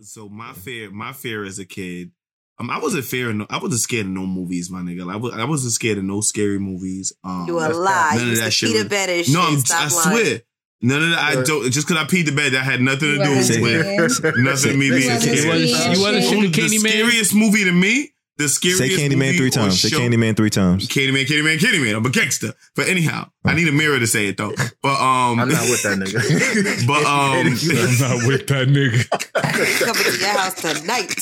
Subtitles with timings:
[0.00, 2.12] So my fear, my fear as a kid,
[2.60, 3.32] um, I wasn't fear.
[3.32, 5.04] No, I wasn't scared of no movies, my nigga.
[5.04, 7.12] Like, I, was, I wasn't scared of no scary movies.
[7.24, 8.14] Um, You a that's- lie.
[8.16, 8.72] None You of that to shit.
[8.72, 9.52] pee the was- no, shit.
[9.54, 10.24] I'm, Stop I lying.
[10.26, 10.40] swear.
[10.80, 11.18] None of that.
[11.18, 11.70] I don't.
[11.72, 14.34] Just because I peed the bed, that had nothing to You do wasn't with scared.
[14.38, 14.78] nothing.
[14.78, 15.38] Me being wasn't scared.
[15.38, 15.60] scared.
[15.96, 18.12] You wasn't Only- shooting the scariest movie to me.
[18.38, 18.78] The scariest.
[18.78, 19.80] Say Candyman movie three times.
[19.80, 20.86] Say show- Candyman three times.
[20.88, 21.96] Candyman, Candyman, Candyman.
[21.96, 22.54] I'm a gangster.
[22.76, 24.52] But anyhow, I need a mirror to say it though.
[24.82, 26.18] But um, I'm not with that nigga.
[26.86, 29.08] But um, I'm not with that nigga.
[29.84, 31.14] Coming to your house tonight.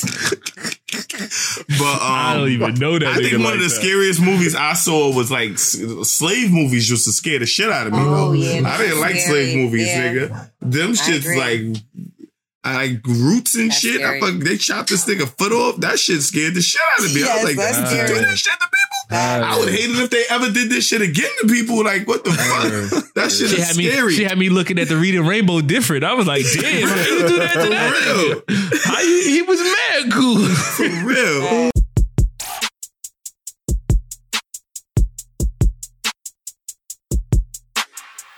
[1.79, 3.07] but um, I don't even know that.
[3.07, 3.69] I think nigga one like of the that.
[3.71, 6.89] scariest movies I saw was like slave movies.
[6.89, 7.99] Used to scare the shit out of me.
[8.01, 9.45] Oh, yeah, I didn't like scary.
[9.51, 10.13] slave movies, Yeah.
[10.13, 10.49] nigga.
[10.61, 11.83] Them shits like.
[12.67, 14.01] I like roots and That's shit.
[14.01, 15.79] I fuck, they chopped this nigga foot off.
[15.81, 17.23] That shit scared the shit out of me.
[17.23, 18.07] I was like, that's "That's scary.
[18.07, 19.17] do that shit to people.
[19.17, 21.83] I would hate it if they ever did this shit again to people.
[21.83, 23.13] Like, what the fuck?
[23.15, 23.89] that shit She is had me.
[23.89, 24.13] scary.
[24.13, 26.03] She had me looking at the reading rainbow different.
[26.03, 28.83] I was like, damn, how you do that to that For nigga?
[28.83, 30.45] How you, he was mad cool.
[30.45, 31.71] For real.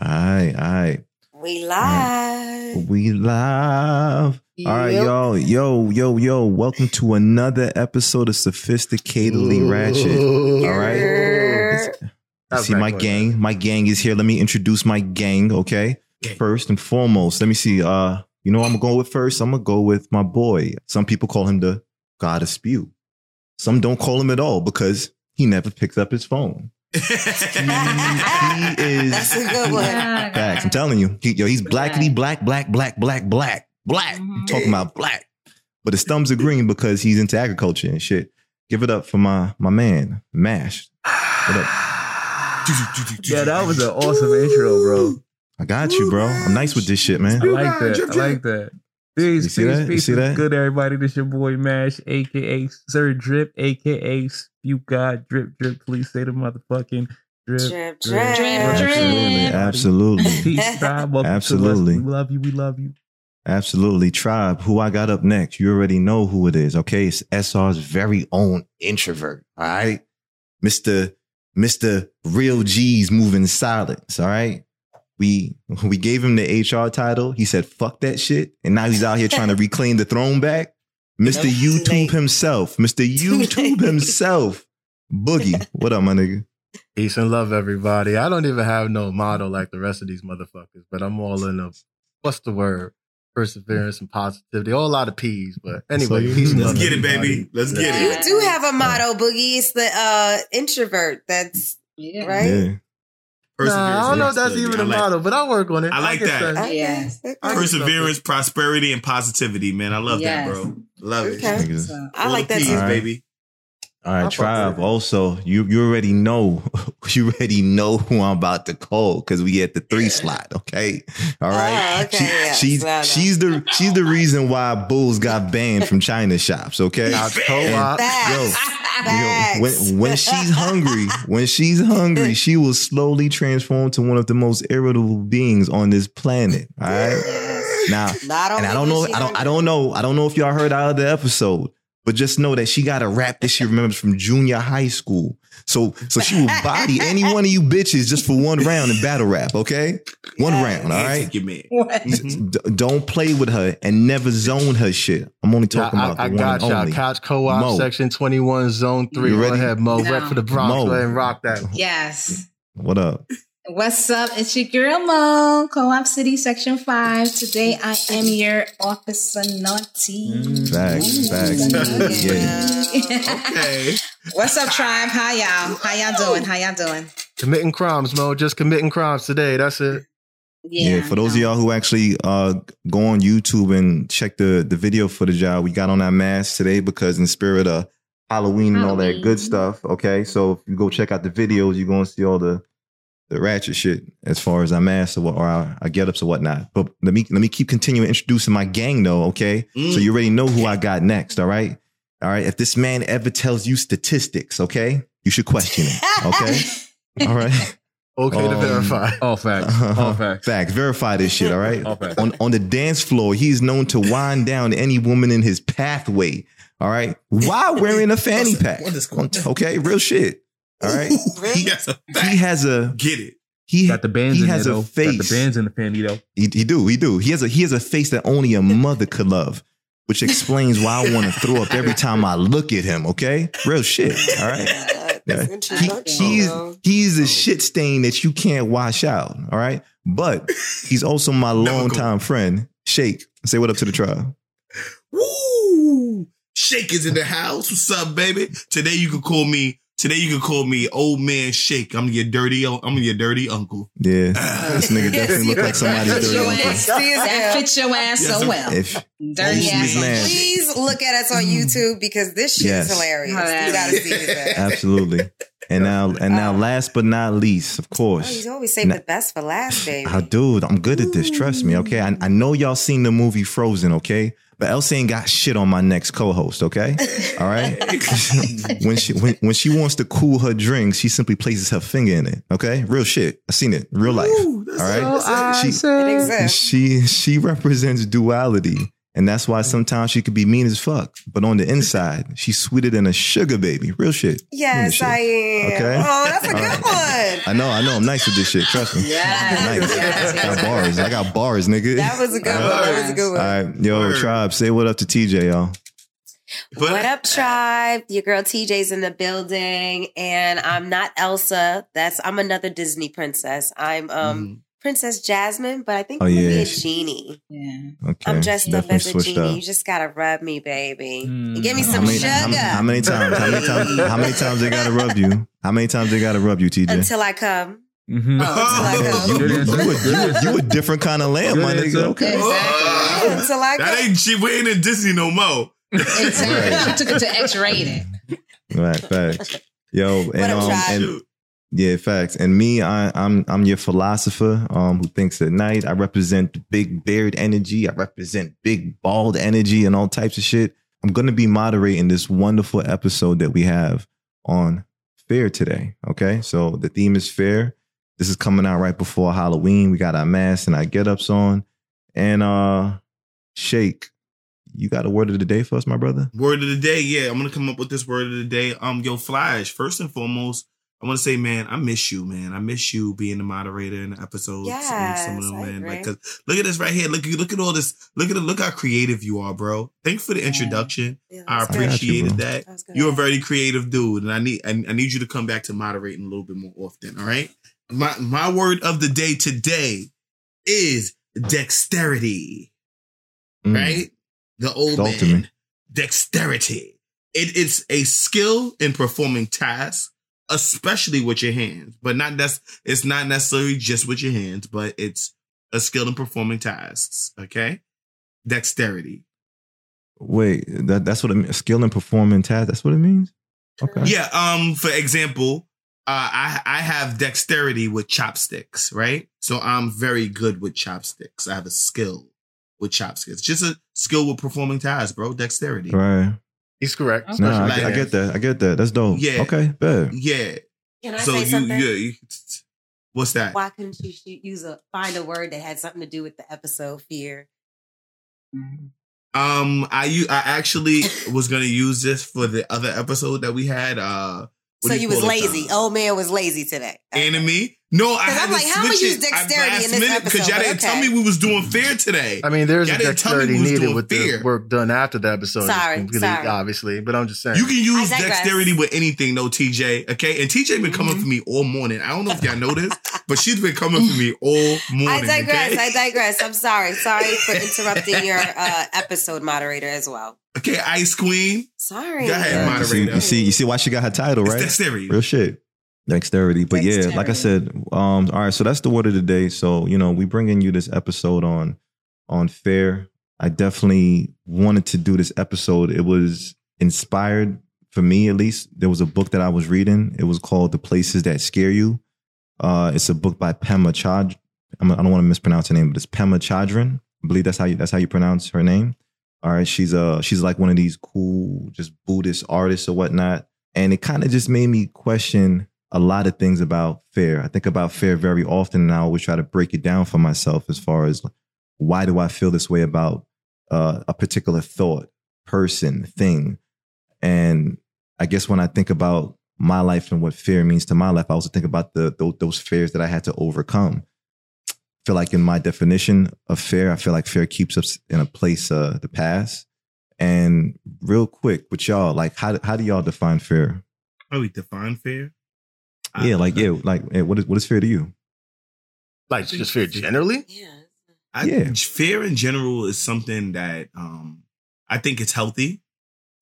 [0.00, 1.04] Alright, alright.
[1.34, 2.88] We live.
[2.88, 4.40] We live.
[4.64, 5.04] All right, Yep.
[5.04, 5.38] y'all.
[5.38, 6.44] Yo, yo, yo.
[6.46, 10.18] Welcome to another episode of Sophisticatedly Ratchet.
[10.18, 11.92] All right.
[12.50, 13.38] That was see, my back gang.
[13.38, 14.14] My gang is here.
[14.14, 15.96] Let me introduce my gang, okay?
[16.36, 17.82] First and foremost, let me see.
[17.82, 19.40] Uh, you know what I'm gonna go with first?
[19.40, 20.74] I'm gonna go with my boy.
[20.86, 21.82] Some people call him the
[22.20, 22.90] God of Spew.
[23.58, 26.70] Some don't call him at all because he never picks up his phone.
[26.92, 26.98] He
[28.78, 29.84] is That's a good one.
[29.84, 30.64] Facts.
[30.64, 31.18] I'm telling you.
[31.20, 34.18] He, yo, he's blackity black, black, black, black, black, black.
[34.18, 35.26] I'm talking about black.
[35.84, 38.32] But his thumbs are green because he's into agriculture and shit.
[38.68, 40.88] Give it up for my my man, Mash.
[41.04, 41.66] What up?
[43.22, 45.14] Yeah, that was an awesome intro, bro.
[45.60, 46.26] I got you, bro.
[46.26, 47.40] I'm nice with this shit, man.
[47.40, 48.10] I like that.
[48.10, 48.72] I like that.
[49.16, 49.80] Peace, You see peace, that?
[49.82, 50.04] You peace.
[50.04, 50.36] see that?
[50.36, 50.96] Good, everybody.
[50.96, 55.26] This your boy Mash, aka Sir Drip, aka Spew God.
[55.28, 55.84] Drip, drip.
[55.86, 57.08] Please say the motherfucking
[57.46, 58.18] drip, Drip, drip, drip.
[58.20, 61.12] Absolutely, absolutely, Peace, tribe.
[61.12, 61.36] Welcome to us.
[61.36, 61.98] Absolutely.
[61.98, 62.40] We love you.
[62.40, 62.92] We love you.
[63.46, 64.10] absolutely.
[64.10, 64.60] Tribe.
[64.62, 65.60] Who I got up next?
[65.60, 66.76] You already know who it is.
[66.76, 69.46] Okay, it's SR's very own introvert.
[69.56, 70.00] All right,
[70.60, 71.14] Mister
[71.54, 74.20] Mister Real G's moving silence.
[74.20, 74.64] All right.
[75.18, 77.32] We we gave him the HR title.
[77.32, 80.40] He said, "Fuck that shit," and now he's out here trying to reclaim the throne
[80.40, 80.74] back.
[81.18, 84.66] Mister YouTube himself, Mister YouTube himself,
[85.12, 85.66] Boogie.
[85.72, 86.44] What up, my nigga?
[86.94, 88.16] Peace and love, everybody.
[88.16, 91.44] I don't even have no motto like the rest of these motherfuckers, but I'm all
[91.46, 91.70] in a
[92.22, 92.92] what's the word?
[93.34, 94.72] Perseverance and positivity.
[94.72, 97.36] All a lot of P's, but anyway, So- peace and Let's get it, everybody.
[97.44, 97.50] baby.
[97.52, 98.26] Let's get it.
[98.26, 99.56] You do have a motto, Boogie.
[99.58, 101.22] It's the uh, introvert.
[101.28, 102.46] That's Uh, right.
[102.46, 102.74] Yeah.
[103.58, 105.84] Nah, I don't know if that's even I a like- motto, but I work on
[105.84, 105.92] it.
[105.92, 106.42] I like get that.
[106.56, 106.60] Okay.
[106.60, 107.34] Oh, yeah.
[107.54, 109.92] Perseverance, prosperity, and positivity, man.
[109.94, 110.46] I love Yes.
[110.48, 110.76] that, bro.
[111.00, 111.36] Love it.
[111.38, 111.56] Okay.
[111.64, 111.86] Niggas.
[111.88, 112.70] So, I like that too.
[112.72, 112.88] All right.
[112.88, 113.22] baby.
[114.06, 114.78] All I'll right, fuck tribe.
[114.78, 116.62] Also, you you already know
[117.10, 120.46] you already know who I'm about to call because we at the three slot.
[120.54, 121.02] Okay,
[121.40, 121.98] all right.
[121.98, 122.58] Oh, okay, yes.
[122.58, 123.02] she's I know.
[123.02, 126.80] she's the she's the reason why Bulls got banned from China shops.
[126.80, 127.98] Okay, Couch co-op.
[127.98, 128.72] Facts.
[129.04, 134.26] Yo, when when she's hungry, when she's hungry, she will slowly transform to one of
[134.26, 136.68] the most irritable beings on this planet.
[136.80, 137.52] All right.
[137.88, 140.36] Now, Not and I don't know, I don't, I don't know, I don't know if
[140.36, 141.70] y'all heard our other episode,
[142.06, 145.36] but just know that she got a rap that she remembers from junior high school.
[145.66, 149.00] So, so she will body any one of you bitches just for one round in
[149.02, 149.54] battle rap.
[149.54, 149.98] Okay,
[150.38, 150.64] one Yes.
[150.82, 150.92] round.
[150.92, 151.34] All right.
[151.34, 151.62] Your man.
[152.06, 152.46] Mm-hmm.
[152.50, 155.32] D- don't play with her and never zone her shit.
[155.42, 156.72] I'm only Yeah, talking I, about I the one got y'all.
[156.72, 156.92] only.
[156.92, 157.76] Couch co-op, Mo.
[157.76, 159.30] section 21, zone 3.
[159.30, 159.54] You Go ready?
[159.56, 159.98] ahead, Mo.
[159.98, 160.10] No.
[160.12, 160.68] Rep for the Bronx.
[160.74, 160.84] Mo.
[160.86, 161.62] Go ahead and rock that.
[161.72, 162.46] yes.
[162.74, 163.26] What up?
[163.68, 164.30] What's up?
[164.34, 167.34] It's your girl Mo, Co-op City Section 5.
[167.34, 170.30] Today I am your officer naughty.
[170.70, 172.24] Facts, facts.
[172.24, 172.84] Yeah.
[173.34, 173.96] Okay.
[174.34, 175.08] What's up, tribe?
[175.08, 175.76] How y'all?
[175.78, 176.44] How y'all doing?
[176.44, 177.06] How y'all doing?
[177.38, 178.36] Committing crimes, Mo.
[178.36, 179.56] Just committing crimes today.
[179.56, 180.04] That's it.
[180.62, 182.54] Yeah, for those of y'all who actually uh,
[182.88, 186.56] go on YouTube and check the the video footage out, we got on our mask
[186.56, 187.88] today because in spirit of
[188.30, 189.84] Halloween and all that good stuff.
[189.84, 192.62] Okay, so if you go check out the videos, you're gonna see all the
[193.28, 196.22] the ratchet shit as far as our masks or, what- or our, our get ups
[196.22, 196.72] or whatnot.
[196.74, 199.66] But let me let me keep continuing introducing my gang though, okay?
[199.76, 199.92] Mm.
[199.92, 201.76] So you already know who I got next, all right?
[202.22, 202.46] All right.
[202.46, 206.24] If this man ever tells you statistics, okay, you should question it.
[206.26, 207.26] Okay.
[207.28, 207.78] all right.
[208.18, 209.10] Okay to Um, verify.
[209.20, 209.74] All facts.
[209.98, 210.46] All facts.
[210.46, 210.72] Facts.
[210.72, 211.84] Verify this shit, all right?
[211.84, 212.16] All facts.
[212.16, 216.46] on, on the dance floor, he's known to wind down any woman in his pathway.
[216.80, 217.14] All right.
[217.28, 218.80] While wearing a fanny pack.
[218.80, 219.50] What is going on?
[219.52, 220.42] Okay, real shit.
[220.82, 221.10] All right.
[221.54, 221.98] He has a
[222.30, 223.34] He has a get it.
[223.66, 224.82] he Got the bands he in has there, a though.
[224.82, 225.16] face.
[225.16, 226.18] Got the bands in the panty, though.
[226.34, 227.18] He, he do, he do.
[227.18, 229.62] He has a he has a face that only a mother could love,
[230.06, 233.06] which explains why I want to throw up every time I look at him.
[233.06, 234.16] Okay, real shit.
[234.40, 234.92] All right.
[235.28, 235.44] Yeah.
[235.44, 236.48] He, he's
[236.84, 239.36] he's a shit stain that you can't wash out.
[239.50, 240.48] All right, but
[240.86, 241.76] he's also my Never go.
[241.78, 242.68] longtime friend.
[242.86, 244.36] Shake, say what up to the tribe.
[245.10, 246.28] Woo!
[246.54, 247.70] Shake is in the house.
[247.72, 248.48] What's up, baby?
[248.70, 249.80] Today you can call me.
[250.06, 251.92] Today you can call me old man Shake.
[251.96, 252.64] I'm your dirty.
[252.64, 253.90] I'm your dirty uncle.
[253.98, 256.70] Yeah, this nigga definitely look like somebody's Fits dirty your uncle.
[256.70, 256.86] ass.
[256.86, 258.72] That fits your ass Yes, so well.
[258.72, 260.00] If Dirty This ass.
[260.00, 261.56] man- Please look at us on mm.
[261.58, 262.86] YouTube because this shit Yes.
[262.88, 263.32] is hilarious.
[263.36, 263.66] Hilarious.
[263.66, 264.58] You gotta see this.
[264.58, 265.30] absolutely,
[265.70, 268.86] and now and now, um, last but not least, of Oh, course, you always save
[268.86, 268.94] Nah.
[268.94, 270.06] the best for last, baby.
[270.08, 271.30] I dude, I'm good at this.
[271.30, 272.00] Trust me, okay.
[272.00, 274.36] I, I know y'all seen the movie Frozen, okay.
[274.58, 276.96] But Elsa ain't got shit on my next co-host, okay?
[277.38, 277.78] All right.
[278.84, 282.14] when she when, when she wants to cool her drink, she simply places her finger
[282.14, 282.42] in it.
[282.50, 283.42] Okay, real shit.
[283.48, 284.30] I seen it, real life.
[284.40, 285.24] Ooh, that's All right.
[285.26, 285.60] that's.
[285.80, 286.58] She, it exists.
[286.58, 291.44] she she represents duality and that's why sometimes she could be mean as fuck but
[291.44, 295.08] on the inside she's sweeter than a sugar baby real shit Yes, shit.
[295.08, 295.72] I am.
[295.72, 295.96] Okay.
[296.06, 297.40] Oh, that's a All good right.
[297.46, 297.54] one.
[297.54, 300.36] i know i know i'm nice with this shit trust me Yes, nice yes, I
[300.36, 300.62] got yes.
[300.64, 302.62] bars i got bars nigga That was a good one.
[302.62, 303.40] That was a good one.
[303.40, 304.16] right yo Word.
[304.16, 305.72] tribe say what up to tj y'all
[306.74, 308.02] But- what up, tribe?
[308.08, 311.88] Your girl TJ's in the building, and I'm not Elsa.
[311.92, 313.72] That's I'm another Disney princess.
[313.76, 314.60] I'm um Mm.
[314.86, 317.42] Princess Jasmine, but I think Oh, I'm gonna be a genie.
[317.48, 318.10] Yeah.
[318.10, 319.36] okay I'm dressed up as a genie.
[319.40, 319.56] up.
[319.56, 321.24] You just gotta rub me, baby.
[321.26, 321.60] Mm.
[321.60, 324.32] Give me how some many, sugar how, how many times how many times how many
[324.32, 327.32] times they gotta rub you how many times they gotta rub you tj until I
[327.32, 327.82] come.
[328.08, 328.40] Mm-hmm.
[328.40, 332.04] Oh, you, Good you, you, a, you, you a different kind of lamb, my nigga.
[332.10, 332.34] Okay.
[332.36, 333.32] Exactly.
[333.32, 334.40] Until I That ain't shit.
[334.40, 335.72] We ain't in Disney no more.
[335.90, 336.92] Exactly.
[336.92, 338.06] She took it to X rated.
[338.72, 339.58] Right, facts.
[339.92, 341.22] Yo, and up, um, and
[341.70, 342.36] yeah, facts.
[342.36, 345.84] And me, I, I'm I'm your philosopher, um, who thinks at night.
[345.84, 347.88] I represent big beard energy.
[347.88, 350.74] I represent big bald energy and all types of shit.
[351.02, 354.06] I'm gonna be moderating this wonderful episode that we have
[354.44, 354.84] on
[355.28, 355.96] fair today.
[356.08, 357.74] Okay, so the theme is fair.
[358.18, 359.90] This is coming out right before Halloween.
[359.90, 361.64] We got our masks and our get-ups on,
[362.14, 362.98] and uh,
[363.54, 364.06] Shake,
[364.74, 366.30] you got a word of the day for us, my brother?
[366.34, 367.30] Word of the day, yeah.
[367.30, 368.74] I'm gonna come up with this word of the day.
[368.80, 369.72] Um, yo, Flash.
[369.72, 370.68] First and foremost,
[371.02, 372.54] I want to say, man, I miss you, man.
[372.54, 374.70] I miss you being the moderator in the episodes.
[374.70, 375.76] and some of them, I man.
[375.76, 375.88] agree.
[375.90, 377.08] Like, cause look at this right here.
[377.08, 378.10] Look, look at all this.
[378.16, 378.40] Look at it.
[378.40, 379.92] Look how creative you are, bro.
[380.04, 381.18] Thanks for the introduction.
[381.28, 382.66] Yeah, I that's I got you, appreciated that.
[382.66, 382.82] That.
[382.94, 385.64] You're a very creative dude, and I need I, I need you to come back
[385.64, 387.18] to moderating a little bit more often.
[387.20, 387.50] All right.
[387.90, 390.06] My my word of the day today
[390.64, 392.72] is dexterity.
[393.66, 393.74] Mm.
[393.74, 394.10] Right.
[394.58, 395.50] The old Talk man.
[395.92, 396.98] Dexterity.
[397.34, 400.10] It, it's a skill in performing tasks,
[400.48, 401.96] especially with your hands.
[402.02, 405.34] But not that's it's not necessarily just with your hands, but it's
[405.72, 407.32] a skill in performing tasks.
[407.38, 407.82] Okay.
[408.46, 409.24] Dexterity.
[410.18, 411.56] Wait, that, that's what it means.
[411.56, 412.68] Skill in performing tasks.
[412.68, 413.32] That's what it means.
[413.82, 414.04] Okay.
[414.06, 414.28] Yeah.
[414.32, 414.74] Um.
[414.74, 415.68] For example,
[416.06, 419.28] uh, I I have dexterity with chopsticks, right?
[419.40, 421.46] So I'm very good with chopsticks.
[421.46, 422.28] I have a skill
[422.80, 423.42] with chopsticks.
[423.42, 425.34] Just a skill with performing tasks, bro.
[425.34, 425.90] Dexterity.
[425.90, 426.32] Right.
[426.80, 427.30] He's correct.
[427.30, 427.42] Okay.
[427.42, 428.34] No, I, get- I get that.
[428.34, 428.78] I get that.
[428.78, 429.18] That's dope.
[429.20, 429.42] Yeah.
[429.42, 429.68] Okay.
[429.78, 430.12] Bet.
[430.12, 430.56] Yeah.
[431.02, 431.70] Can I so say you, something?
[431.78, 431.86] yeah.
[431.86, 432.12] You,
[433.12, 433.54] what's that?
[433.54, 436.50] Why couldn't you use a find a word that had something to do with the
[436.52, 437.48] episode fear?
[439.34, 441.02] Um, I I actually
[441.32, 443.98] was gonna use this for the other episode that we had.
[443.98, 444.46] Uh,
[444.82, 445.42] so do you was call it?
[445.42, 445.68] lazy.
[445.70, 446.98] Uh, Old man was lazy today.
[447.12, 447.78] enemy.
[447.92, 450.24] No, I 'Cause had I'm to like, how I'ma use dexterity last in this minute
[450.24, 452.40] because y'all but didn't tell me we was doing fair today.
[452.42, 454.38] I mean, there's Y'all a didn't dexterity needed with fair.
[454.38, 455.66] the work done after the episode.
[455.68, 456.46] Sorry, sorry.
[456.48, 457.56] Obviously, but I'm just saying.
[457.58, 460.10] You can use dexterity with anything, though, TJ.
[460.10, 461.20] Okay, and TJ been coming Mhm.
[461.20, 462.00] for me all morning.
[462.02, 462.92] I don't know if y'all know this,
[463.28, 465.08] but she's been coming for me all morning.
[465.30, 465.72] I digress.
[465.72, 465.86] Okay?
[465.86, 466.42] I digress.
[466.42, 466.92] I'm sorry.
[466.94, 467.52] Sorry for
[467.82, 470.38] interrupting your uh, episode moderator as well.
[470.58, 471.68] okay, Ice Queen.
[471.76, 472.26] Sorry.
[472.26, 473.14] Go ahead, Yeah, you, see, moderator.
[473.14, 474.60] you see, you see why she got her title, It's right?
[474.62, 475.08] dexterity.
[475.08, 475.62] Real shit.
[476.08, 476.64] Dexterity.
[476.64, 479.48] But yeah, like I said, um, all right, so that's the word of the day.
[479.48, 481.76] So, you know, we bringing you this episode on
[482.28, 483.08] on fair.
[483.40, 485.90] I definitely wanted to do this episode.
[485.90, 487.60] It was inspired
[487.90, 488.68] for me at least.
[488.78, 490.14] There was a book that I was reading.
[490.18, 492.00] It was called The Places That Scare You.
[492.60, 494.38] Uh, it's a book by Pema Chad.
[494.80, 497.00] I'm, don't want to mispronounce her name, but it's Pema Chödrön.
[497.24, 498.94] I believe that's how you that's how you pronounce her name.
[499.42, 503.48] All right, she's uh she's like one of these cool just Buddhist artists or whatnot,
[503.74, 507.40] and it kind of just made me question a lot of things about fear.
[507.40, 510.18] I think about fear very often, and I always try to break it down for
[510.18, 511.22] myself as far as
[511.78, 513.24] why do I feel this way about
[513.70, 515.08] uh, a particular thought,
[515.46, 516.58] person, thing,
[517.22, 517.78] and
[518.18, 521.26] I guess when I think about my life and what fear means to my life,
[521.30, 524.04] I also think about the, the those fears that I had to overcome.
[524.68, 524.74] I
[525.06, 528.26] feel like in my definition of fear, I feel like fear keeps us in a
[528.26, 529.66] place uh the past.
[530.18, 533.82] And real quick with y'all, like how how do y'all define fear?
[534.30, 535.32] How we define fear?
[536.22, 538.12] Yeah, like yeah, like what is what is fear to you?
[539.28, 540.44] Like just fear generally?
[540.48, 540.68] Yeah.
[541.34, 541.72] I, Yeah.
[541.74, 544.44] Fear in general is something that um,
[544.88, 545.82] I think it's healthy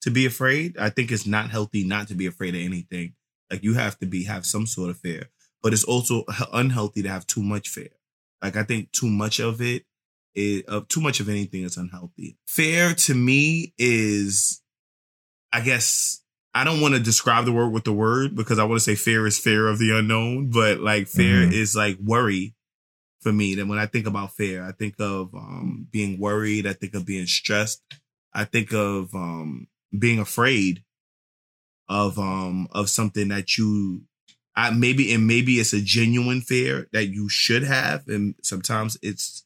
[0.02, 0.78] to be afraid.
[0.78, 3.14] I think it's not healthy not to be afraid of anything.
[3.50, 5.30] Like you have to be have some sort of fear,
[5.62, 7.88] but it's also unhealthy to have too much fear.
[8.42, 9.84] Like I think too much of it
[10.34, 12.36] is uh, too much of anything is unhealthy.
[12.46, 14.62] Fear to me is,
[15.52, 16.20] I guess.
[16.54, 18.94] I don't want to describe the word with the word because I want to say
[18.94, 21.52] fear is fear of the unknown, but like fear Mhm.
[21.52, 22.54] is like worry
[23.20, 23.58] for me.
[23.58, 26.66] And when I think about fear, I think of um, being worried.
[26.66, 27.82] I think of being stressed.
[28.32, 30.84] I think of um, being afraid
[31.88, 34.04] of um, of something that you
[34.56, 39.44] I, maybe and maybe it's a genuine fear that you should have, and sometimes it's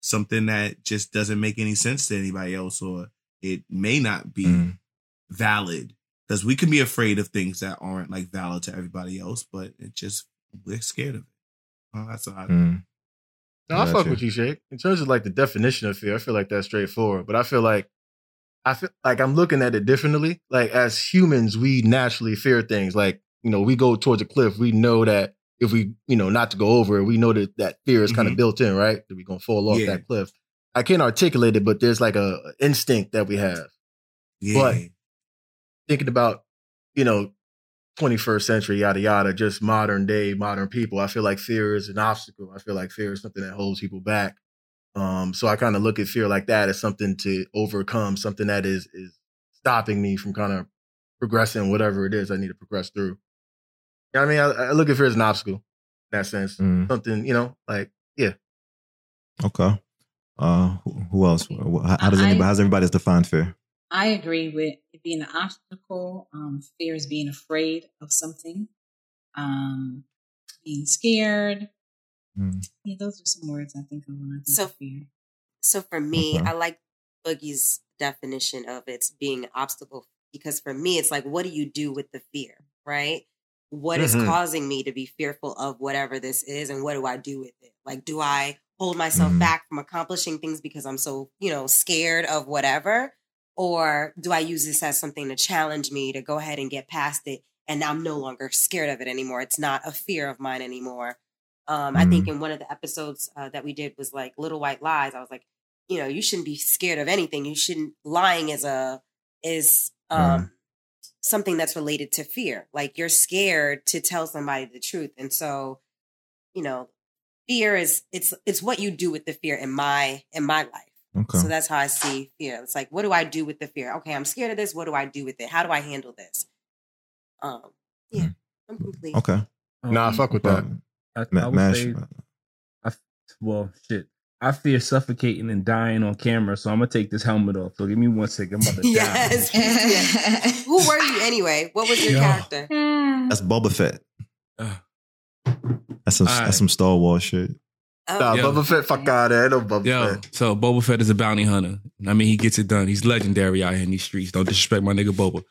[0.00, 3.08] something that just doesn't make any sense to anybody else, or
[3.42, 4.78] it may not be Mm.
[5.30, 5.94] valid
[6.28, 9.72] because we can be afraid of things that aren't like valid to everybody else, but
[9.78, 10.26] it just
[10.64, 11.98] we're scared of it.
[11.98, 12.84] Uh, that's all I, Mm.
[13.70, 14.10] No, I fuck Gotcha.
[14.10, 14.60] with you, Shake.
[14.70, 17.26] In terms of like the definition of fear, I feel like that's straightforward.
[17.26, 17.88] But I feel like
[18.64, 20.40] I feel like I'm looking at it differently.
[20.50, 22.94] Like as humans, we naturally fear things.
[22.96, 26.30] Like, you know, we go towards a cliff, we know that if we, you know,
[26.30, 28.74] not to go over it, we know that that fear is kind of built in,
[28.74, 29.02] right?
[29.08, 29.86] That we're gonna fall off Yeah.
[29.86, 30.30] that cliff.
[30.74, 33.66] I can't articulate it, but there's like a a instinct that we have.
[34.40, 34.54] yeah.
[34.60, 34.76] But
[35.88, 36.44] thinking about,
[36.94, 37.32] you know,
[37.98, 40.98] 21st century, yada yada, just modern day, modern people.
[41.00, 42.52] I feel like fear is an obstacle.
[42.54, 44.36] I feel like fear is something that holds people back.
[44.94, 48.46] Um, so I kind of look at fear like that as something to overcome, something
[48.46, 49.18] that is is
[49.52, 50.66] stopping me from kind of
[51.18, 53.18] progressing whatever it is I need to progress through.
[54.14, 54.38] You know I mean?
[54.38, 56.56] I, I look at fear as an obstacle in that sense.
[56.56, 56.88] Mm.
[56.88, 58.34] Something, you know, like, yeah.
[59.44, 59.80] Okay.
[60.38, 61.48] Uh, who, who else?
[61.48, 62.44] How, how does I- anybody?
[62.44, 63.56] How's everybody's define fear?
[63.90, 66.28] I agree with it being an obstacle.
[66.32, 68.68] Um, fear is being afraid of something.
[69.34, 70.04] Um,
[70.64, 71.70] being scared.
[72.38, 72.66] Mm.
[72.84, 75.06] Yeah, those are some words I think of when I think So- of fear.
[75.62, 76.44] So for me, Okay.
[76.46, 76.80] I like
[77.24, 81.70] Boogie's definition of it's being an obstacle because for me, it's like, what do you
[81.70, 83.26] do with the fear, right?
[83.70, 84.24] What is Mhm.
[84.26, 87.54] causing me to be fearful of whatever this is, and what do I do with
[87.60, 87.74] it?
[87.84, 89.38] Like, do I hold myself Mhm.
[89.40, 93.14] back from accomplishing things because I'm so, you know, scared of whatever?
[93.58, 96.86] Or do I use this as something to challenge me to go ahead and get
[96.86, 97.42] past it?
[97.66, 99.40] And I'm no longer scared of it anymore.
[99.40, 101.18] It's not a fear of mine anymore.
[101.66, 104.60] Um, I think in one of the episodes uh, that we did was like Little
[104.60, 105.14] White Lies.
[105.14, 105.44] I was like,
[105.88, 107.44] you know, you shouldn't be scared of anything.
[107.44, 109.02] You shouldn't lying is a
[109.42, 110.52] is um
[111.20, 112.68] something that's related to fear.
[112.72, 115.10] Like you're scared to tell somebody the truth.
[115.18, 115.80] And so,
[116.54, 116.88] you know,
[117.48, 120.87] fear is it's it's what you do with the fear in my in my life.
[121.20, 121.38] Okay.
[121.38, 122.60] So that's how I see fear.
[122.62, 123.94] It's like, what do I do with the fear?
[123.96, 124.74] Okay, I'm scared of this.
[124.74, 125.48] What do I do with it?
[125.48, 126.46] How do I handle this?
[127.42, 127.62] Um,
[128.10, 128.28] yeah,
[128.68, 129.14] I'm complete.
[129.16, 129.40] Okay.
[129.84, 130.64] Nah, I Um, fuck with Uh, that.
[131.16, 131.76] I, Ma- I would Mash.
[131.82, 131.94] say,
[132.84, 132.92] I,
[133.40, 134.06] well, shit.
[134.40, 137.72] I fear suffocating and dying on camera, so I'm gonna take this helmet off.
[137.76, 138.54] So give me one second.
[138.66, 139.50] I'm about to Yes.
[139.54, 140.50] Yeah.
[140.64, 141.70] Who were you anyway?
[141.72, 142.20] What was your Yo.
[142.20, 142.66] character?
[143.28, 144.00] That's Boba Fett.
[144.58, 144.78] die.
[146.04, 146.44] That's some Alright.
[146.44, 147.50] that's some Star Wars shit.
[148.08, 148.50] Nah, Yo.
[148.52, 149.48] Bubba Fett, fuck out of there.
[149.50, 150.28] No Bubba Yo, Fett.
[150.32, 151.78] so Boba Fett is a bounty hunter.
[152.06, 152.88] I mean, he gets it done.
[152.88, 154.32] He's legendary out here in these streets.
[154.32, 155.42] Don't disrespect my nigga Boba.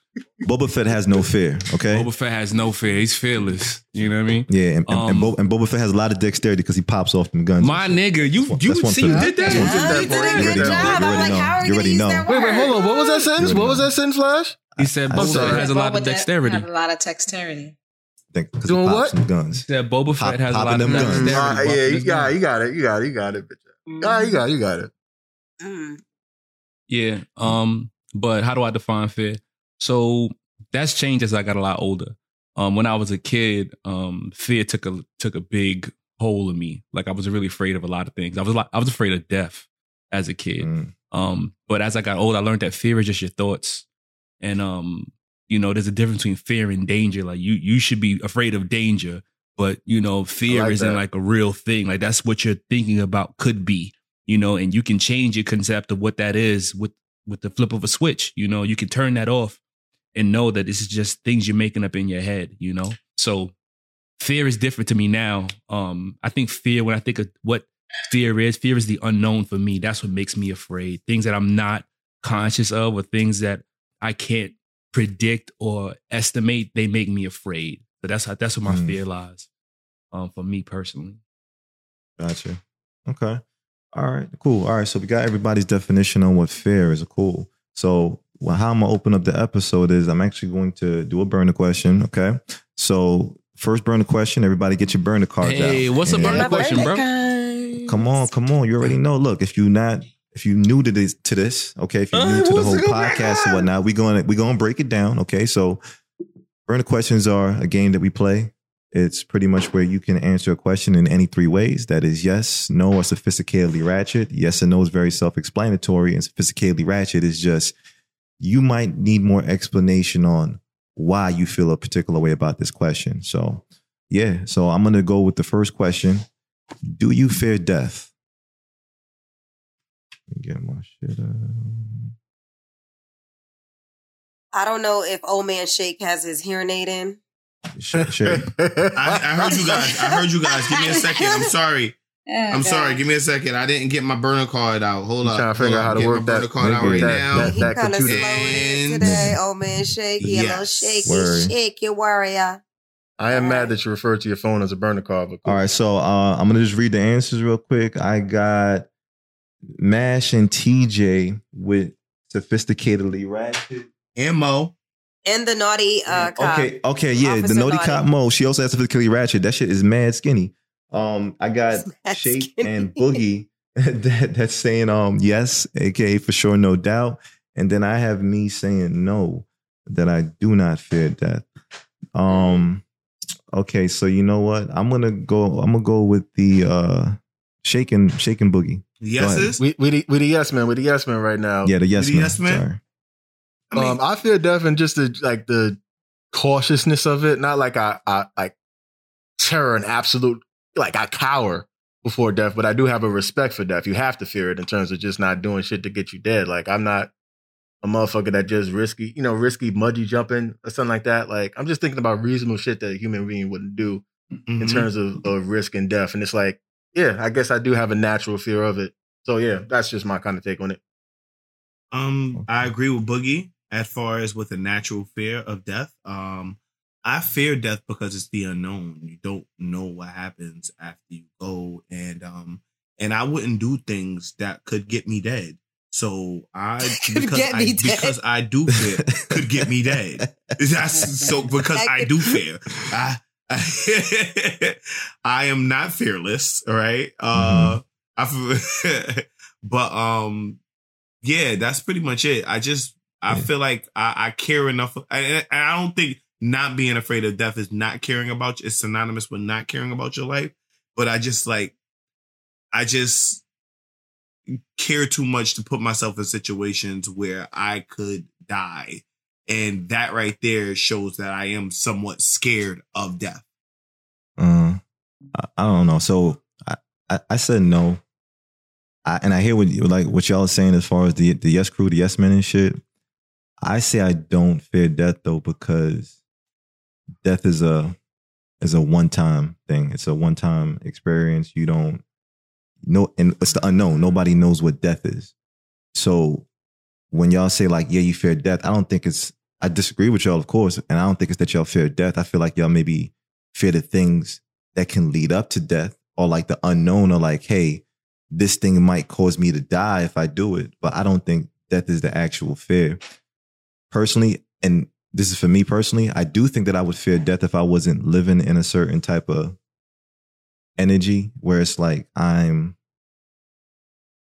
[0.47, 1.59] Boba Fett has no fear.
[1.75, 2.01] Okay.
[2.01, 2.95] Boba Fett has no fear.
[2.95, 3.83] He's fearless.
[3.93, 4.45] You know what I mean?
[4.49, 6.75] yeah, and, and, and, Um, Bo- and Boba Fett has a lot of dexterity because
[6.75, 7.65] he pops off them guns.
[7.65, 9.53] My nigga, you That's you that's see, you did that.
[9.53, 10.65] that's one for- Yeah, you did a You good already know.
[10.65, 10.71] job.
[10.71, 11.37] You I'm already like, know.
[11.37, 12.25] how are we You already know.
[12.27, 12.85] Wait, wait, hold on.
[12.85, 13.21] What was that word?
[13.21, 13.53] sentence?
[13.53, 14.57] What was that sentence, Flash?
[14.79, 16.55] He said I Boba Fett has a lot of dexterity.
[16.55, 17.76] Had a lot of dexterity.
[18.37, 19.09] Think- 'cause he Doing pops what?
[19.11, 19.65] some guns.
[19.65, 21.05] said Boba Pop- Fett has a lot of them guns.
[21.07, 21.33] dexterity.
[21.33, 24.01] Popping yeah, you got, you got it, you got it, you got it, bitch.
[24.05, 24.91] Ah, you got, it, you got it.
[25.61, 25.97] Mm.
[26.87, 27.19] Yeah.
[27.37, 29.35] Um, but how do I define fear?
[29.79, 30.29] So
[30.71, 32.15] that's changed as I got a lot older.
[32.55, 36.55] Um, when I was a kid, um, fear took a took a big hold of
[36.57, 36.83] me.
[36.93, 38.37] Like I was really afraid of a lot of things.
[38.37, 39.67] I was like I was afraid of death
[40.11, 40.65] as a kid.
[40.65, 40.93] Mm.
[41.11, 43.85] Um, but as I got older, I learned that fear is just your thoughts.
[44.41, 45.11] And um,
[45.49, 47.23] you know, there's a difference between fear and danger.
[47.23, 49.21] Like you you should be afraid of danger,
[49.57, 50.95] but you know, fear like isn't that.
[50.95, 51.87] like a real thing.
[51.87, 53.93] Like that's what you're thinking about could be,
[54.25, 56.91] you know, and you can change your concept of what that is with
[57.27, 58.33] with the flip of a switch.
[58.35, 59.59] You know, you can turn that off
[60.17, 62.91] and know that this is just things you're making up in your head, you know?
[63.17, 63.51] So
[64.19, 65.47] fear is different to me now.
[65.69, 67.65] Um, I think fear, when I think of what
[68.09, 69.77] fear is, fear is the unknown for me.
[69.79, 71.01] That's what makes me afraid.
[71.05, 71.85] Things that I'm not
[72.23, 73.61] conscious of or things that
[74.01, 74.53] I can't
[74.97, 77.83] predict or estimate, they make me afraid.
[78.01, 78.87] But that's how that's where my Mm.
[78.87, 79.47] fear lies.
[80.11, 81.17] Um, for me personally.
[82.19, 82.57] Gotcha.
[83.07, 83.39] Okay.
[83.93, 84.27] All right.
[84.39, 84.65] Cool.
[84.67, 84.87] All right.
[84.87, 87.03] So we got everybody's definition on what fear is.
[87.03, 87.47] Cool.
[87.75, 91.21] So well, how I'm gonna open up the episode is I'm actually going to do
[91.21, 92.03] a burner question.
[92.03, 92.39] Okay.
[92.75, 94.43] So first burner question.
[94.43, 95.95] Everybody get your burner card Hey, out.
[95.95, 96.95] what's a And- burner question, bro?
[97.89, 98.67] Come on, come on.
[98.67, 99.17] You already know.
[99.17, 100.03] Look, if you're not
[100.37, 103.43] if you're new to this to this, okay, if you're new to the whole podcast
[103.45, 105.17] and whatnot, we're going to we're going to break it down.
[105.17, 105.79] Okay, so
[106.67, 108.53] burner questions are a game that we play.
[108.91, 111.87] It's pretty much where you can answer a question in any three ways.
[111.87, 114.31] That is yes, no, or sophisticatedly ratchet.
[114.31, 117.73] Yes and no is very self-explanatory, and sophisticatedly ratchet is just
[118.39, 120.59] you might need more explanation on
[120.93, 123.23] why you feel a particular way about this question.
[123.23, 123.63] So
[124.11, 126.19] yeah, so I'm gonna go with the first question.
[126.95, 128.06] Do you fear death?
[130.29, 131.19] Let Get my shit.
[131.19, 131.25] out.
[134.53, 137.19] I don't know if old man Shake has his hearing aid in.
[137.79, 138.41] Shit, shit.
[138.59, 138.65] I,
[138.97, 139.99] I heard you guys.
[139.99, 140.67] I heard you guys.
[140.67, 141.27] Give me a second.
[141.27, 141.95] I'm sorry.
[142.29, 142.95] Oh, I'm sorry.
[142.95, 143.55] Give me a second.
[143.55, 145.03] I didn't get my burner card out.
[145.03, 145.37] Hold I'm up.
[145.37, 147.37] trying to figure out how to work that- burner card out right that- now.
[147.37, 148.19] that- He kind of computer.
[148.19, 149.35] slow And- today.
[149.39, 150.73] Old man Shake, he a little Yes.
[150.77, 151.51] shaky, Word.
[151.51, 152.39] shake your warrior.
[152.39, 152.59] Uh.
[153.19, 153.65] I am mad uh-huh.
[153.67, 155.31] that you referred to your phone as a burner card.
[155.45, 157.99] All right, so uh, I'm gonna just read the answers real quick.
[157.99, 158.87] I got
[159.61, 161.93] Mash and TJ with
[162.33, 163.87] sophisticatedly ratchet.
[164.15, 164.75] And Mo.
[165.25, 166.57] And the naughty uh, cop.
[166.59, 167.31] Okay, okay, yeah.
[167.31, 167.85] Officer the naughty Naughty.
[167.85, 168.29] cop Mo.
[168.29, 169.41] She also has sophisticatedly ratchet.
[169.43, 170.53] That shit is mad skinny.
[170.91, 171.83] Um, I got
[172.15, 172.69] Shake skinny.
[172.69, 177.19] and Boogie that, that's saying um yes, aka for sure, no doubt.
[177.55, 179.45] And then I have me saying no,
[179.87, 181.43] that I do not fear death.
[182.13, 182.83] Um
[183.53, 184.69] okay, so you know what?
[184.71, 187.11] I'm gonna go I'm gonna go with the uh
[187.63, 188.81] shaking shaking boogie.
[188.99, 189.59] Yeses.
[189.59, 190.67] We we the, we the yes man.
[190.67, 191.65] We the yes man right now.
[191.67, 192.21] Yeah, the yes the man.
[192.21, 192.59] yes man?
[192.59, 192.81] Sorry.
[193.71, 195.77] I mean, um, I fear death and just the like the
[196.33, 197.39] cautiousness of it.
[197.39, 198.57] Not like I, I like
[199.39, 200.41] terror and absolute
[200.75, 201.67] like I cower
[202.03, 203.85] before death, but I do have a respect for death.
[203.85, 206.19] You have to fear it in terms of just not doing shit to get you
[206.19, 206.47] dead.
[206.47, 207.11] Like I'm not
[207.83, 211.29] a motherfucker that just risky, you know, risky muddy jumping or something like that.
[211.29, 214.71] Like I'm just thinking about reasonable shit that a human being wouldn't do in mhm.
[214.71, 216.13] terms of, of risk and death.
[216.13, 216.59] And it's like,
[216.97, 218.93] yeah, I guess I do have a natural fear of it.
[219.23, 220.81] So yeah, that's just my kind of take on it.
[221.91, 225.93] Um, I agree with Boogie as far as with a natural fear of death.
[226.03, 226.57] Um,
[227.03, 229.01] I fear death because it's the unknown.
[229.03, 232.61] You don't know what happens after you go, and um,
[232.99, 235.59] and I wouldn't do things that could get me dead.
[235.91, 236.79] So I
[237.13, 237.77] because get I dead.
[237.83, 238.97] because I do fear
[239.29, 240.35] could get me dead.
[240.59, 242.57] That's so because I do fear.
[242.91, 243.17] I,
[243.49, 244.75] I,
[245.23, 246.63] I am not fearless.
[246.67, 247.11] Right.
[247.19, 247.81] Uh,
[248.17, 249.23] I,
[249.63, 250.59] but um,
[251.21, 252.45] yeah, that's pretty much it.
[252.47, 253.41] I just I Yeah.
[253.41, 257.37] feel like I, I care enough, and and I don't think not being afraid of
[257.37, 258.67] death is not caring about you.
[258.67, 260.51] It's synonymous with not caring about your life.
[260.95, 261.75] But I just like,
[262.73, 263.43] I just
[264.77, 269.01] care too much to put myself in situations where I could die.
[269.47, 273.43] And that right there shows that I am somewhat scared of death.
[274.37, 274.75] Uh,
[275.35, 275.99] I, I don't know.
[275.99, 276.75] So I,
[277.09, 277.99] I, I said no.
[279.05, 281.49] I, and I hear what like what y'all are saying as far as the the
[281.49, 282.75] yes crew, the yes men and shit.
[283.63, 286.21] I say I don't fear death though because
[287.23, 287.95] death is a
[288.61, 289.91] is a one time thing.
[289.93, 291.53] It's a one time experience.
[291.55, 292.03] You don't
[292.83, 294.01] know, and it's the unknown.
[294.01, 295.33] Nobody knows what death is.
[295.95, 296.45] So
[297.09, 299.31] when y'all say like, yeah, you fear death, I don't think it's.
[299.61, 302.17] I disagree with y'all, of course, and I don't think it's that y'all fear death.
[302.17, 303.13] I feel like y'all maybe
[303.53, 304.41] fear the things
[304.75, 307.83] that can lead up to death, or like the unknown, or like, hey,
[308.29, 310.73] this thing might cause me to die if I do it.
[310.81, 312.99] But I don't think death is the actual fear.
[313.91, 317.43] Personally, and this is for me personally, I do think that I would fear death
[317.43, 319.57] if I wasn't living in a certain type of
[320.77, 322.76] energy where it's like I'm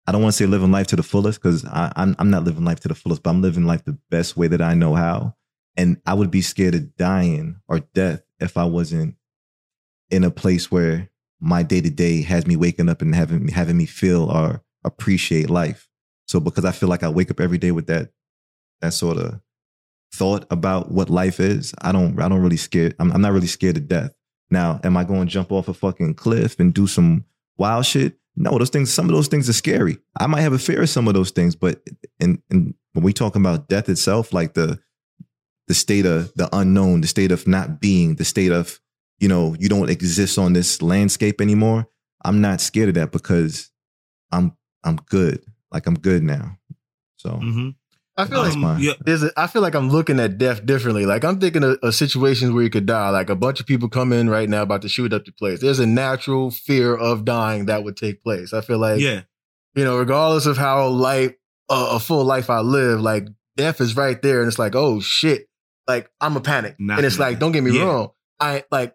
[0.07, 2.65] I don't want to say living life to the fullest because I'm I'm not living
[2.65, 5.35] life to the fullest, but I'm living life the best way that I know how.
[5.77, 9.17] And I would be scared of dying or death if I wasn't
[10.11, 13.77] in a place where my day to day has me waking up and having having
[13.77, 15.89] me feel or appreciate life.
[16.27, 18.11] So because I feel like I wake up every day with that
[18.81, 19.41] that sort of
[20.13, 22.95] thought about what life is, I don't I don't really scared.
[22.99, 24.13] I'm, I'm not really scared of death.
[24.51, 27.25] Now, am I going to jump off a fucking cliff and do some
[27.57, 28.19] wild shit?
[28.37, 29.99] No, those things, some of those things are scary.
[30.19, 31.81] I might have a fear of some of those things, but
[32.19, 34.81] in, in when we talk about death itself, like the
[35.67, 38.81] the state of the unknown, the state of not being, the state of,
[39.19, 41.87] you know, you don't exist on this landscape anymore.
[42.23, 43.71] I'm not scared of that because
[44.31, 45.43] I'm I'm good.
[45.73, 46.59] Like I'm good now.
[47.17, 47.69] So Mm-hmm.
[48.17, 51.05] I feel That's like yeah, there's a, I feel like I'm looking at death differently.
[51.05, 53.11] Like I'm thinking of, of situations where you could die.
[53.11, 55.61] Like a bunch of people come in right now about to shoot up the place.
[55.61, 58.53] There's a natural fear of dying that would take place.
[58.53, 59.23] I feel like, yeah,
[59.75, 61.33] you know, regardless of how life,
[61.69, 64.41] uh, a full life I live, like death is right there.
[64.41, 65.49] And it's like, oh shit.
[65.89, 66.77] Like I'm a panic.
[66.79, 67.85] Not and it's like, don't get me Yeah.
[67.85, 68.11] wrong.
[68.39, 68.95] I like,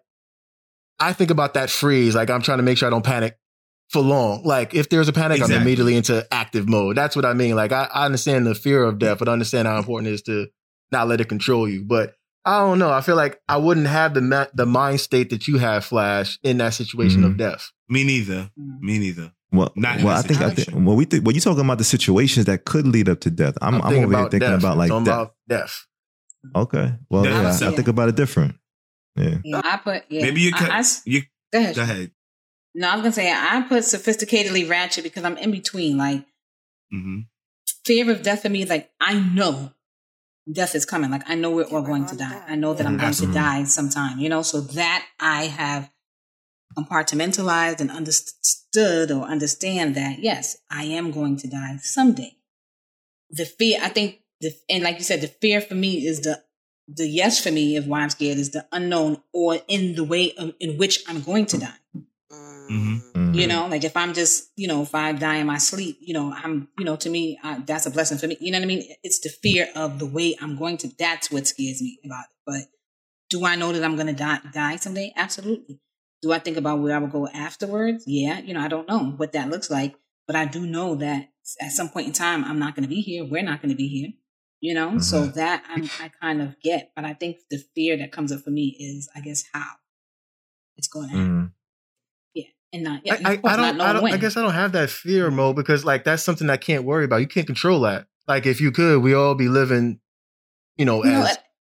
[0.98, 2.14] I think about that freeze.
[2.14, 3.38] Like I'm trying to make sure I don't panic
[3.90, 4.42] for long.
[4.44, 5.56] Like if there's a panic, Exactly.
[5.56, 6.96] I'm immediately into active mode.
[6.96, 7.54] That's what I mean.
[7.56, 10.22] Like I, I understand the fear of death, but I understand how important it is
[10.22, 10.46] to
[10.92, 11.84] not let it control you.
[11.84, 12.90] But I don't know.
[12.90, 16.38] I feel like I wouldn't have the ma- the mind state that you have, Flash,
[16.42, 17.38] in that situation of Mhm.
[17.38, 17.70] death.
[17.88, 18.50] me neither.
[18.58, 18.80] Mm.
[18.80, 19.32] Me neither.
[19.52, 21.84] well, Not well, I think I think well, we think when you're talking about the
[21.84, 24.60] situations that could lead up to death, I'm, I'm, over here thinking death.
[24.60, 25.02] about like death.
[25.02, 25.86] about death.
[26.56, 28.54] Okay, well, Death yeah, I, I think about it different.
[29.16, 30.22] Yeah, Yeah, I put yeah.
[30.22, 30.86] Maybe you I- could.
[31.04, 31.22] You
[31.52, 31.74] go ahead.
[31.76, 32.10] go ahead.
[32.74, 35.96] No, I was gonna say I put sophisticatedly ratchet because I'm in between.
[35.96, 36.24] Like
[36.90, 37.20] hmm
[37.84, 39.72] fear of death for me is like I know
[40.50, 41.10] death is coming.
[41.10, 42.30] Like I know we're all going gonna die.
[42.30, 42.44] die.
[42.48, 44.18] I know that I'm going to die sometime.
[44.18, 45.90] You know, so that I have
[46.76, 52.36] compartmentalized and understood or understand that yes, I am going to die someday.
[53.30, 56.42] The fear, I think, the and like you said, the fear for me is the
[56.88, 60.32] the yes for me of why I'm scared is the unknown or in the way
[60.32, 61.74] of, in which I'm going to die.
[62.32, 63.00] Mm.
[63.12, 63.34] Mhm.
[63.34, 66.14] You know, like if I'm just, you know, if I die in my sleep, you
[66.14, 68.36] know, I'm, you know, to me, I, that's a blessing for me.
[68.40, 68.84] You know what I mean?
[69.02, 70.88] It's the fear of the way I'm going to.
[70.98, 72.36] That's what scares me about it.
[72.46, 72.62] But
[73.30, 75.12] do I know that I'm going to die, die someday?
[75.16, 75.80] Absolutely.
[76.22, 78.04] Do I think about where I will go afterwards?
[78.06, 78.38] Yeah.
[78.40, 79.94] You know, I don't know what that looks like,
[80.26, 83.00] but I do know that at some point in time, I'm not going to be
[83.00, 83.24] here.
[83.24, 84.10] We're not going to be here.
[84.60, 88.12] You know, so that I'm, I kind of get, but I think the fear that
[88.12, 89.64] comes up for me is, I guess, how
[90.76, 91.30] it's going to happen.
[91.38, 91.52] Mhm.
[92.72, 93.76] Yeah, and not yeah, I, of I, I don't.
[93.78, 94.02] knowing I don't.
[94.02, 94.12] when.
[94.12, 97.04] I guess I don't have that fear Mo, because like that's something I can't worry
[97.04, 97.18] about.
[97.18, 98.06] You can't control that.
[98.28, 100.00] Like if you could, we all be living,
[100.76, 101.26] you know, You know,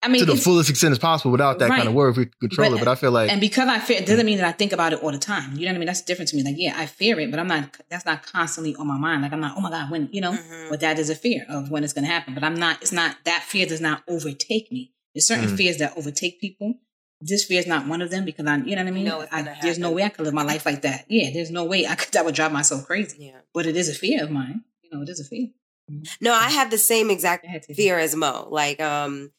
[0.03, 2.25] I mean, to the fullest extent as possible without that kind of worry if we
[2.25, 2.79] could control But- it.
[2.79, 4.91] But I feel like and because I fear, it doesn't mean that I think about
[4.93, 5.53] it all the time.
[5.53, 5.85] You know what I mean?
[5.87, 6.43] That's different to me.
[6.43, 7.77] Like, yeah, I fear it, but I'm not.
[7.89, 9.21] That's not constantly on my mind.
[9.21, 9.55] Like, I'm not.
[9.57, 10.69] Oh my god, when you know, Mhm.
[10.69, 12.33] but that is a fear of when it's going to happen.
[12.33, 12.81] But I'm not.
[12.81, 14.91] It's not that fear does not overtake me.
[15.15, 15.57] There's certain Mm.
[15.57, 16.75] fears that overtake people.
[17.25, 19.07] This fear is not one of them because I, you know what I mean.
[19.07, 21.05] it's I, there's no way I could live my life like that.
[21.07, 22.11] Yeah, there's no way I could.
[22.13, 23.17] That would drive myself crazy.
[23.27, 23.39] Yeah.
[23.53, 24.63] But it is a fear of mine.
[24.81, 25.47] You know, it is a fear.
[26.19, 27.75] No, I have the same exact Go ahead, Tiffany.
[27.75, 28.47] fear as Mo.
[28.49, 29.31] Like, um,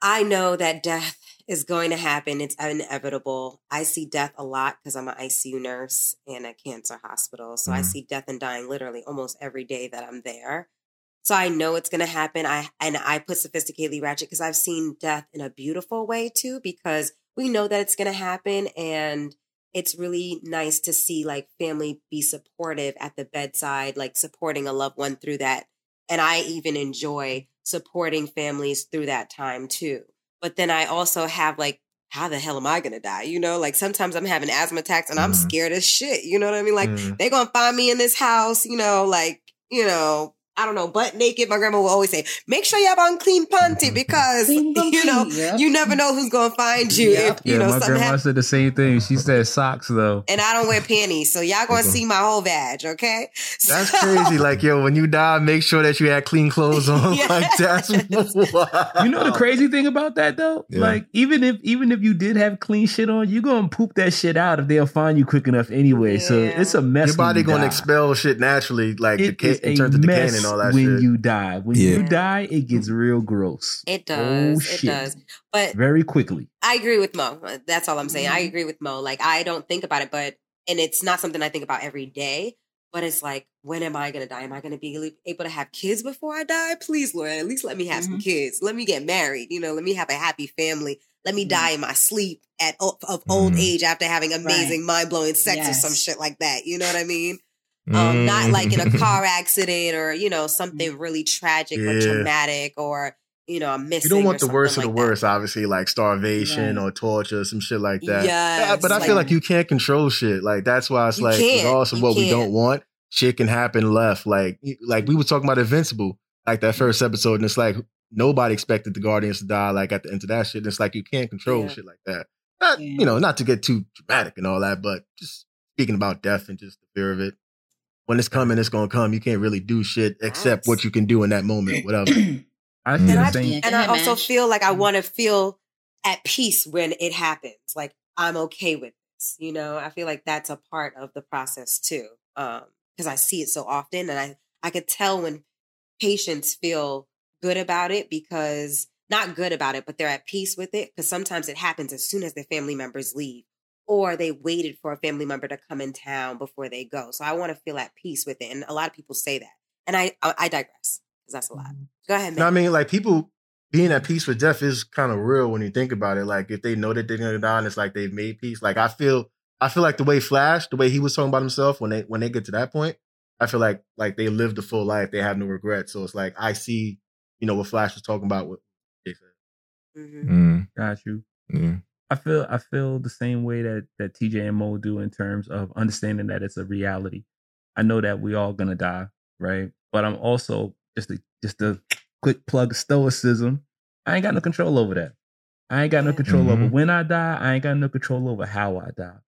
[0.00, 2.40] I know that death is going to happen.
[2.40, 3.60] It's inevitable.
[3.70, 7.56] I see death a lot because I'm an ICU nurse in a cancer hospital.
[7.56, 7.84] So I Mhm.
[7.84, 10.68] see death and dying literally almost every day that I'm there.
[11.28, 12.46] So I know it's going to happen.
[12.46, 16.58] I and I put sophisticatedly ratchet because I've seen death in a beautiful way too.
[16.62, 19.36] Because we know that it's going to happen, and
[19.74, 24.72] it's really nice to see like family be supportive at the bedside, like supporting a
[24.72, 25.66] loved one through that.
[26.08, 30.04] And I even enjoy supporting families through that time too.
[30.40, 33.24] But then I also have like, how the hell am I gonna die?
[33.24, 35.36] You know, like sometimes I'm having asthma attacks and I'm Mhm.
[35.46, 36.24] scared as shit.
[36.24, 36.74] You know what I mean?
[36.74, 37.18] Like Mm.
[37.18, 40.88] they're gonna find me in this house, you know, like, you know, I don't know,
[40.88, 41.48] butt naked.
[41.48, 43.94] My grandma will always say, make sure you have on clean panty mm-hmm.
[43.94, 45.58] because Clean you know, panty, yep.
[45.60, 47.38] you never know who's gonna find you Yep.
[47.38, 48.22] if you yeah, know my grandma happens.
[48.24, 49.00] said the same thing.
[49.00, 50.24] She said socks though.
[50.28, 53.28] And I don't wear panties, so y'all gonna see my whole badge, okay?
[53.68, 54.38] That's So- crazy.
[54.38, 57.14] Like, yo, when you die, make sure that you had clean clothes on.
[57.14, 57.28] Yes.
[57.38, 59.04] Like, that's wild.
[59.04, 60.64] You know the crazy thing about that though?
[60.68, 60.80] Yeah.
[60.80, 64.12] Like even if even if you did have clean shit on, you're gonna poop that
[64.12, 66.18] shit out if they'll find you quick enough anyway.
[66.18, 67.08] So it's a mess.
[67.08, 67.66] Your body when you gonna die.
[67.66, 70.46] expel shit naturally, like It the is ca- in a terms of decaying mess and
[70.48, 71.02] all that when shit.
[71.02, 71.58] you die.
[71.58, 71.90] When Yeah.
[71.90, 73.82] you die, it gets real gross.
[73.86, 74.16] It Oh,
[74.54, 74.58] does.
[74.74, 74.90] it shit.
[74.90, 75.16] does.
[75.52, 76.48] But Very quickly.
[76.62, 77.40] I agree with Mo.
[77.66, 78.26] That's all I'm saying.
[78.26, 78.34] Mm-hmm.
[78.36, 79.00] I agree with Mo.
[79.00, 80.36] Like I don't think about it, but
[80.68, 82.56] and it's not something I think about every day.
[82.90, 84.42] But it's like, when am I gonna die?
[84.42, 86.74] Am I gonna be able to have kids before I die?
[86.80, 88.12] Please, Lord, at least let me have Mm-hmm.
[88.12, 88.60] some kids.
[88.62, 89.48] Let me get married.
[89.50, 90.98] You know, let me have a happy family.
[91.24, 91.48] Let me Mhm.
[91.50, 93.60] die in my sleep at of old Mhm.
[93.60, 96.64] age after having amazing, mind blowing sex or some shit like that.
[96.66, 97.38] You know what I mean?
[97.94, 102.74] Um, not like in a car accident or you know something really tragic or traumatic
[102.76, 104.10] or you know I'm missing.
[104.10, 105.02] You don't want the worst of the like that.
[105.02, 106.82] worst, obviously, like starvation Right.
[106.84, 108.24] or torture, some shit like that.
[108.24, 110.42] Yeah, but I feel like- like you can't control shit.
[110.42, 112.40] Like that's why it's like regardless of what we can't.
[112.42, 114.26] don't want, shit can happen left.
[114.26, 117.76] Like like we were talking about Invincible, like that first episode, and it's like
[118.10, 120.60] nobody expected the Guardians to die like at the end of that shit.
[120.60, 121.68] And it's like you can't control Yeah.
[121.68, 122.26] shit like that.
[122.60, 122.96] Not, Yeah.
[123.00, 126.48] You know, not to get too dramatic and all that, but just speaking about death
[126.48, 127.34] and just the fear of it.
[128.08, 129.12] When it's coming, it's gonna come.
[129.12, 131.84] You can't really do shit except what you can do in that moment.
[131.84, 132.10] Whatever.
[132.86, 133.30] I feel And I,
[133.64, 135.58] and I also feel like I want to feel
[136.06, 137.58] at peace when it happens.
[137.76, 139.36] Like I'm okay with this.
[139.38, 142.06] You know, I feel like that's a part of the process too.
[142.34, 142.62] Um,
[142.96, 145.44] because I see it so often and I, I could tell when
[146.00, 147.08] patients feel
[147.42, 150.90] good about it because not good about it, but they're at peace with it.
[150.96, 153.44] Because sometimes it happens as soon as their family members leave.
[153.88, 157.10] Or they waited for a family member to come in town before they go.
[157.10, 158.52] So I want to feel at peace with it.
[158.52, 159.48] And a lot of people say that.
[159.86, 161.74] And I I, I digress because that's a lot.
[162.06, 163.32] Go ahead, No, I mean, like people
[163.70, 166.26] being at peace with death is kind of real when you think about it.
[166.26, 168.62] Like if they know that they're gonna die, and it's like they've made peace.
[168.62, 171.42] Like I feel, I feel like the way Flash, the way he was talking about
[171.42, 172.96] himself when they when they get to that point,
[173.40, 175.10] I feel like like they lived a full life.
[175.10, 175.92] They have no regrets.
[175.92, 176.98] So it's like I see,
[177.40, 178.48] you know, what Flash was talking about.
[178.48, 178.60] With
[179.96, 180.28] Mhm.
[180.28, 181.24] Mm, Got you.
[181.48, 181.76] yeah.
[182.10, 185.48] I feel I feel the same way that that TJ and Mo do in terms
[185.48, 187.24] of understanding that it's a reality.
[187.76, 189.06] I know that we all gonna die,
[189.38, 189.70] right?
[189.92, 191.80] But I'm also just a just a
[192.22, 193.62] quick plug of stoicism.
[194.06, 195.12] I ain't got no control over that.
[195.70, 196.70] I ain't got no control over Mhm.
[196.70, 197.36] when I die.
[197.38, 199.18] I ain't got no control over how I die.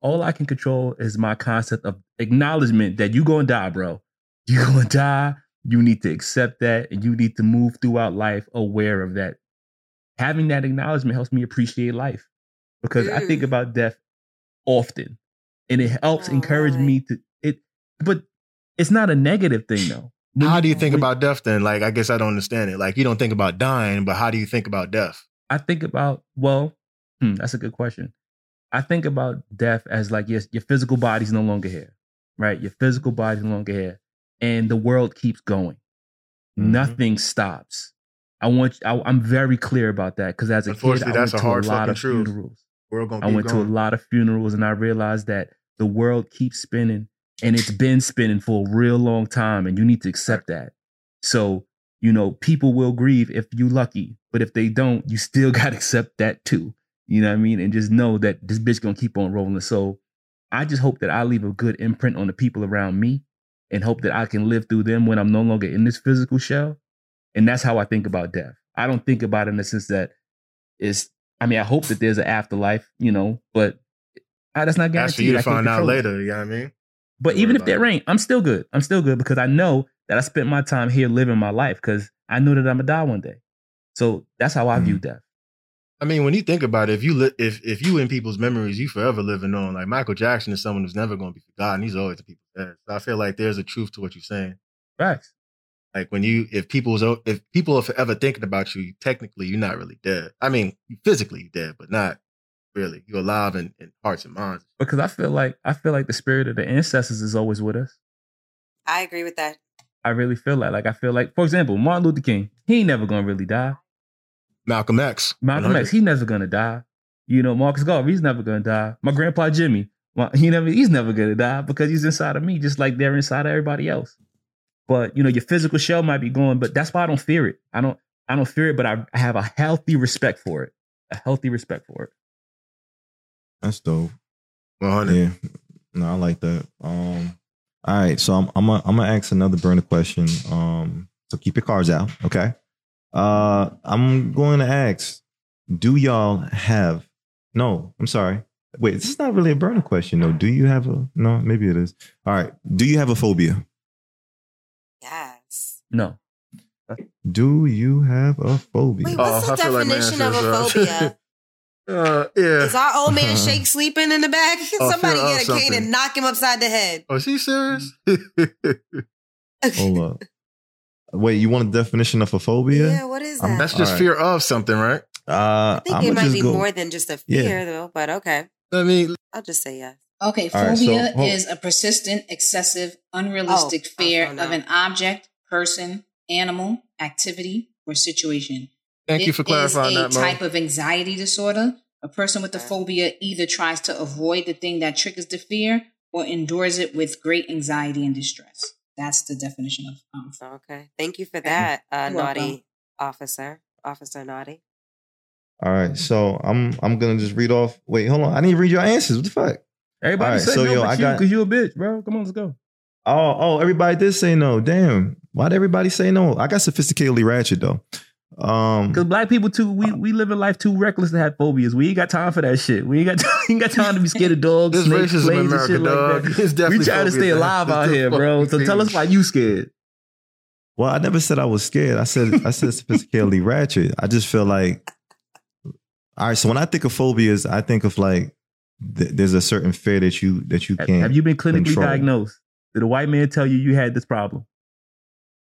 [0.00, 4.00] All I can control is my concept of acknowledgement that you gonna die, bro.
[4.46, 5.34] You gonna die.
[5.64, 9.38] You need to accept that, and you need to move throughout life aware of that
[10.18, 12.26] having that acknowledgement helps me appreciate life
[12.82, 13.44] because I think Mm.
[13.44, 13.96] about death
[14.66, 15.18] often
[15.68, 16.86] and it helps Oh, encourage really?
[16.86, 17.60] me to it
[18.00, 18.22] but
[18.76, 21.62] it's not a negative thing though When how do you think when- about death then?
[21.62, 22.78] Like I guess I don't understand it.
[22.78, 25.26] Like you don't think about dying, but how do you think about death?
[25.50, 26.74] I think about well
[27.20, 28.12] hmm, that's a good question
[28.70, 31.94] I think about death as like yes your physical body's no longer here
[32.36, 34.00] right your physical body's no longer here
[34.40, 35.76] and the world keeps going
[36.58, 36.68] Mm-hmm.
[36.68, 36.72] Mhm.
[36.72, 37.92] nothing stops
[38.40, 41.34] I want I, I'm very clear about that because as a kid I Unfortunately, went
[41.34, 42.26] a to hard a lot of truth.
[42.26, 46.30] funerals gonna I went to a lot of funerals and I realized that the world
[46.30, 47.08] keeps spinning
[47.42, 50.72] and it's been spinning for a real long time and you need to accept that.
[51.22, 51.66] So,
[52.00, 55.70] you know, people will grieve if you lucky, but if they don't, you still got
[55.70, 56.74] to accept that too.
[57.06, 57.60] You know what I mean?
[57.60, 59.60] And just know that this bitch going to keep on rolling.
[59.60, 59.98] So,
[60.50, 63.22] I just hope that I leave a good imprint on the people around me
[63.70, 66.38] and hope that I can live through them when I'm no longer in this physical
[66.38, 66.78] shell.
[67.34, 68.54] And that's how I think about death.
[68.76, 70.12] I don't think about it in the sense that
[70.78, 71.08] it's
[71.40, 73.78] I mean, I hope that there's an afterlife, you know, but
[74.56, 75.26] uh, that's not That's for guaranteed.
[75.26, 75.86] you to I find out it.
[75.86, 76.20] later.
[76.20, 76.72] You know what I mean?
[77.20, 78.66] But Don't even if there ain't, I'm still good.
[78.72, 81.76] I'm still good because I know that I spent my time here living my life
[81.76, 83.36] because I know that I'm gonna die one day.
[83.94, 84.84] So that's how I Mm.
[84.84, 85.20] view death.
[86.00, 88.38] I mean, when you think about it, if you li- if if you in people's
[88.38, 89.74] memories, you forever living on.
[89.74, 91.82] Like Michael Jackson is someone who's never going to be forgotten.
[91.82, 92.78] He's always in people's heads.
[92.88, 94.54] So I feel like there's a truth to what you're saying.
[94.96, 95.32] Facts.
[95.94, 99.78] Like when you, if people's, if people are forever thinking about you, technically you're not
[99.78, 100.32] really dead.
[100.40, 102.18] I mean, physically you're dead, but not
[102.74, 103.02] really.
[103.06, 104.64] You're alive in, in hearts and minds.
[104.78, 107.76] Because I feel like I feel like the spirit of the ancestors is always with
[107.76, 107.98] us.
[108.86, 109.58] I agree with that.
[110.04, 110.72] I really feel like.
[110.72, 113.74] Like I feel like, for example, Martin Luther King, he ain't never gonna really die.
[114.66, 115.34] Malcolm X.
[115.40, 115.80] Malcolm 100.
[115.80, 116.82] X, he never gonna die.
[117.26, 118.94] You know, Marcus Garvey, he's never gonna die.
[119.02, 122.58] My grandpa Jimmy, well, he never, he's never gonna die because he's inside of me,
[122.58, 124.16] just like they're inside of everybody else.
[124.88, 127.46] But you know, your physical shell might be going, but that's why I don't fear
[127.46, 127.60] it.
[127.72, 127.98] I don't,
[128.28, 130.72] I don't fear it, but I have a healthy respect for it.
[131.12, 132.10] A healthy respect for it.
[133.62, 134.10] That's dope.
[134.80, 135.14] 100.
[135.14, 135.30] Yeah.
[135.94, 136.66] No, I like that.
[136.82, 137.38] Um,
[137.84, 140.26] all right, so I'm I'm gonna I'm gonna ask another burner question.
[140.50, 142.54] Um, so keep your cards out, okay?
[143.12, 145.22] Uh, I'm going to ask,
[145.78, 147.08] do y'all have?
[147.54, 148.42] No, I'm sorry.
[148.78, 150.32] Wait, this is not really a burner question though.
[150.32, 151.08] Do you have a?
[151.14, 151.94] No, maybe it is.
[152.26, 152.52] All right.
[152.76, 153.64] Do you have a phobia?
[155.02, 155.82] Yes.
[155.90, 156.18] No.
[157.30, 159.04] Do you have a phobia?
[159.06, 161.18] Wait, what's the I feel like definition of a is, uh, phobia?
[161.88, 162.64] Uh, yeah.
[162.64, 164.58] Is our old man Shake sleeping in the back?
[164.78, 167.06] Oh, Somebody get a cane and knock him upside the head.
[167.08, 167.90] Oh, is he serious?
[169.76, 170.22] Hold up.
[171.14, 172.88] Wait, you want a definition of a phobia?
[172.88, 173.58] Yeah, what is I'm- that?
[173.58, 173.98] That's just All right.
[173.98, 175.00] fear of something, right?
[175.26, 177.42] Uh, I think I'ma it might be go- more than just a Yeah.
[177.42, 177.90] fear, though.
[177.92, 179.96] But okay, I mean, I'll just say yes.
[180.20, 184.44] Okay, All right, so, phobia hold- is a persistent, excessive, unrealistic Oh, fear oh, no.
[184.44, 188.68] of an object, person, animal, activity, or situation.
[189.06, 190.26] thank you for clarifying It that, is a Mo.
[190.26, 191.76] type of anxiety disorder.
[192.02, 192.68] A person with the Okay.
[192.68, 197.20] phobia either tries to avoid the thing that triggers the fear or endures it with
[197.22, 198.74] great anxiety and distress.
[198.96, 202.62] That's the definition of um, Okay, thank you for that, uh, naughty welcome.
[202.98, 204.62] officer, officer naughty.
[205.62, 207.80] All right, so I'm I'm gonna just read off.
[207.86, 208.32] Wait, hold on.
[208.36, 209.16] I need to read your answers.
[209.16, 209.56] What the fuck?
[210.02, 211.74] Everybody All right, say so, no, yo, but I you, got- because you a bitch,
[211.74, 212.02] bro.
[212.02, 212.54] Come on, let's go.
[213.06, 214.60] Oh, oh, everybody did say no.
[214.60, 215.16] Damn.
[215.32, 216.36] Why'd everybody say no?
[216.36, 217.80] I got sophisticatedly ratchet though.
[218.36, 221.74] Um, Because black people too, we we live in life too reckless to have phobias.
[221.74, 222.86] We ain't got time for that shit.
[222.86, 225.16] We ain't got time, ain't got time to be scared of dogs, There's snakes, racism
[225.16, 226.24] in flames, and America, shit dog.
[226.24, 226.48] like that.
[226.56, 228.44] Definitely we trying to stay alive out here, bro.
[228.44, 229.70] So fucking tell us why you scared.
[230.76, 231.98] well, I never said I was scared.
[231.98, 233.94] I said I said sophisticatedly ratchet.
[233.98, 234.88] I just feel like,
[236.16, 236.36] all right.
[236.38, 238.34] So when I think of phobias, I think of like
[238.96, 241.02] th- there's a certain fear that you that you can't.
[241.02, 241.86] Have you been clinically control.
[241.86, 242.38] diagnosed?
[242.74, 244.46] Did a white man tell you you had this problem?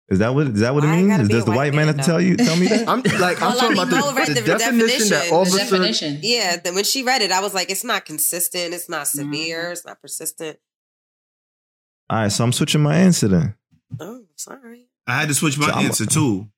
[0.08, 1.08] Is that what is that what it it means?
[1.10, 2.88] gotta Does the white white man man, have tell you tell me that?
[2.88, 3.90] I'm like I'm Well, talking I about
[4.28, 5.10] the, the, the definition, definition.
[5.10, 6.20] that The definition.
[6.22, 8.74] Yeah, then when she read it, I was like, it's not consistent.
[8.76, 9.18] It's not Mm-hmm.
[9.34, 9.72] severe.
[9.72, 10.58] It's not persistent.
[12.10, 13.56] All right, so I'm switching my answer then.
[14.00, 14.88] Oh, sorry.
[15.08, 16.50] I had to switch my So I'm- answer too,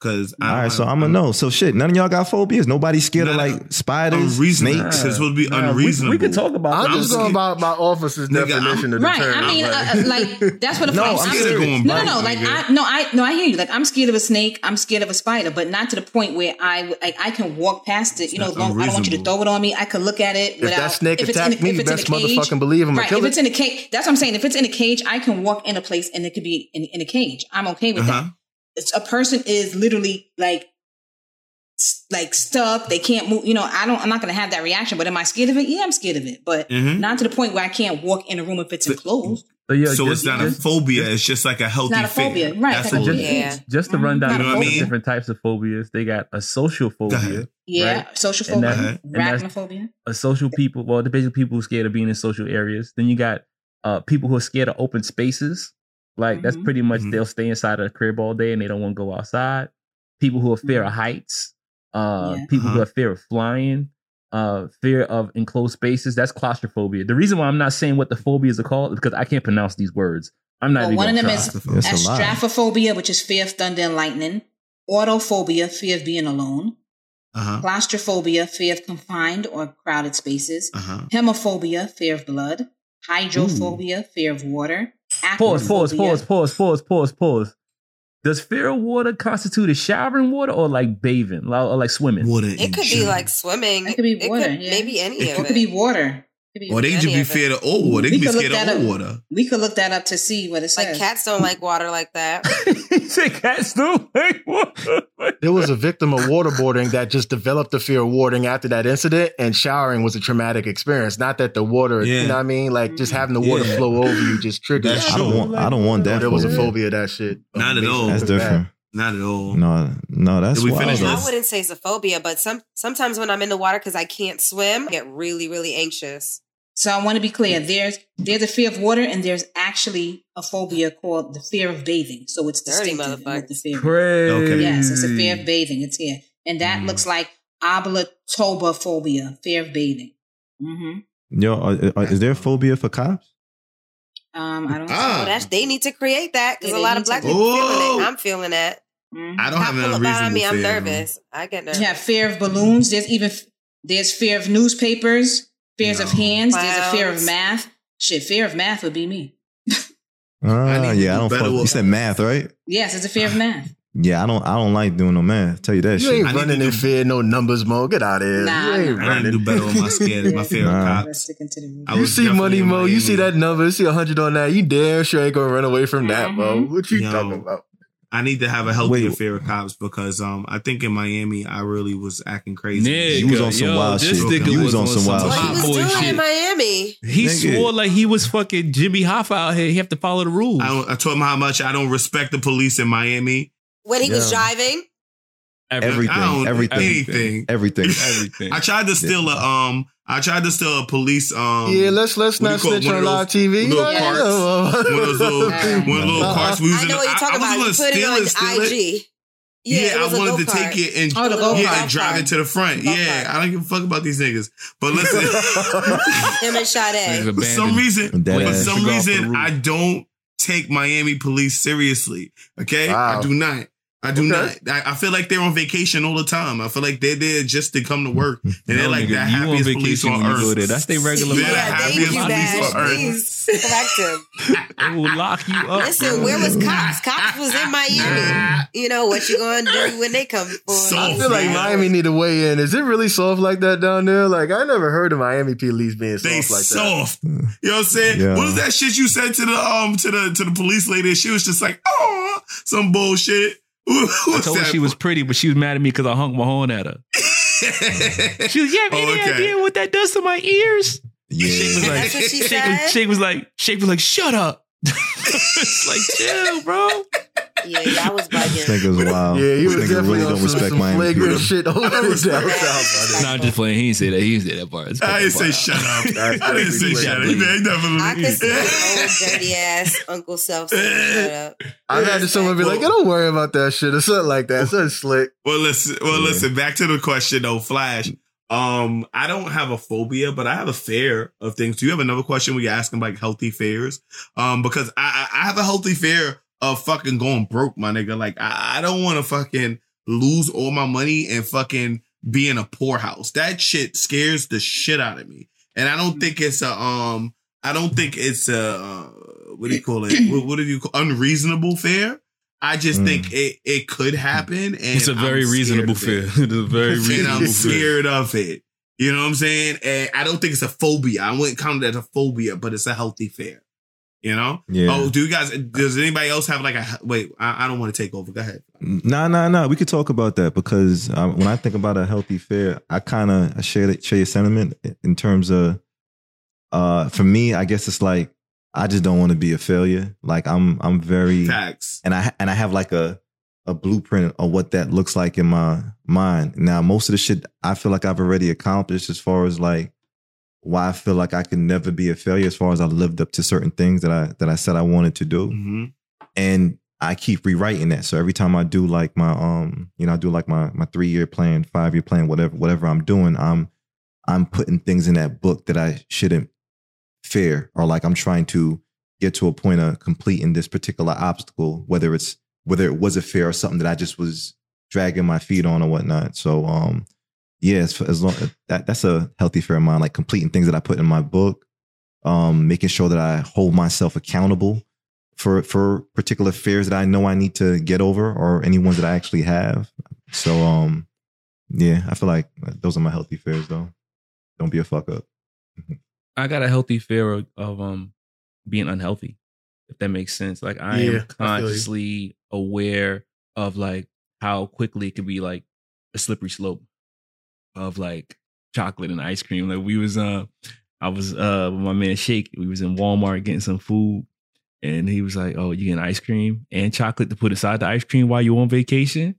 [0.00, 1.32] because All right, so I'm a no.
[1.32, 2.66] So shit, none of y'all got phobias.
[2.66, 4.80] Nobody scared of like spiders, unreasonable.
[4.90, 5.04] snakes.
[5.04, 6.10] It's supposed to be Nah, unreasonable.
[6.12, 6.98] We, can talk about I'm that.
[6.98, 9.16] just going by my officer's Nigga, definition of the Right.
[9.20, 9.34] term.
[9.34, 11.84] I mean, Like- uh, uh, like that's what the No, fuck- I'm scared of going
[11.84, 12.20] No, no, no.
[12.20, 12.68] Like nigga.
[12.70, 13.56] I, no, I, no, I hear you.
[13.56, 14.60] Like I'm scared of a snake.
[14.62, 17.56] I'm scared of a spider, but not to the point where I, like, I can
[17.56, 18.32] walk past it.
[18.32, 19.74] You know, long, I don't want you to throw it on me.
[19.74, 21.96] I could look at it If that snake if attacked in, me, if it's in
[21.96, 23.08] best a cage, motherfucking believe I'm gonna right?
[23.08, 24.36] kill if it's in a cage, that's what I'm saying.
[24.36, 26.70] If it's in a cage, I can walk in a place and it could be
[26.72, 27.44] in, in a cage.
[27.52, 28.22] I'm okay with Uh-huh.
[28.22, 28.32] that.
[28.78, 30.68] It's, a person is literally like
[32.10, 34.98] like stuck they can't move you know i don't i'm not gonna have that reaction
[34.98, 36.98] but am i scared of it yeah i'm scared of it but Mhm.
[36.98, 39.74] not to the point where i can't walk in a room if it's enclosed So,
[39.74, 41.06] yeah, so just, it's not a just, phobia.
[41.10, 42.28] It's just like a healthy not a fear.
[42.30, 43.30] phobia, right, That's like a just, is.
[43.32, 43.56] Yeah.
[43.68, 44.78] just to run down You know a what I couple mean?
[44.82, 45.90] different types of phobias.
[45.92, 47.48] They got a social Go phobia, ahead.
[47.66, 48.18] yeah Right.
[48.18, 50.86] social phobia that- and that's- arachnophobia a social people.
[50.86, 52.94] Well, the basic people who are scared of being in social areas.
[52.96, 53.42] Then you got
[53.84, 55.74] uh, people who are scared of open spaces.
[56.18, 56.64] Like that's Mhm.
[56.64, 57.10] pretty much Mhm.
[57.12, 59.68] they'll stay inside of the crib all day and they don't want to go outside.
[60.20, 61.54] People who are fear of heights.
[61.94, 62.46] Uh, Yeah.
[62.50, 62.82] people who Uh-huh.
[62.82, 63.90] are fear of flying.
[64.30, 66.14] Uh, fear of enclosed spaces.
[66.14, 67.04] That's claustrophobia.
[67.04, 69.42] The reason why I'm not saying what the phobias are called is because I can't
[69.42, 70.32] pronounce these words.
[70.60, 71.78] I'm not well, even one of gonna them try.
[71.78, 74.42] is That's a astrophophobia which is fear of thunder and lightning
[74.90, 76.76] autophobia fear of being alone
[77.34, 77.60] Uh-huh.
[77.60, 81.06] claustrophobia fear of confined or crowded spaces Uh-huh.
[81.12, 82.68] hemophobia fear of blood
[83.06, 84.92] hydrophobia fear of water
[85.38, 87.54] Pause, pause, aquaphobia- pause, pause, pause, pause, pause.
[88.24, 92.26] Does fear of water constitute a showering water or like bathing, or like swimming?
[92.26, 92.48] Water.
[92.48, 93.86] It could be like swimming.
[93.86, 94.70] It could be water, could- yeah.
[94.70, 95.46] Maybe any It of It it.
[95.46, 96.26] could be water.
[96.54, 98.08] It be Or they any could be of scared of old water.
[98.08, 99.00] They We could be look scared that of old up.
[99.06, 99.18] water.
[99.30, 102.12] We could look that up to see what it like cats don't like water like
[102.14, 102.46] that.
[103.08, 105.02] say cats don't like water.
[105.42, 108.86] There was a victim of waterboarding that just developed the fear of watering after that
[108.86, 111.18] incident, and showering was a traumatic experience.
[111.18, 112.22] Not that the water, Yeah.
[112.22, 112.72] you know what I mean?
[112.72, 113.76] Like just having the water Yeah.
[113.76, 114.94] flow over you just triggers.
[114.94, 115.54] That's I don't want.
[115.54, 116.20] I don't want that.
[116.20, 116.64] There was a phobia.
[116.66, 117.40] phobia of that shit.
[117.54, 118.06] Not at all.
[118.08, 118.38] That's It bad.
[118.38, 118.66] different.
[118.92, 119.54] Not at all.
[119.54, 120.84] No, no, that's Did we wild.
[120.84, 121.02] finish.
[121.02, 123.94] I wouldn't say it's a phobia, but some sometimes when I'm in the water because
[123.94, 126.40] I can't swim, I get really, really anxious.
[126.74, 127.60] So I want to be clear.
[127.60, 131.84] There's there's a fear of water, and there's actually a phobia called the fear of
[131.84, 132.24] bathing.
[132.28, 133.26] So it's Dirty distinctive.
[133.26, 133.78] with The fear.
[133.78, 134.32] Crazy.
[134.32, 134.60] Okay.
[134.62, 135.82] Yes, it's a fear of bathing.
[135.82, 136.86] It's here, and that Mhm.
[136.86, 137.28] looks like
[137.62, 140.12] ablotobophobia, fear of bathing.
[140.62, 141.40] Mm-hmm.
[141.40, 143.34] Yo, uh, uh, is there a phobia for cops?
[144.38, 144.90] Um, I don't.
[144.90, 145.16] Ah.
[145.20, 147.28] So that's they need to create that because Yeah, a lot of black to.
[147.28, 148.06] people feeling it.
[148.06, 148.80] I'm feeling that.
[149.14, 149.36] Mhm.
[149.40, 151.18] I don't Cop have an pull up behind me, I'm nervous.
[151.32, 151.80] I get nervous.
[151.80, 152.90] You have fear of balloons.
[152.90, 153.30] There's even
[153.84, 155.50] there's fear of newspapers.
[155.78, 156.22] Fears of No.
[156.24, 156.54] hands.
[156.54, 157.68] There's a fear of math.
[157.98, 159.34] Shit, fear of math would be me.
[160.44, 161.28] Ah, need yeah, I do don't.
[161.30, 161.52] better Fuck.
[161.52, 162.48] You said math, right?
[162.66, 163.74] Yes, it's a fear of math.
[163.94, 164.42] Yeah, I don't.
[164.46, 165.62] I don't like doing no math.
[165.62, 166.14] Tell you that You shit.
[166.18, 167.88] ain't I running in fear, no numbers, Mo.
[167.88, 168.44] Get out of here.
[168.44, 169.08] Nah, you ain't nah.
[169.08, 171.00] I need to do better with my scared, my fear Nah.
[171.00, 171.22] of cops.
[171.22, 171.84] stick into the rule.
[171.88, 172.84] I You see money, in Mo.
[172.84, 173.64] You see that number.
[173.64, 174.52] You see a hundred on that.
[174.52, 176.58] You damn sure ain't gonna run away from that, Mo.
[176.60, 176.70] Mhm.
[176.70, 177.10] What you Yo.
[177.10, 177.64] talking about?
[178.12, 179.18] I need to have a healthier Wait.
[179.18, 182.90] fear of cops because um I think in Miami I really was acting crazy.
[182.90, 184.26] Nigga, You was on some yo, wild this shit.
[184.42, 185.44] nigga You was, on some wild what shit.
[185.44, 186.08] he was boy doing shit.
[186.10, 186.96] in Miami.
[187.04, 187.56] He Nigga.
[187.58, 189.66] swore like he was fucking Jimmy Hoffa out here.
[189.68, 190.60] He have to follow the rules.
[190.62, 193.52] I, I told him how much I don't respect the police in Miami.
[193.88, 194.82] When he was driving,
[195.70, 197.44] Everything, I don't, everything, anything.
[197.48, 197.84] everything.
[197.90, 198.52] Everything.
[198.52, 199.86] I tried to steal a um.
[200.06, 201.70] I tried to steal a police um.
[201.70, 203.68] yeah, let's let's not you snitch on live TV.
[203.68, 204.18] little Yeah, carts.
[204.18, 204.94] yeah.
[204.94, 206.34] One of those little, one of those little Uh-uh.
[206.34, 206.88] carts we was I in.
[206.88, 207.48] know what you're talking I, about.
[207.48, 208.72] I You was put gonna it steal on it, steal it.
[208.96, 209.06] IG.
[209.64, 210.72] Yeah, it was I a wanted to go-kart.
[210.72, 211.62] take it and Oh, the Little go-kart.
[211.62, 212.84] yeah, and drive it to the front.
[212.84, 212.96] Go-kart.
[212.96, 214.50] Yeah, I don't give a fuck about these niggas.
[214.80, 215.20] But listen,
[216.48, 216.94] Him and Sade.
[217.26, 219.36] Niggas for some reason, for some Should go off the reason.
[219.36, 220.06] I don't
[220.38, 222.32] take Miami police seriously.
[222.58, 223.18] Okay, Wow.
[223.18, 223.66] I do not.
[224.00, 224.54] I do Okay.
[224.64, 224.86] not.
[224.86, 226.60] I, I feel like they're on vacation all the time.
[226.60, 229.14] I feel like they're there just to come to work, and they're like nigga, the
[229.14, 230.68] you on happiest police on when you earth.
[230.68, 231.52] That's their regular They're life.
[231.52, 232.94] the thank happiest you, police on earth.
[232.94, 234.66] Please correct him.
[234.78, 235.80] They will lock you up.
[235.84, 236.24] Listen, bro.
[236.24, 237.00] where was cops?
[237.00, 238.64] Cops was in Miami.
[238.74, 241.54] You know what you gonna do when they come for So- I feel like Man.
[241.54, 242.58] Miami need to weigh in.
[242.60, 244.28] Is it really soft like that down there?
[244.28, 246.64] Like I never heard of Miami police being They soft that.
[246.64, 247.18] soft.
[247.24, 248.20] You know what I'm saying?
[248.20, 248.34] Yeah.
[248.36, 251.14] What was that shit you said to the um to the to the police lady?
[251.14, 253.54] She was just like, oh, some bullshit.
[253.88, 256.36] I told her she was pretty, but she was mad at me because I hung
[256.36, 256.98] my horn at her.
[258.48, 259.32] She was, oh, you have any Oh, okay.
[259.34, 261.00] idea what that does to my ears?
[261.30, 261.48] Yeah.
[261.48, 262.68] Shake was like, That's what she said?
[262.82, 264.64] was, Shake was like, Shake was like, shut up.
[264.84, 266.88] It's like, chill, bro.
[267.66, 268.78] Yeah, y'all was This bugging.
[268.78, 269.38] nigga's wild.
[269.38, 271.42] Yeah, he this was nigga definitely really on don't some, respect some my flagrant impudence.
[271.42, 273.22] shit over there down south.
[273.22, 273.74] No, I'm just playing.
[273.74, 274.20] He didn't say that.
[274.22, 275.02] He didn't say that part.
[275.02, 275.54] I didn't say wild.
[275.54, 276.04] shut up.
[276.14, 277.24] That's I didn't say shut up.
[277.24, 277.36] slick.
[277.36, 278.00] He definitely.
[278.00, 281.62] I could see old dirty ass Uncle Self saying shut up.
[281.88, 284.68] I've had someone be like, "Oh, "Don't worry about that shit" or something like that.
[284.68, 285.30] Something slick.
[285.44, 285.96] Well, listen.
[286.00, 286.26] Well, Yeah.
[286.28, 286.54] listen.
[286.54, 288.10] Back to the question though, Flash.
[288.50, 291.76] Um, I don't have a phobia, but I have a fear of things.
[291.76, 294.00] Do you have another question where you're asking like healthy fears?
[294.36, 298.16] Um, because I I I have a healthy fear of fucking going broke, my nigga.
[298.16, 302.58] Like I, I don't want to fucking lose all my money and fucking be in
[302.58, 303.32] a poorhouse.
[303.32, 307.34] That shit scares the shit out of me, and I don't think it's a um.
[307.62, 309.04] I don't think it's a uh,
[309.56, 310.30] what do you call it?
[310.30, 312.20] what, what do you call unreasonable fear?
[312.60, 313.06] I just Mm.
[313.06, 316.24] think it it could happen, and It's a very I'm reasonable fear.
[316.24, 316.24] it.
[316.38, 317.70] It's a very and reasonable I'm fear.
[317.72, 318.62] scared of it.
[318.98, 319.78] You know what I'm saying?
[319.84, 321.22] And I don't think it's a phobia.
[321.22, 323.62] I wouldn't count it as a phobia, but it's a healthy fear.
[324.22, 324.64] You know?
[324.68, 324.88] Yeah.
[324.90, 325.50] Oh, do you guys?
[325.50, 326.84] Does anybody else have like a?
[327.04, 327.30] wait?
[327.38, 328.32] I, I don't want to take over.
[328.32, 328.64] Go ahead.
[328.80, 329.68] No, no, no.
[329.68, 332.98] We could talk about that because um, when I think about a healthy fear, I
[332.98, 335.78] kind of share that- share your sentiment in terms of,
[336.72, 338.32] uh, for me, I guess it's like
[338.78, 340.16] I just don't want to be a failure.
[340.22, 342.00] Like I'm, I'm very, Facts.
[342.04, 343.20] and I and I have like a
[343.66, 346.56] a blueprint of what that looks like in my mind.
[346.56, 349.92] Now, most of the shit I feel like I've already accomplished as far as like
[350.62, 353.20] why I feel like I can never be a failure as far as I lived
[353.20, 355.84] up to certain things that I that I said I wanted to do Mm-hmm.
[356.36, 358.04] and I keep rewriting that.
[358.04, 360.84] So every time I do like my um, you know, I do like my my
[360.86, 363.68] three year plan, five year plan, whatever whatever I'm doing, I'm
[364.26, 366.50] I'm putting things in that book that I shouldn't
[367.22, 368.80] fear, or like I'm trying to
[369.20, 373.22] get to a point of completing this particular obstacle, whether it's whether it was a
[373.22, 374.54] fear or something that I just was
[374.90, 376.36] dragging my feet on or whatnot.
[376.36, 377.06] So um,
[377.60, 378.34] yeah, as, as long
[378.68, 381.22] that that's a healthy fear of mine, like completing things that I put in my
[381.22, 381.64] book,
[382.24, 384.82] um, making sure that I hold myself accountable
[385.38, 388.96] for for particular fears that I know I need to get over or any ones
[388.96, 389.90] that I actually have.
[390.32, 391.06] So um
[391.70, 392.48] yeah, I feel like
[392.80, 393.88] those are my healthy fears though.
[394.58, 395.24] Don't be a fuck up.
[396.38, 398.12] I got a healthy fear of, of um
[398.68, 399.38] being unhealthy,
[399.88, 400.62] if that makes sense.
[400.62, 403.24] Like I Yeah, am consciously aware
[403.56, 404.08] of like
[404.40, 405.64] how quickly it could be like
[406.14, 406.82] a slippery slope
[407.74, 408.38] of like
[408.74, 409.68] chocolate and ice cream.
[409.68, 410.44] Like we was uh
[411.00, 414.26] I was uh with my man Shake, we was in Walmart getting some food
[414.82, 417.86] and he was like, Oh, you getting ice cream and chocolate to put aside the
[417.86, 419.34] ice cream while you're on vacation?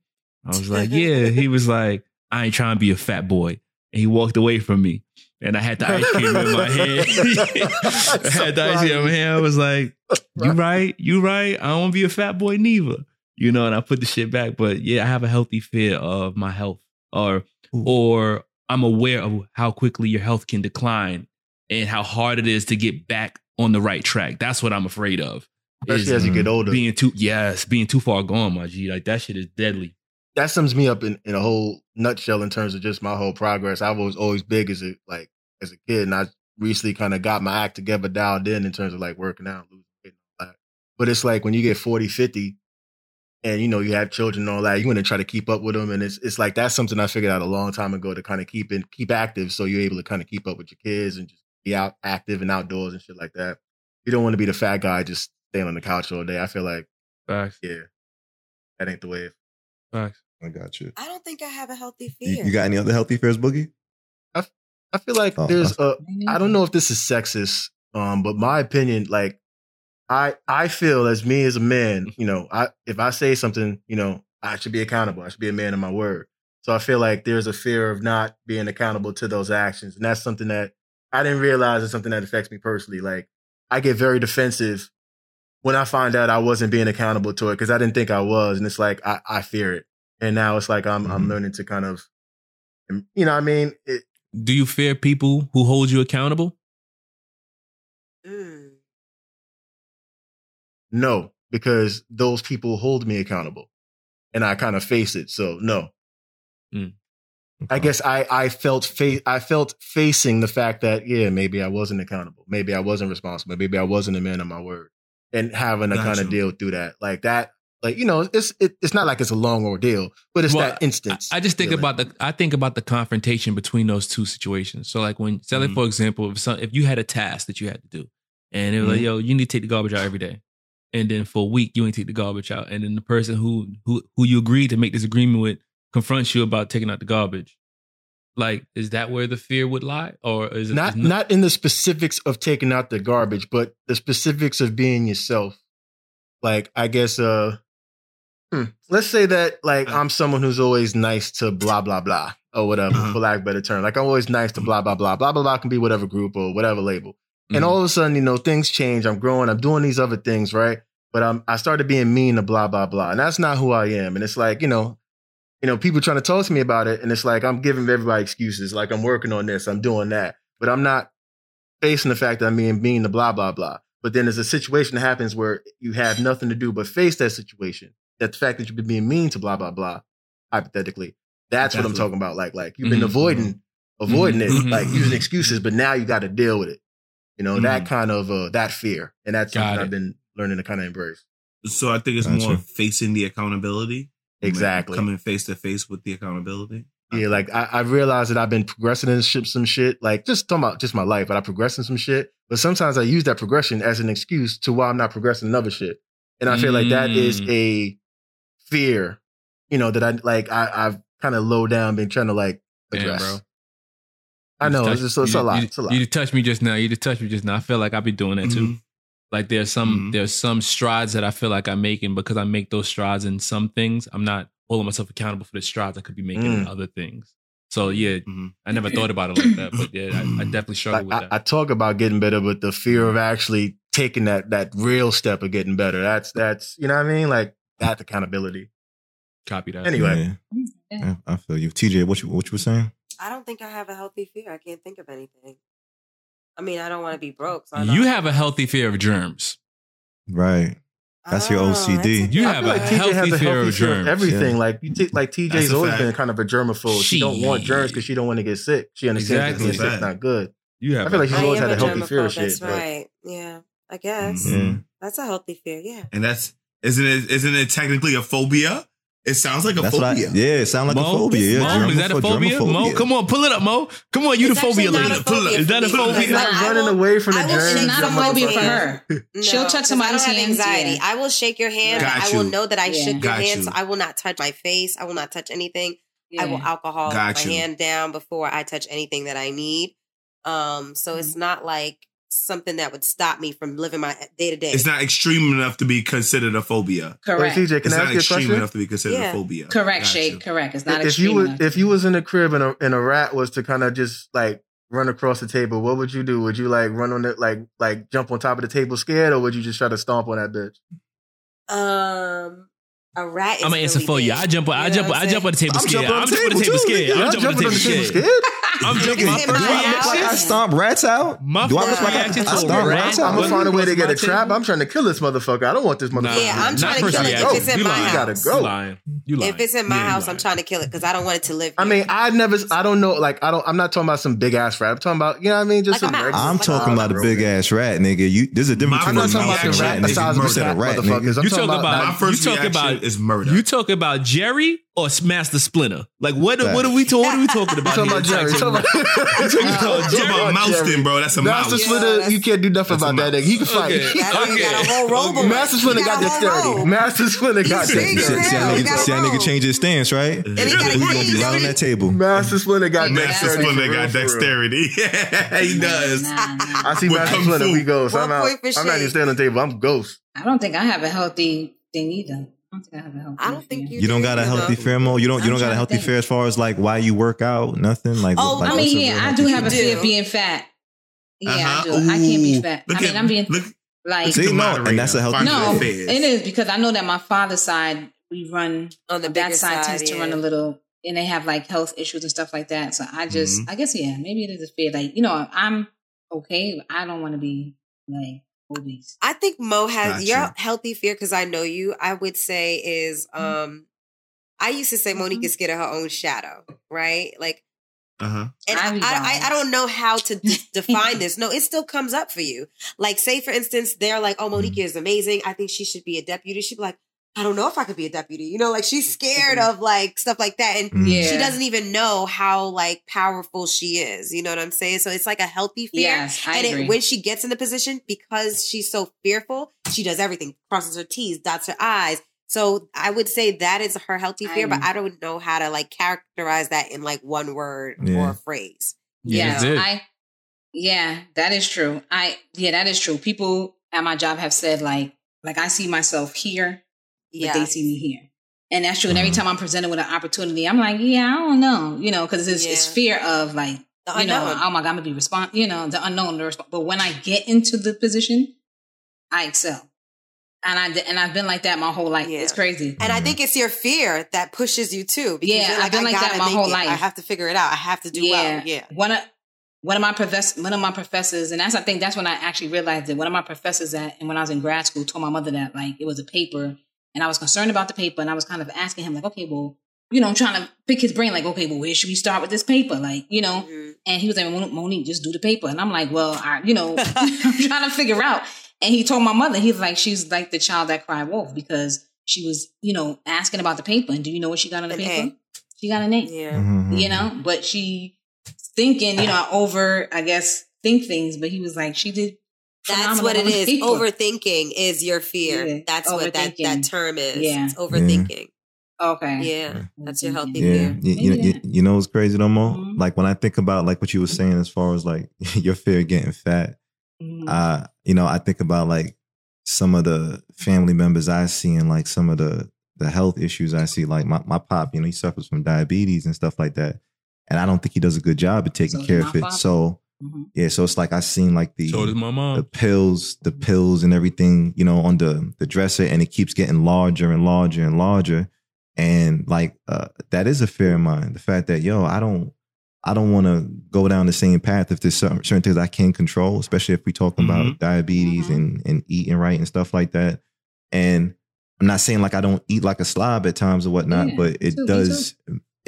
[0.46, 1.28] I was like, Yeah.
[1.28, 3.60] He was like, I ain't trying to be a fat boy.
[3.92, 5.04] And he walked away from me.
[5.42, 7.00] And I had the ice cream in my hand.
[7.08, 9.38] I had the ice cream in my hand.
[9.38, 9.96] I was like,
[10.36, 11.58] You right, you right.
[11.62, 13.06] I don't want to be a fat boy neither.
[13.38, 14.58] You know, and I put the shit back.
[14.58, 16.80] But yeah, I have a healthy fear of my health.
[17.14, 21.28] Or or I'm aware of how quickly your health can decline
[21.70, 24.40] and how hard it is to get back on the right track.
[24.40, 25.48] That's what I'm afraid of.
[25.88, 26.50] Especially is as you get mm.
[26.50, 26.72] older.
[26.72, 28.92] Being too yes, being too far gone, my G.
[28.92, 29.96] Like that shit is deadly.
[30.40, 33.34] That sums me up in, in a whole nutshell in terms of just my whole
[33.34, 33.82] progress.
[33.82, 35.30] I was always big as a like
[35.62, 36.28] as a kid, and I
[36.58, 39.66] recently kind of got my act together, dialed in in terms of like working out,
[39.70, 40.56] losing weight, and all that.
[40.98, 42.56] But it's like when you get 40, 50,
[43.44, 45.50] and you know you have children and all that, you want to try to keep
[45.50, 47.94] up with them, and it's it's like that's something I figured out a long time
[47.94, 50.48] ago to kind of keep in keep active, so you're able to kind of keep
[50.48, 53.58] up with your kids and just be out active and outdoors and shit like that.
[54.06, 56.42] You don't want to be the fat guy just staying on the couch all day.
[56.42, 56.88] I feel like
[57.28, 57.60] Facts.
[57.62, 57.84] yeah,
[58.80, 59.30] that ain't the way.
[59.92, 60.22] Facts.
[60.42, 60.92] I got you.
[60.98, 62.46] I don't think I have a healthy fear.
[62.46, 63.72] you got any other healthy fears, Boogie?
[64.34, 64.46] I
[64.94, 68.36] I feel like Oh, there's a I don't know if this is sexist, um, but
[68.36, 69.40] my opinion, like
[70.10, 73.80] I I feel as me as a man, you know, I if I say something,
[73.88, 75.24] you know, I should be accountable.
[75.24, 76.28] I should be a man of my word.
[76.62, 79.96] So I feel like there's a fear of not being accountable to those actions.
[79.96, 80.74] And that's something that
[81.12, 83.02] I didn't realize is something that affects me personally.
[83.02, 83.28] Like
[83.72, 84.90] I get very defensive
[85.62, 88.22] when I find out I wasn't being accountable to it because I didn't think I
[88.22, 88.58] was.
[88.58, 89.86] And it's like I, I fear it.
[90.22, 92.06] And now it's like I'm I'm learning to kind of
[92.90, 93.74] you know what I mean?
[93.86, 94.04] It,
[94.44, 96.58] Do you fear people who hold you accountable?
[98.26, 98.72] Mm.
[100.92, 103.70] No, because those people hold me accountable
[104.34, 105.30] and I kind of face it.
[105.30, 105.90] So no.
[107.70, 111.68] I guess I, I felt fa- I felt facing the fact that yeah maybe I
[111.68, 114.88] wasn't accountable maybe I wasn't responsible maybe I wasn't a man of my word
[115.34, 117.52] and having to kind of deal through that like that
[117.84, 120.70] like you know it's it, it's not like it's a long ordeal but it's Well,
[120.70, 121.80] that instance I just think feeling.
[121.84, 124.90] about the I think about the confrontation between those two situations.
[124.90, 125.74] So like when say Mm-hmm.
[125.74, 128.10] for example, if some if you had a task that you had to do
[128.52, 129.04] and it was like, Mhm.
[129.04, 130.42] yo, you need to take the garbage out every day.
[130.92, 133.36] and then for a week you ain't take the garbage out, and then the person
[133.36, 135.60] who who who you agreed to make this agreement with
[135.94, 137.58] confronts you about taking out the garbage.
[138.36, 141.42] Like, is that where the fear would lie, or is it not is not in
[141.42, 145.60] the specifics of taking out the garbage, but the specifics of being yourself.
[146.42, 147.58] Like I guess uh
[148.54, 152.68] hmm, let's say that like I'm someone who's always nice to blah blah blah or
[152.68, 153.14] whatever, Uh-huh.
[153.14, 153.84] for lack of a better term.
[153.84, 155.16] Like I'm always nice to blah blah blah.
[155.16, 157.18] Blah blah blah can be whatever group or whatever label.
[157.52, 157.68] And Mhm.
[157.68, 159.06] all of a sudden, you know, things change.
[159.06, 160.80] I'm growing, I'm doing these other things, right?
[161.12, 163.12] But I'm I started being mean to blah blah blah.
[163.12, 164.16] And that's not who I am.
[164.16, 164.98] And it's like, you know,
[165.62, 167.90] you know, people trying to talk to me about it, and it's like I'm giving
[167.90, 171.12] everybody excuses, like I'm working on this, I'm doing that, but I'm not
[171.82, 173.78] facing the fact that I'm being mean to blah blah blah.
[174.02, 177.16] But then there's a situation that happens where you have nothing to do but face
[177.18, 177.94] that situation.
[178.20, 180.02] That the fact that you've been being mean to blah blah blah,
[180.52, 181.16] hypothetically,
[181.50, 182.36] that's what I'm talking about.
[182.36, 183.06] Like like you've been Mhm.
[183.06, 183.62] avoiding
[184.02, 184.70] avoiding it, Mhm.
[184.72, 186.80] like using excuses, but now you got to deal with it.
[187.38, 189.84] You know that kind of uh, that fear, and that's Got something it.
[189.84, 191.24] I've been learning to kind of embrace.
[191.66, 192.48] So I think it's Gotcha.
[192.48, 194.10] more facing the accountability.
[194.42, 194.96] Exactly.
[194.98, 196.86] Coming face to face with the accountability.
[197.12, 200.64] Yeah, like I, I realized that I've been progressing in some shit, like just talking
[200.64, 202.32] about just my life, but I progress in some shit.
[202.50, 205.56] But sometimes I use that progression as an excuse to why I'm not progressing in
[205.56, 205.98] other shit.
[206.40, 207.50] And I feel like that is Mm.
[207.50, 207.98] a
[208.70, 209.20] fear,
[209.70, 212.62] you know, that I like I, I've kind of low down been trying to like
[212.92, 213.22] Damn, address.
[213.22, 213.40] bro.
[214.62, 215.58] I know just it's, just, it's a you- lot.
[215.60, 215.94] You, It's a lot.
[215.94, 216.76] you touched me just now.
[216.76, 217.56] You just touched me just now.
[217.56, 218.68] I feel like I be doing that too.
[218.68, 218.82] Mhm.
[219.32, 220.12] Like there's some Mhm.
[220.12, 223.40] there's some strides that I feel like I'm making because I make those strides in
[223.40, 224.08] some things.
[224.12, 226.68] I'm not holding myself accountable for the strides I could be making in Mm.
[226.70, 227.34] other things.
[227.72, 228.54] So yeah, Mhm.
[228.66, 231.32] I never thought about it like that, but yeah, I, I definitely struggle Like, with
[231.32, 235.12] I, I talk about getting better, but the fear of actually taking that that real
[235.12, 236.02] step of getting better.
[236.02, 237.30] That's that's you know what I mean?
[237.30, 238.70] Like that accountability.
[239.46, 239.88] Copy that.
[239.88, 240.38] Anyway.
[240.52, 240.60] Yeah.
[240.60, 240.64] Mm-hmm.
[241.08, 241.70] Yeah, I feel you.
[241.70, 242.92] TJ, what you what you were saying?
[243.20, 244.52] I don't think I have a healthy fear.
[244.52, 245.56] I can't think of anything.
[246.58, 247.68] I mean, I don't want to be broke.
[247.68, 249.58] So I You don't- have a healthy fear of germs.
[250.30, 250.78] Right.
[251.30, 251.96] That's your Oh, OCD.
[252.22, 252.78] that's You good have I a feel one.
[252.78, 254.08] like healthy has a fear healthy of fear of germs.
[254.08, 254.52] everything.
[254.54, 254.58] Yeah.
[254.60, 256.02] Like you take, like TJ's a always fact.
[256.04, 257.04] been kind of a germaphobe.
[257.04, 258.90] She don't want germs because she don't want to get sick.
[258.94, 259.66] She understands Exactly.
[259.68, 260.02] that getting sick's Fact.
[260.02, 260.54] not good.
[260.80, 262.32] You have I feel like she's I always am had a a healthy fear of
[262.32, 262.34] germaphobe.
[262.34, 262.44] shit.
[262.44, 263.08] That's but- right.
[263.24, 263.60] Yeah,
[263.90, 264.02] I mm-hmm.
[264.02, 264.76] guess Yeah.
[265.02, 265.80] that's a healthy fear.
[265.84, 266.04] Yeah.
[266.12, 266.54] And that's
[266.84, 268.86] isn't it isn't it technically a phobia?
[269.26, 270.32] It sounds like a That's what I, phobia.
[270.34, 271.60] yeah, it sound like a phobia.
[271.60, 272.22] Yeah, Mo, is that a germapho-
[272.58, 272.60] phobia?
[272.62, 273.90] Mo, come on, pull it up, Mo.
[274.14, 275.14] Come on, you It's the phobia lady.
[275.14, 275.60] a Pull it up.
[275.60, 276.20] Is that a phobia?
[276.22, 277.74] It's not running will- away from the I germs.
[277.76, 279.06] It's not a phobia for her.
[279.36, 280.90] No, She'll touch 'cause somebody's I don't have hands, anxiety.
[280.92, 281.00] yeah.
[281.04, 282.02] I will shake your hand.
[282.02, 283.04] Got I will know that I Yeah.
[283.04, 283.58] shook your Got hand.
[283.60, 283.64] you.
[283.66, 284.96] So I will not touch my face.
[284.98, 285.96] I will not touch anything.
[286.32, 286.44] Yeah.
[286.44, 287.52] I will alcohol Got my you.
[287.52, 289.96] hand down before I touch anything that I need.
[290.46, 291.40] Um, so it's Mm-hmm.
[291.40, 291.98] not like
[292.30, 294.72] something that would stop me from living my day to day.
[294.72, 297.18] It's not extreme enough to be considered a phobia.
[297.26, 297.56] Correct.
[297.56, 298.56] Hey, TJ, can It's I not ask you a extreme question?
[298.56, 299.30] enough to be considered Yeah.
[299.32, 299.66] a phobia.
[299.68, 300.42] Correct, Got Shake.
[300.42, 300.76] Correct.
[300.76, 301.62] It's not if extreme you was enough.
[301.62, 303.94] if you was in a crib and a and a rat was to kind of
[303.94, 306.42] just like run across the table, what would you do?
[306.42, 309.34] Would you like run on it like like jump on top of the table scared,
[309.34, 310.76] or would you just try to stomp on that bitch?
[311.70, 312.68] um,
[313.16, 313.58] a rat.
[313.60, 314.34] Is I'm gonna answer really for you.
[314.34, 314.70] I jump.
[314.70, 315.10] I You know jump.
[315.10, 316.06] what I jump on the table I'm scared.
[316.06, 317.12] on I'm the jumping on the table table scared.
[317.12, 318.44] I'm Y'all jumping on the table table scared.
[318.80, 318.96] Scared?
[318.96, 319.26] I'm jumping.
[319.26, 321.44] My first my Do I look like I stomp rats out?
[321.46, 323.48] My Do I first look like I, reaction I to stomp rat rats I'm gonna
[323.50, 324.44] find a way to get a trap.
[324.46, 324.56] table.
[324.56, 325.64] I'm trying to kill this motherfucker.
[325.64, 326.44] I don't want this motherfucker.
[326.44, 328.06] Yeah, I'm Not trying to kill it if it's in You my lying.
[328.08, 328.58] You gotta go.
[328.58, 328.98] You lying.
[329.50, 331.26] If it's in my Yeah, you house, I'm trying to kill it because I don't
[331.26, 331.74] want it to live.
[331.78, 334.36] I mean, I never, I don't know, like, I don't, I'm not talking about some
[334.38, 334.92] big ass rat.
[334.92, 335.84] I'm talking about, you know what I mean?
[335.84, 338.30] Just Like some I'm talking about a big ass rat, nigga.
[338.30, 340.08] You there's a difference between a first talking mouse and a reaction rat rat, the
[340.08, 340.16] is nigga.
[340.16, 341.38] size of a said a cat, rat, motherfuckers.
[341.38, 343.52] I'm You talking about, about- My not- first you talk reaction about- is murder.
[343.54, 346.06] You talk about Jerry or Master Splinter?
[346.20, 346.60] Like what?
[346.62, 346.74] Facts.
[346.76, 347.06] What are we?
[347.06, 347.96] To, what are we talking about?
[347.96, 348.38] talking about here?
[348.48, 348.52] Jerry.
[348.54, 351.20] Talking about, talking about Talk about mouse then, bro.
[351.20, 351.82] That's a Master mouse.
[351.84, 353.44] Splinter, that's- you can't do nothing about that nigga.
[353.44, 353.94] He can fight.
[353.94, 354.20] Okay.
[354.30, 355.38] That nigga got a whole robe.
[355.38, 355.50] on.
[355.50, 356.68] Master Splinter got dexterity.
[356.70, 356.88] robe.
[356.88, 358.50] Master Splinter got He's big as See, dexterity.
[358.50, 359.42] see, that nigga, got see that nigga robe.
[359.42, 360.46] change his stance, right?
[360.46, 361.06] And he gonna be a
[361.44, 362.12] right on that table?
[362.12, 363.64] Master Splinter got Master dexterity.
[363.64, 364.28] Splinter got real, for real.
[364.28, 364.88] dexterity.
[365.70, 366.24] He does.
[366.24, 366.56] Nah, nah.
[366.90, 367.72] I see With Master Splinter.
[367.72, 368.06] We go.
[368.08, 368.46] I'm, One out.
[368.46, 369.10] I'm not even Shake.
[369.10, 369.60] staying on the table.
[369.60, 370.20] I'm ghost.
[370.36, 372.48] I don't think I have a healthy thing either.
[372.72, 373.38] I don't think I have a healthy.
[373.40, 373.96] I don't think fear.
[373.96, 374.02] you.
[374.02, 374.52] You don't do got a either.
[374.58, 375.18] healthy fear, Mo.
[375.18, 375.40] You don't.
[375.40, 376.06] You I'm don't got a healthy think.
[376.06, 377.78] fear as far as like why you work out.
[377.78, 378.38] Nothing like.
[378.40, 380.66] Oh, like I mean, yeah, I do have a You fear of being fat.
[381.40, 381.80] Yeah, Uh-huh.
[381.80, 381.94] I do.
[382.12, 382.84] I can't be fat.
[382.88, 383.64] Look I mean, at- I'm being look-
[384.06, 387.06] like See, no, and that's a healthy no, your it is because I know that
[387.06, 390.80] my father's side we run On the that side, side, tends to run a little,
[391.04, 392.94] and they have like health issues and stuff like that.
[392.96, 393.70] So I just, Mhm.
[393.70, 394.92] I guess, yeah, maybe it is a fear.
[394.94, 395.88] Like you know, I'm
[396.32, 396.82] okay.
[396.90, 397.76] I don't want to be
[398.08, 399.18] like obese.
[399.22, 400.26] I think Mo has Gotcha.
[400.26, 401.96] your healthy fear because I know you.
[402.00, 403.88] I would say is um,
[404.60, 407.34] I used to say Monique is scared of her own shadow, right?
[407.40, 407.64] Like,
[408.20, 408.48] Uh-huh.
[408.68, 411.38] and I I, I, I, don't know how to d- define this.
[411.38, 412.68] No, it still comes up for you.
[412.98, 415.42] Like, say for instance, they're like, "Oh, Monique is amazing.
[415.46, 416.98] I think she should be a deputy." She'd be like,
[417.36, 418.46] I don't know if I could be a deputy.
[418.46, 419.34] You know, like she's mm-hmm.
[419.34, 420.78] scared of like stuff like that.
[420.78, 421.06] And mm-hmm.
[421.06, 421.24] Yeah.
[421.24, 424.34] she doesn't even know how like powerful she is.
[424.34, 425.00] You know what I'm saying?
[425.00, 426.02] So it's like a healthy fear.
[426.02, 426.84] Yes, I and agree.
[426.84, 430.98] It, when she gets in the position, because she's so fearful, she does everything, crosses
[430.98, 432.22] her T's, dots her I's.
[432.48, 435.60] So I would say that is her healthy fear, but I- I don't know how
[435.60, 438.18] to like characterize that in like one word Yeah.
[438.18, 438.96] or a phrase.
[439.24, 439.78] Yes, did.
[439.78, 440.02] I.
[440.74, 442.02] Yeah, that is true.
[442.12, 443.18] I yeah, that is true.
[443.18, 445.14] People at my job have said like
[445.44, 446.84] like I see myself here,
[447.32, 447.54] but Yeah.
[447.54, 448.22] they see me here,
[448.72, 449.10] and that's true.
[449.10, 449.36] And every Mhm.
[449.36, 452.48] time I'm presented with an opportunity, I'm like, yeah, I don't know, you know, because
[452.48, 453.78] it's, it's fear of like
[454.18, 454.58] you know, unknown.
[454.64, 457.00] oh my god, I'm gonna be respond, you know, the unknown, the resp- But when
[457.00, 458.56] I get into the position,
[459.32, 459.88] I excel,
[460.66, 462.28] and I and I've been like that my whole life.
[462.28, 462.40] Yeah.
[462.40, 462.98] It's crazy.
[463.00, 465.38] And I think it's your fear that pushes you too.
[465.40, 466.74] Because Yeah, you're I've been I like that gotta my make whole it.
[466.74, 467.72] I have to figure it out.
[467.72, 468.62] I have to do well.
[468.66, 468.86] Yeah.
[468.94, 469.20] One of
[469.82, 472.34] one of my professors, one of my professors, and that's I think that's when I
[472.34, 475.06] actually realized that one of my professors at and when I was in grad school
[475.06, 476.78] told my mother that like it was a paper,
[477.16, 479.24] and I was concerned about the paper, and I was kind of asking him like,
[479.26, 479.78] okay, well,
[480.12, 482.42] you know, I'm trying to pick his brain, like, okay, well, where should we start
[482.42, 483.68] with this paper, like, you know?
[483.70, 483.94] Mhm.
[484.08, 486.62] And he was like, "Mon- Monique, just do the paper, and I'm like, well, I,
[486.64, 488.42] you know, I'm trying to figure out.
[488.82, 492.08] And he told my mother, he's like, she's like the child that cried wolf because
[492.26, 494.84] she was, you know, asking about the paper, and do you know what she got
[494.84, 495.28] on the An paper?
[495.28, 495.60] A.
[495.78, 496.28] She got a name.
[496.32, 496.54] Yeah.
[496.54, 497.00] Mhm.
[497.00, 498.18] you know, but she
[498.76, 502.38] thinking, you know, I over, I guess, think things, but he was like, she did.
[502.88, 503.46] That's what it is.
[503.46, 503.66] on the is.
[503.68, 503.86] paper.
[503.86, 505.66] Overthinking is your fear.
[505.66, 505.80] Yeah.
[505.86, 507.38] That's what that, that term is.
[507.38, 507.66] Yeah.
[507.66, 508.48] It's overthinking.
[509.02, 509.40] Okay.
[509.44, 509.84] Yeah.
[509.98, 510.98] That's your healthy Yeah, fear.
[511.02, 512.72] you, you, you, you know what's crazy no more?
[512.76, 512.98] Mhm.
[512.98, 515.76] Like when I think about like what you were saying as far as like your
[515.76, 516.76] fear of getting fat,
[517.22, 517.44] Mhm.
[517.48, 519.16] uh, you know, I think about like
[519.66, 523.74] some of the family members I see and like some of the the health issues
[523.74, 524.04] I see.
[524.06, 527.00] Like my, my pop, you know, he suffers from diabetes and stuff like that.
[527.50, 529.40] And I don't think he does a good job of taking So care of it.
[529.40, 529.56] father.
[529.56, 530.46] So Mhm.
[530.54, 534.04] yeah, so it's like I seen like the So does my the pills, the pills
[534.04, 537.84] and everything, you know, on the the dresser, and it keeps getting larger and larger
[537.86, 538.50] and larger.
[538.98, 541.32] And like uh, that is a fear of mine.
[541.34, 542.52] The fact that yo, I don't,
[543.06, 545.88] I don't want to go down the same path if there's certain, certain things I
[545.88, 547.80] can't control, especially if we talking about Mhm.
[547.80, 548.56] diabetes Mhm.
[548.56, 550.42] and and eating right and stuff like that.
[550.92, 551.34] And
[551.80, 554.36] I'm not saying like I don't eat like a slob at times or whatnot, Yeah,
[554.36, 555.36] but it too, does.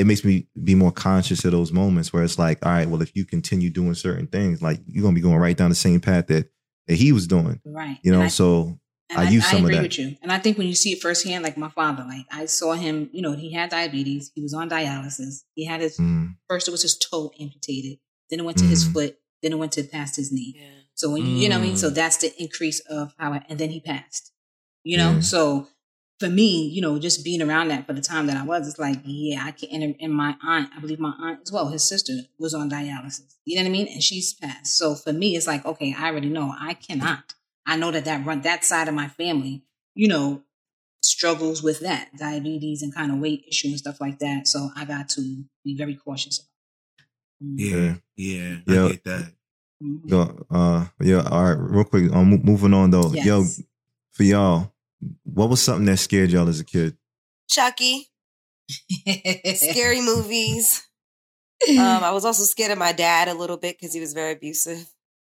[0.01, 3.01] It makes me be more conscious of those moments where it's like, all right, well,
[3.03, 6.01] if you continue doing certain things, like you're gonna be going right down the same
[6.01, 6.49] path that
[6.87, 7.99] that he was doing, Right.
[8.03, 8.17] you know.
[8.21, 8.79] And I- so
[9.11, 9.83] And I use some of agree that.
[9.83, 10.15] with you.
[10.23, 13.09] And I think when you see it firsthand, like my father, like I saw him,
[13.13, 14.31] you know, he had diabetes.
[14.33, 15.43] He was on dialysis.
[15.53, 17.99] He had his, mm, first it was his toe amputated.
[18.29, 18.93] Then it went to his Mhm.
[18.93, 19.17] foot.
[19.43, 20.55] Then it went to past his knee.
[20.57, 20.69] Yeah.
[20.95, 21.75] So when you, you know what I mean?
[21.75, 21.79] Mm.
[21.79, 24.31] So that's the increase of how, I, and then he passed,
[24.83, 25.13] you know?
[25.15, 25.19] Yeah.
[25.19, 25.67] So
[26.21, 28.79] for me, you know, just being around that for the time that I was, it's
[28.79, 31.83] like, yeah, I can't, and, and my aunt, I believe my aunt as well, his
[31.83, 33.87] sister was on dialysis, you know what I mean?
[33.87, 34.77] And she's passed.
[34.77, 37.33] So for me, it's like, okay, I already know I cannot.
[37.65, 39.63] I know that that run, that side of my family,
[39.95, 40.43] you know,
[41.03, 44.47] struggles with that diabetes and kind of weight issue and stuff like that.
[44.47, 46.47] So I got to be very cautious.
[47.39, 48.85] Yeah, yeah, Yeah.
[48.85, 49.33] I get that.
[49.83, 50.01] Mhm.
[50.05, 51.27] yo, uh, yeah.
[51.27, 52.11] All right, real quick.
[52.13, 53.45] Um, mo- moving on though, yo,
[54.11, 54.70] for y'all,
[55.23, 56.95] what was something that scared y'all as a kid?
[57.49, 58.07] Chucky,
[59.55, 60.81] scary movies.
[61.69, 64.31] Um, I was also scared of my dad a little bit because he was very
[64.33, 64.85] abusive.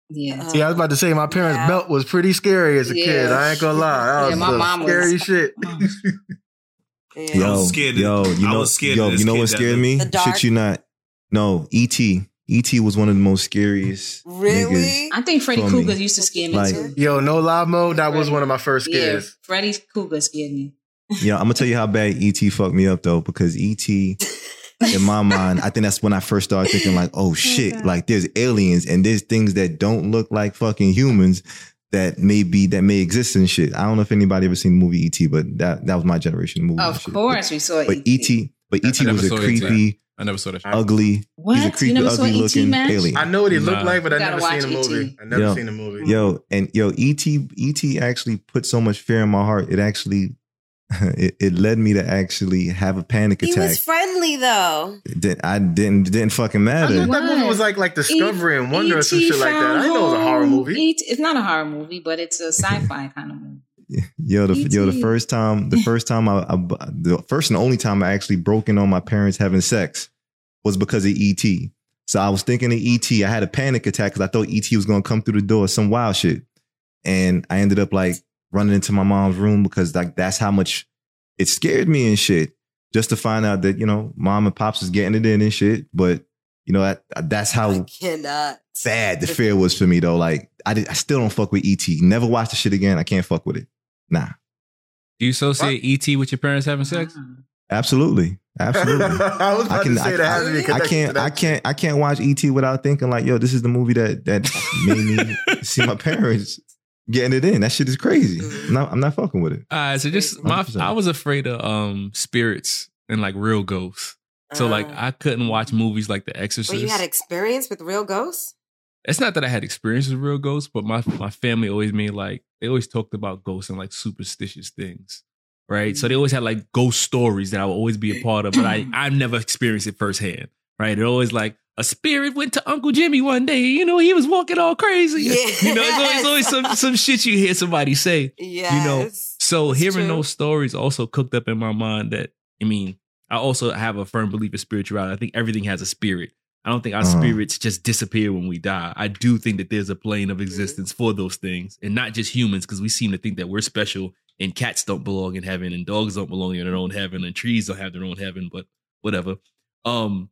[0.10, 0.42] yeah.
[0.44, 1.68] Uh, Yeah, I was about to say my parents' Yeah.
[1.68, 3.32] belt was pretty scary as a kid.
[3.32, 4.06] I ain't gonna lie.
[4.24, 5.54] That Yeah, my some mom was- scary shit.
[7.16, 7.36] yeah.
[7.38, 9.80] Yo, was scared yo, you I know, was scared yo, of you know what scared
[9.80, 10.00] me?
[10.00, 10.84] Shit, you not.
[11.32, 12.26] No, E.T.
[12.48, 12.80] E.T.
[12.80, 14.22] was one of the most scariest.
[14.26, 15.10] Really?
[15.14, 15.70] I think Freddy For.
[15.70, 16.94] Krueger used to scare me Like- too.
[16.96, 17.98] Yo, no live mode.
[17.98, 19.20] That was one of my first Yeah.
[19.42, 20.74] Freddy Krueger scared me.
[21.22, 22.50] Yeah, I'm gonna tell you how bad E.T.
[22.52, 24.18] fucked me up though, because E.T.
[24.94, 27.74] in my mind, I think that's when I first started thinking like, oh, oh shit,
[27.76, 27.84] Okay.
[27.84, 31.44] like there's aliens and there's things that don't look like fucking humans
[31.92, 33.74] that may be that may exist and shit.
[33.76, 36.18] I don't know if anybody ever seen the movie E.T., but that that was my
[36.18, 36.82] generation of movie.
[36.84, 37.14] Of and shit.
[37.14, 38.52] course, we saw But, but E.T.
[38.70, 39.06] But E.T.
[39.08, 39.60] was a saw E.T.
[39.60, 40.62] creepy, I never saw that.
[40.62, 40.74] shit.
[40.74, 41.26] ugly.
[41.36, 41.56] What?
[41.58, 42.42] He's a You creepy, never saw ugly E.T.
[42.42, 42.92] looking Match?
[42.92, 43.18] alien.
[43.18, 43.66] I know what he Nah.
[43.72, 45.18] looked like, but I never seen the movie.
[45.22, 45.56] I never Yo.
[45.56, 46.10] seen the movie.
[46.10, 49.70] Yo, and yo, ET ET actually put so much fear in my heart.
[49.70, 50.36] It actually
[51.18, 53.56] it, it led me to actually have a panic attack.
[53.56, 55.00] He was friendly though.
[55.04, 57.06] It didn't- I didn't didn't fucking I matter.
[57.08, 59.64] thought that movie was like like Discovery and Wonder or some shit like that.
[59.78, 60.80] I didn't know it was a horror movie.
[60.80, 61.04] E.T.
[61.08, 63.62] It's not a horror movie, but it's a sci-fi kind of movie.
[64.18, 66.56] Yo, the yo, the first time, the first time I, I,
[66.92, 70.10] the first and only time I actually broke in on my parents having sex
[70.64, 71.44] was because of ET.
[72.08, 73.12] So I was thinking of ET.
[73.24, 75.68] I had a panic attack because I thought ET was gonna come through the door,
[75.68, 76.44] some wild shit,
[77.04, 78.16] and I ended up like
[78.52, 80.88] running into my mom's room because like that's how much
[81.38, 82.54] it scared me and shit.
[82.94, 85.54] Just to find out that you know, mom and pops was getting it in and
[85.54, 86.24] shit, but
[86.66, 88.60] you know that that's I how cannot.
[88.84, 90.16] bad the fear was for me though.
[90.16, 91.84] Like I did, I still don't fuck with ET.
[92.02, 92.98] Never watch the shit again.
[92.98, 93.68] I can't fuck with it.
[94.10, 94.30] Nah.
[95.20, 97.18] Do you associate ET with your parents having sex?
[97.70, 99.06] Absolutely, absolutely.
[99.26, 101.24] I was about to say that has to be a I connection to can't, that
[101.24, 104.26] I can't, I can't watch ET without thinking like, yo, this is the movie that
[104.26, 104.50] that
[104.86, 106.60] made me see my parents
[107.10, 107.62] getting it in.
[107.62, 108.40] That shit is crazy.
[108.68, 109.66] I'm not, I'm not fucking with it.
[109.72, 114.18] All right, so just my I was afraid of um spirits and like real ghosts.
[114.54, 116.72] So like I couldn't watch movies like The Exorcist.
[116.72, 118.56] Well, you had experience with real ghosts?
[119.08, 122.12] It's not that I had experience with real ghosts, but my my family always made
[122.12, 125.24] like they always talked about ghosts and like superstitious things.
[125.68, 125.98] Right.
[125.98, 128.54] So they always had like ghost stories that I would always be a part of,
[128.54, 130.50] but I I've never experienced it firsthand.
[130.80, 130.98] Right.
[130.98, 134.28] It always like a spirit went to Uncle Jimmy one day, you know, he was
[134.28, 135.24] walking all crazy.
[135.62, 138.34] You know, it's always, it's always some some shit you hear somebody say.
[138.38, 139.10] You know.
[139.12, 140.08] So it's hearing true.
[140.08, 142.32] those stories also cooked up in my mind that
[142.62, 142.98] I mean,
[143.30, 145.14] I also have a firm belief in spirituality.
[145.14, 146.32] I think everything has a spirit.
[146.66, 147.22] I don't think our Uh-huh.
[147.22, 148.92] spirits just disappear when we die.
[148.96, 152.34] I do think that there's a plane of existence for those things, and not just
[152.36, 155.72] humans, because we seem to think that we're special and cats don't belong in heaven
[155.74, 158.50] and dogs don't belong in their own heaven and trees don't have their own heaven,
[158.52, 158.66] but
[159.02, 159.36] whatever.
[159.86, 160.30] Um,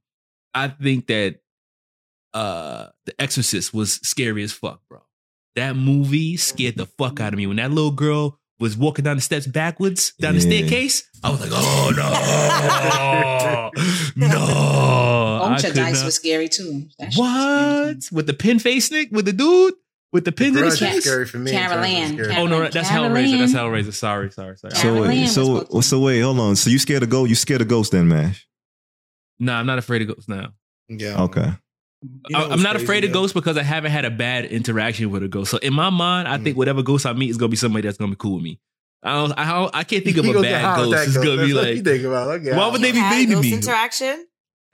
[0.56, 1.40] I think that
[2.34, 5.02] uh The Exorcist was scary as fuck, bro.
[5.56, 7.46] That movie scared the fuck out of me.
[7.46, 11.40] When that little girl was walking down the steps backwards down the staircase, I was
[11.42, 11.92] like, oh
[14.16, 15.23] no, no.
[15.66, 16.88] I Ultra could Dice not- was scary too.
[17.00, 19.74] That shit was what with the pin face Nick with the dude
[20.12, 21.04] with the pins in his Grudge is face?
[21.06, 21.52] scary for me.
[21.52, 22.14] Carol Grudge is Ann.
[22.18, 22.36] scary.
[22.36, 23.38] Oh no, Carol- that's Carol Hellraiser.
[23.40, 23.60] That's Ann.
[23.60, 23.94] Hellraiser.
[23.94, 24.76] Sorry, sorry, sorry.
[24.76, 26.56] So Carol wait, Ann was so supposed to- so wait, hold on.
[26.56, 27.30] So you scared of ghost?
[27.30, 28.48] You scared of ghosts then, Mash?
[29.40, 30.50] Nah, I'm not afraid of ghosts now.
[30.90, 31.22] Yeah.
[31.24, 31.52] Okay.
[32.04, 34.46] You know I- I'm not crazy, afraid of ghosts because I haven't had a bad
[34.46, 35.50] interaction with a ghost.
[35.52, 36.44] So in my mind, I Mm.
[36.44, 38.60] think whatever ghost I meet is gonna be somebody that's gonna be cool with me.
[39.02, 39.32] I don't.
[39.38, 40.92] I, don't, I can't think of You a gonna get high bad ghost.
[40.92, 41.26] that It's ghost.
[41.26, 42.28] gonna be That's what you like, think about.
[42.40, 43.54] Okay, why would they be Had mean to me?
[43.54, 44.26] interaction?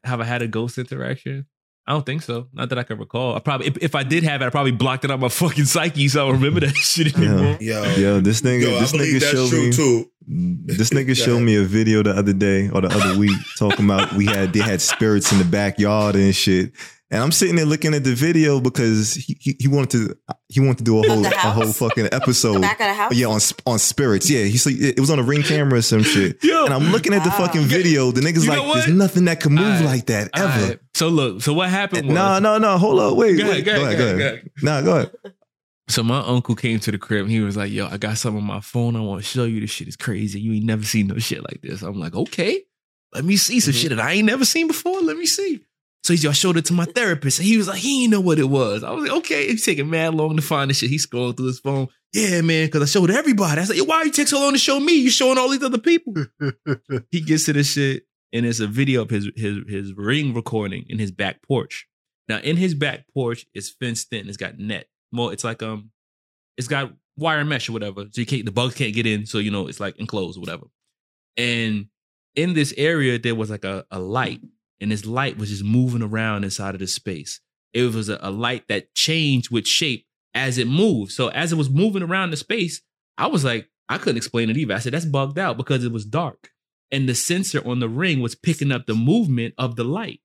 [0.03, 1.45] Have I had a ghost interaction?
[1.87, 2.47] I don't think so.
[2.53, 3.35] Not that I can recall.
[3.35, 5.65] I probably, if, if I did have it, I probably blocked it out my fucking
[5.65, 7.57] psyche, so I don't remember that shit anymore.
[7.59, 9.71] Yo, Yo, this nigga, yo, this nigga showed me.
[9.71, 10.11] too.
[10.27, 14.13] This nigga showed me a video the other day or the other week talking about
[14.13, 16.73] we had they had spirits in the backyard and shit.
[17.11, 20.59] And I'm sitting there looking at the video because he, he, he wanted to he
[20.59, 22.53] wanted to do a whole a whole fucking episode.
[22.53, 23.15] The back of the house?
[23.15, 24.29] Yeah, on on spirits.
[24.29, 26.43] Yeah, he said it was on a ring camera or some shit.
[26.43, 26.65] Yo.
[26.65, 27.47] And I'm looking at the Wow.
[27.47, 28.11] fucking video.
[28.11, 29.85] The nigga's You like, there's nothing that can move Alright.
[29.85, 30.67] like that ever.
[30.67, 30.79] right.
[30.93, 32.77] So look, so what happened was, No, no, no.
[32.77, 33.17] Hold up.
[33.17, 33.65] Wait, Go ahead, wait.
[33.65, 35.11] go ahead, go ahead, Nah, go ahead.
[35.89, 38.41] So my uncle came to the crib and he was like, "Yo, I got something
[38.41, 38.95] on my phone.
[38.95, 39.59] I want to show you.
[39.59, 40.39] This shit is crazy.
[40.39, 42.61] You ain't never seen no shit like this." I'm like, "Okay,
[43.11, 43.81] let me see some mm-hmm.
[43.81, 45.01] shit that I ain't never seen before.
[45.01, 45.65] Let me see."
[46.03, 48.21] So he I showed it to my therapist and he was like, "He didn't know
[48.21, 50.89] what it was." I was like, "Okay." It's taking mad long to find this shit.
[50.89, 51.87] He's scrolling through his phone.
[52.13, 53.59] Yeah, man, because I showed everybody.
[53.59, 54.93] I was like, "Why you take so long to show me?
[54.93, 56.13] You showing all these other people?"
[57.11, 60.85] he gets to the shit and it's a video of his his his ring recording
[60.87, 61.87] in his back porch.
[62.27, 64.27] Now in his back porch it's fenced in.
[64.27, 64.87] It's got net.
[65.11, 65.91] Well, it's like um,
[66.57, 68.05] it's got wire mesh or whatever.
[68.11, 69.25] So you can't the bugs can't get in.
[69.25, 70.65] So you know it's like enclosed or whatever.
[71.37, 71.87] And
[72.35, 74.41] in this area there was like a, a light,
[74.81, 77.39] and this light was just moving around inside of the space.
[77.73, 81.11] It was a, a light that changed with shape as it moved.
[81.11, 82.81] So as it was moving around the space,
[83.17, 84.73] I was like, I couldn't explain it either.
[84.73, 86.51] I said that's bugged out because it was dark
[86.91, 90.21] and the sensor on the ring was picking up the movement of the light.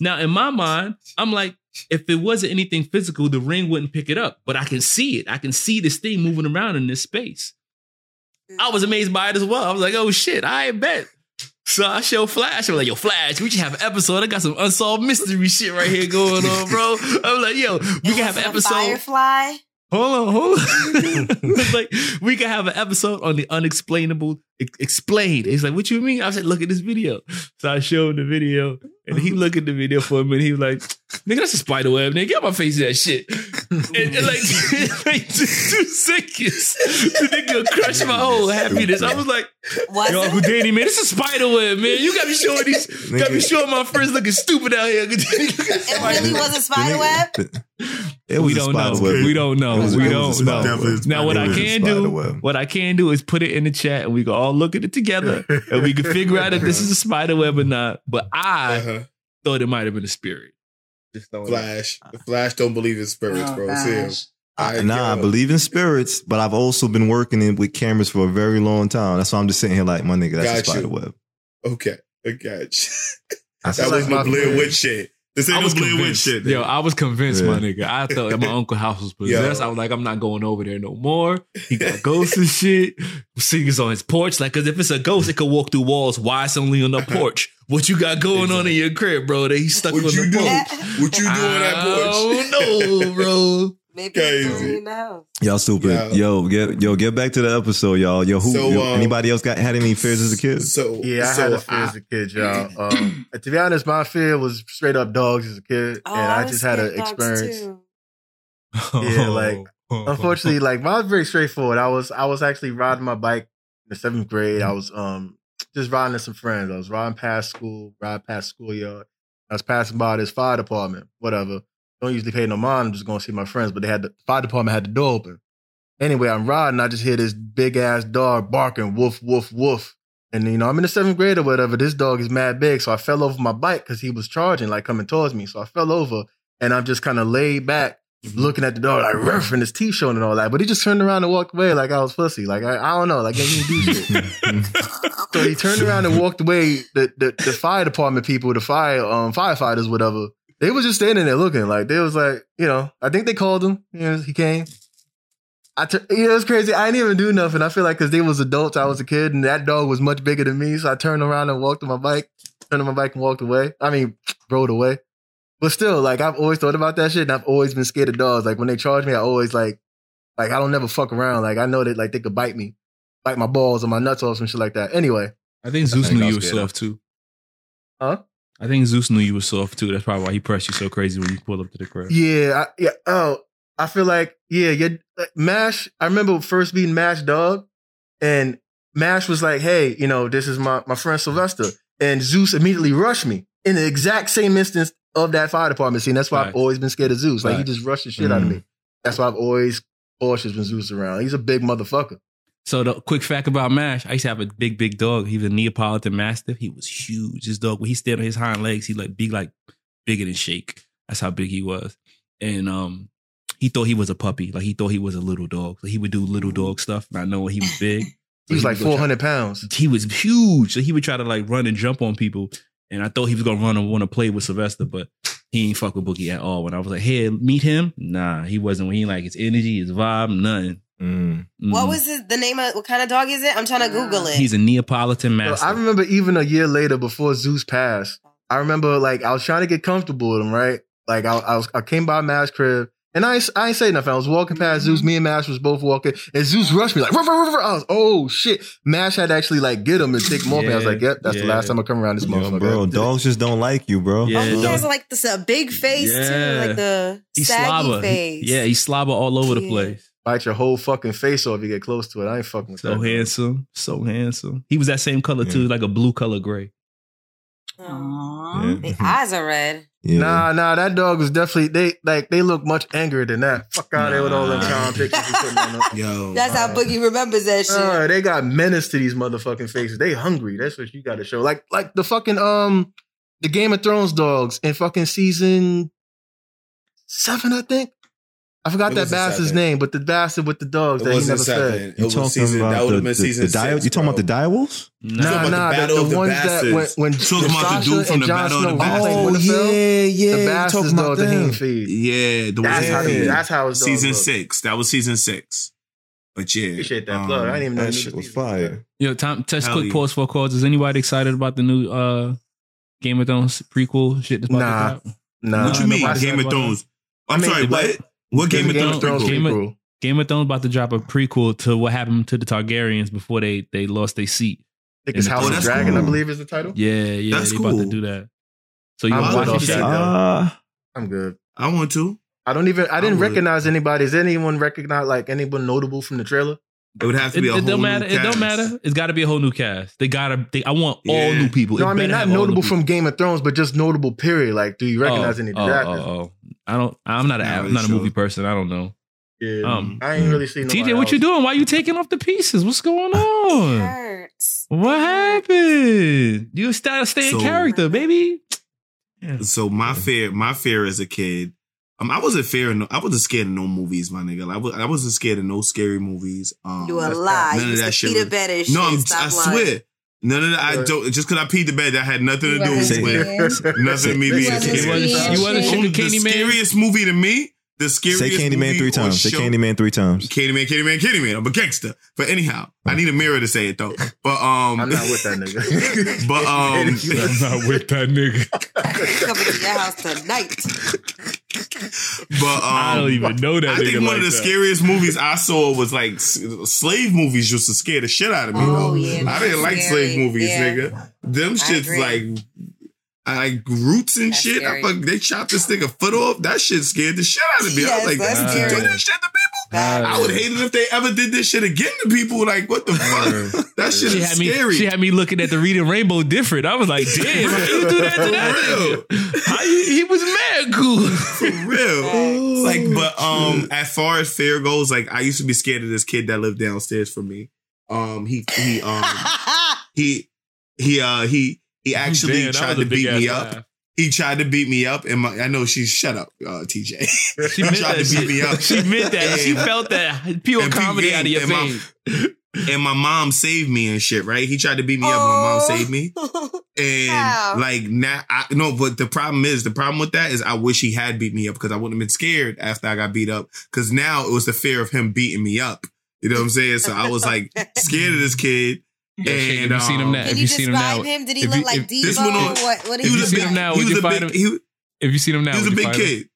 [0.00, 1.56] Now, in my mind, I'm like,
[1.88, 5.18] if it wasn't anything physical, the ring wouldn't pick it up, but I can see
[5.18, 5.30] it.
[5.30, 7.54] I can see this thing moving around in this space.
[8.58, 9.64] I was amazed by it as well.
[9.64, 11.06] I was like, oh shit, I bet.
[11.70, 12.68] So I show Flash.
[12.68, 14.24] I'm like, yo, Flash, we should have an episode.
[14.24, 16.96] I got some unsolved mystery shit right here going on, bro.
[17.22, 18.70] I'm like, yo, we can have an episode.
[18.70, 19.56] Firefly?
[19.92, 20.64] Hold on, hold on.
[21.44, 25.46] It's like we could have an episode on the unexplainable ex- explained.
[25.46, 26.22] He's like, what you mean?
[26.22, 27.20] I said, look at this video.
[27.60, 30.42] So I showed him the video, and he looked at the video for a minute.
[30.42, 30.78] He was like,
[31.26, 32.28] nigga, that's a spider web, nigga.
[32.28, 33.26] Get my face in that shit.
[33.70, 39.02] And, and like, like two, two seconds, the nigga crushed my whole happiness.
[39.02, 39.48] I was like,
[39.90, 40.24] Was yo, it?
[40.26, 41.98] Uncle Danny, man, this is a spider web, man.
[42.00, 45.06] You got me showing these, got me showing my friends looking stupid out here.
[45.92, 47.28] It really was a spider web?
[48.28, 48.94] It we don't know.
[48.94, 49.24] spider.
[49.24, 49.78] We don't know.
[49.78, 50.96] Was- we it was a don't know.
[51.06, 52.38] Now, what I can do, web.
[52.42, 54.76] what I can do is put it in the chat, and we can all look
[54.76, 57.64] at it together, and we can figure out if this is a spider web or
[57.64, 58.00] not.
[58.06, 58.99] But I Uh-huh.
[59.44, 60.52] Thought it might have been a spirit.
[61.14, 61.50] Just throwing it.
[61.50, 61.98] Flash.
[62.12, 63.74] The Flash don't believe in spirits, Oh, bro.
[63.74, 64.10] See him.
[64.56, 68.26] I, Nah, I believe in spirits, but I've also been working in with cameras for
[68.26, 69.16] a very long time.
[69.16, 70.88] That's why I'm just sitting here like, my nigga, that's Got a spider you.
[70.88, 71.14] web.
[71.64, 72.92] Okay, I got you.
[73.64, 74.56] That was my Blair friend.
[74.56, 75.10] Witch shit.
[75.36, 76.24] This ain't I no was Witch convinced.
[76.24, 76.44] shit.
[76.44, 77.84] Yo, I was convinced, my nigga.
[77.84, 79.60] I thought my uncle's house was possessed.
[79.60, 79.66] Yo.
[79.66, 81.38] I was like, I'm not going over there no more.
[81.68, 82.94] He got ghosts and shit.
[83.38, 84.40] Singers on his porch.
[84.40, 86.18] Like, cause if it's a ghost, it could walk through walls.
[86.18, 87.48] Why it's only on the porch?
[87.68, 89.46] What you got going on in your crib, bro?
[89.48, 90.38] That he's stuck What on the do?
[90.38, 91.00] porch.
[91.00, 92.12] What you do on that porch?
[92.12, 93.76] Oh no, bro.
[93.94, 95.24] Maybe it's only in the house.
[95.42, 95.90] Y'all stupid.
[95.90, 96.08] Yeah.
[96.12, 98.22] Yo, get yo, get back to the episode, y'all.
[98.26, 98.52] Yo, who?
[98.52, 100.62] So, yo, um, anybody else got had any fears as a kid?
[100.62, 102.70] So Yeah, I so had a fear I- as a kid, y'all.
[102.92, 106.20] Um, to be honest, my fear was straight up dogs as a kid, Oh, and
[106.32, 107.60] I was just had an scared of dogs, experience.
[107.60, 107.80] too.
[109.02, 111.78] Yeah, like unfortunately, like mine was very straightforward.
[111.78, 114.62] I was I was actually riding my bike in the seventh grade.
[114.62, 115.36] I was um
[115.74, 116.70] just riding with some friends.
[116.70, 119.06] I was riding past school, riding past schoolyard.
[119.50, 121.62] I was passing by this fire department, whatever.
[122.00, 122.88] Don't usually pay no mind.
[122.88, 124.88] I'm just going to see my friends, but they had the fire department had the
[124.88, 125.40] door open.
[126.00, 126.80] Anyway, I'm riding.
[126.80, 129.96] I just hear this big ass dog barking, woof, woof, woof.
[130.32, 131.76] And you know, I'm in the seventh grade or whatever.
[131.76, 134.68] This dog is mad big, so I fell over my bike because he was charging,
[134.68, 135.44] like coming towards me.
[135.46, 136.24] So I fell over,
[136.60, 137.98] and I'm just kind of laid back,
[138.34, 140.52] looking at the dog, like and his teeth showing and all that.
[140.52, 142.46] But he just turned around and walked away, like I was pussy.
[142.46, 144.66] Like I, I don't know, like I didn't do shit.
[145.32, 146.76] so he turned around and walked away.
[146.94, 150.28] The, the the fire department people, the fire um firefighters, whatever,
[150.60, 151.66] they was just standing there looking.
[151.66, 153.84] Like they was like, you know, I think they called him.
[153.92, 154.66] You know, he came.
[155.76, 156.74] I I t- you know, it's crazy.
[156.74, 157.62] I didn't even do nothing.
[157.62, 160.00] I feel like because they was adults, I was a kid, and that dog was
[160.00, 160.76] much bigger than me.
[160.76, 162.30] So I turned around and walked on my bike,
[162.70, 163.72] turned on my bike and walked away.
[163.80, 164.16] I mean,
[164.50, 164.98] rode away.
[165.60, 168.18] But still, like I've always thought about that shit, and I've always been scared of
[168.18, 168.44] dogs.
[168.44, 169.80] Like when they charge me, I always like,
[170.36, 171.42] like I don't never fuck around.
[171.42, 172.74] Like I know that like they could bite me,
[173.24, 174.94] bite my balls or my nuts off, some shit like that.
[174.94, 175.32] Anyway,
[175.64, 177.00] I think Zeus I think knew I you was were soft too.
[178.00, 178.22] Huh?
[178.60, 179.90] I think Zeus knew you were soft too.
[179.90, 182.10] That's probably why he pressed you so crazy when you pulled up to the crib.
[182.10, 182.90] Yeah, I, yeah.
[183.06, 183.38] Oh,
[183.78, 184.86] I feel like yeah, yeah.
[184.86, 185.88] Uh, like, Mash.
[185.98, 187.66] I remember first being Mash dog,
[188.20, 188.58] and
[188.94, 191.64] Mash was like, "Hey, you know, this is my my friend Sylvester,"
[192.00, 196.14] and Zeus immediately rushed me in the exact same instance of that fire department scene.
[196.14, 197.44] That's why I've always been scared of Zeus.
[197.44, 198.56] Like he just rushed the shit out of me.
[198.56, 198.64] Mm-hmm.
[199.04, 199.82] That's why I've always
[200.20, 201.22] cautious when Zeus around.
[201.22, 202.18] He's a big motherfucker.
[202.66, 205.26] So the quick fact about Mash, I used to have a big, big dog.
[205.26, 206.58] He was a Neapolitan Mastiff.
[206.58, 207.46] He was huge.
[207.46, 209.50] His dog, when he stood on his hind legs, he like big, like
[210.06, 210.84] bigger than Shake.
[211.08, 211.96] That's how big he was.
[212.40, 213.08] And um,
[213.58, 214.52] he thought he was a puppy.
[214.52, 215.80] Like he thought he was a little dog.
[215.80, 218.04] So he would do little dog stuff, not knowing he was big.
[218.48, 219.64] He was like four hundred pounds.
[219.72, 220.74] He was huge.
[220.74, 222.50] So he would try to like run and jump on people.
[222.90, 225.06] And I thought he was gonna run and want to play with Sylvester, but
[225.52, 226.64] he ain't fuck with Boogie at all.
[226.64, 228.92] When I was like, "Hey, meet him," nah, he wasn't.
[228.92, 230.80] He ain't like his energy, his vibe, nothing.
[231.00, 231.46] Mm.
[231.60, 233.56] What was it, the name of what kind of dog is it?
[233.56, 234.34] I'm trying to Google it.
[234.36, 235.66] He's a Neapolitan So Mastiff.
[235.66, 238.20] I remember even a year later, before Zeus passed,
[238.50, 240.80] I remember like I was trying to get comfortable with him, right?
[241.08, 243.90] Like I, I was, I came by Mash crib, and I, ain't- I ain't say
[243.90, 244.12] nothing.
[244.12, 245.02] I was walking past Zeus.
[245.02, 247.64] Me and Mash was both walking, and Zeus rushed me like, ruff, ruff, ruff, ruff.
[247.64, 248.62] I was, oh shit!
[248.84, 250.62] Mash had to actually like get him and take him off.
[250.62, 250.72] me.
[250.72, 252.60] I was like, yep, that's the last time I come around this Yo, motherfucker.
[252.60, 254.26] bro, dogs just don't like you, bro.
[254.26, 254.64] Yeah, oh, he dog.
[254.72, 256.64] has like this a big face too, Yeah.
[256.66, 258.00] like the He saggy slobber.
[258.02, 258.44] face.
[258.48, 260.09] He- yeah, he slobber all over the place.
[260.24, 262.26] Bite your whole fucking face off if you get close to it.
[262.28, 263.06] I ain't fucking with So that.
[263.06, 264.64] handsome, so handsome.
[264.68, 266.72] He was that same color too, like a blue color gray.
[267.78, 268.74] Aw.
[268.82, 269.86] The eyes are red.
[270.02, 270.18] Yeah.
[270.18, 273.72] Nah, nah, that dog was definitely they like they look much angrier than that.
[273.72, 274.68] Fuck out of there with all them Nah.
[274.68, 275.82] child pictures you putting on them.
[275.94, 277.76] Yo, That's how Boogie remembers that shit.
[277.76, 279.98] Uh, they got menace to these motherfucking faces.
[279.98, 280.56] They hungry.
[280.56, 281.40] That's what you got to show.
[281.40, 282.92] Like, like the fucking um,
[283.40, 285.90] the Game of Thrones dogs in fucking season
[287.06, 287.90] seven, I think.
[288.62, 291.14] I forgot It that was bastard's name, but the bastard with the dogs It that
[291.14, 291.72] he never seven.
[291.72, 291.94] fed.
[291.98, 292.60] You was talking season.
[292.60, 293.84] about That would the, have been the, season the dia- six.
[293.84, 294.90] You talking about the direwolves?
[295.00, 296.96] Nah, talking about the nah, Battle the, of the the ones that when Bastards.
[296.98, 299.16] when Talking about the dude from the Jon Battle of Snow the was Bastards.
[299.16, 300.36] Oh, Winterfell, yeah, yeah.
[300.36, 301.44] the you bastards talking about dog that he them.
[301.46, 301.88] ain't feed.
[301.88, 303.24] Yeah, the That's one- how Yeah.
[303.24, 304.60] that's how his dogs season six.
[304.60, 305.72] That was season six.
[306.36, 307.48] But yeah, Appreciate that um, plug.
[307.48, 308.86] I didn't even know That you shit knew was the fire.
[308.98, 309.92] Yo, Tom, test quick yeah.
[309.92, 310.52] pause for calls.
[310.54, 312.34] Is anybody excited about the new uh
[313.00, 314.98] Game of Thrones prequel shit Nah.
[315.42, 316.84] Nah, What you mean, Game of Thrones?
[317.26, 317.98] I'm sorry, what?
[318.30, 318.96] What Game of Game Thrones?
[318.96, 319.28] of Thrones prequel?
[319.28, 322.46] Game of- Game of Thrones about to drop a prequel to what happened to the
[322.46, 324.60] Targaryens before they they lost their seat.
[324.62, 326.72] I think it's Oh, House of that's Dragon, I believe is the title.
[326.74, 328.28] Yeah, yeah, That's they about to do that.
[328.98, 329.66] So you I'm gonna watch off it?
[329.66, 329.82] that.
[329.82, 330.50] Uh,
[330.94, 331.36] I'm good.
[331.56, 332.18] I want to.
[332.46, 332.86] I don't even.
[332.90, 333.28] I didn't would.
[333.28, 334.04] recognize anybody.
[334.04, 336.56] Does anyone recognize like anyone notable from the trailer?
[337.00, 338.04] It would have to It, be a it whole don't new matter.
[338.06, 338.80] It don't matter.
[338.82, 339.98] It's got to be a whole new cast.
[339.98, 340.46] They gotta.
[340.52, 341.78] They, I want all new people.
[341.78, 343.54] No, It I mean better not have all new notable from Game of Thrones, but
[343.54, 344.12] just notable.
[344.12, 344.54] Period.
[344.54, 346.00] Like, do you recognize oh, any oh, actors?
[346.04, 346.32] oh, oh.
[346.70, 346.96] I don't.
[347.06, 347.44] I'm not a.
[347.44, 347.96] Not I'm really not a sure.
[347.96, 348.44] movie person.
[348.44, 348.94] I don't know.
[349.40, 350.66] Yeah, Um, I ain't really seen.
[350.68, 351.42] TJ, nobody what you doing?
[351.42, 352.62] Why you taking off the pieces?
[352.64, 353.80] What's going on?
[353.80, 354.66] Hurts.
[354.68, 356.50] What happened?
[356.54, 358.42] You start stay in So- character, baby.
[359.42, 361.52] So my fear, my fear as a kid,
[361.98, 362.72] um, I wasn't fear.
[362.72, 364.50] No, I wasn't scared of no movies, my nigga.
[364.50, 366.54] I, was, I wasn't scared of no scary movies.
[366.64, 367.56] Um, You a lie.
[367.58, 369.12] None You of that shit pee the was- no, shit.
[369.14, 369.66] I'm, I lying.
[369.66, 369.80] swear.
[370.22, 370.60] None of that.
[370.60, 371.10] I don't.
[371.12, 373.76] Just because I peed the bed, that had nothing to do with scared?
[373.78, 374.18] nothing.
[374.20, 374.84] Me being You wasn't scared.
[374.84, 376.32] You wasn't- you wasn't Only sugar the candy man?
[376.32, 377.52] scariest movie to me.
[377.80, 378.20] The scariest.
[378.20, 379.20] say Candyman movie three times.
[379.22, 380.28] Say show- Candyman three times.
[380.28, 381.34] Candyman, Candyman, Candyman.
[381.38, 381.94] I'm a gangster.
[382.14, 383.94] But anyhow, I need a mirror to say it though.
[384.22, 385.60] But um, I'm not with that nigga.
[386.28, 388.50] But um, I'm not with that nigga.
[389.24, 390.54] Coming to your house tonight.
[392.40, 393.80] but um, I don't even know that nigga.
[393.80, 394.32] I think one like of the that.
[394.32, 397.50] scariest movies I saw was like slave movies.
[397.50, 398.60] Used to scare the shit out of me.
[398.62, 398.94] Oh, though.
[398.94, 400.08] yeah, I didn't like scary.
[400.12, 400.74] slave movies, Yeah.
[400.74, 401.12] nigga.
[401.22, 402.44] Them shits like.
[403.26, 404.62] I like roots and That's shit.
[404.62, 406.40] I fuck, they chopped this nigga foot off.
[406.42, 407.84] That shit scared the shit out of me.
[407.84, 408.82] I was like, that's "You do scary.
[408.82, 409.58] this shit to people.
[409.70, 410.04] Bad.
[410.04, 412.44] I would hate it if they ever did this shit again to people.
[412.46, 413.66] Like, what the fuck?
[413.76, 414.50] that shit She is had me.
[414.50, 414.74] scary.
[414.74, 416.64] She had me looking at the reading rainbow different.
[416.66, 419.02] I was like, damn, how you do that to that For real.
[419.02, 419.64] nigga?
[419.64, 421.06] You, he was mad cool.
[421.08, 422.64] For real.
[422.64, 425.88] Like, but um, as far as fear goes, like I used to be scared of
[425.90, 427.50] this kid that lived downstairs from me.
[427.88, 429.04] Um, he he um
[429.94, 430.30] he
[430.78, 433.52] he uh he he actually Damn, tried to beat me up.
[433.54, 433.64] laugh.
[433.96, 437.06] He tried to beat me up, and my, I know she's shut up, uh, TJ.
[437.50, 438.28] She he tried that to beat shit.
[438.28, 438.60] me up.
[438.60, 439.38] She meant that.
[439.40, 441.50] She felt that pure and comedy peep out of your game,
[442.06, 442.26] and my-
[442.68, 444.48] and my mom saved me and shit, right?
[444.48, 445.66] He tried to beat me up, my mom Oh.
[445.68, 446.12] saved me.
[446.78, 447.56] And How?
[447.58, 450.80] like now, I no, but the problem is, the problem with that is, I wish
[450.80, 453.28] he had beat me up because I wouldn't have been scared after I got beat
[453.28, 453.48] up.
[453.70, 455.84] Because now it was the fear of him beating me up.
[456.22, 456.78] You know what I'm saying?
[456.78, 458.82] So I was like scared of this kid.
[459.24, 460.72] Yeah, shit, And if you seen him um, now, Can if you you seen him
[460.72, 461.24] now, describe him?
[461.26, 462.02] Did he look you- like if- Devo?
[462.02, 462.88] this went on- what?
[462.88, 463.98] What he did was he a you big, see him now, he would was you
[463.98, 464.36] a fight big, him?
[464.52, 464.58] he,
[465.06, 466.26] if you seen him now, he was a big kid.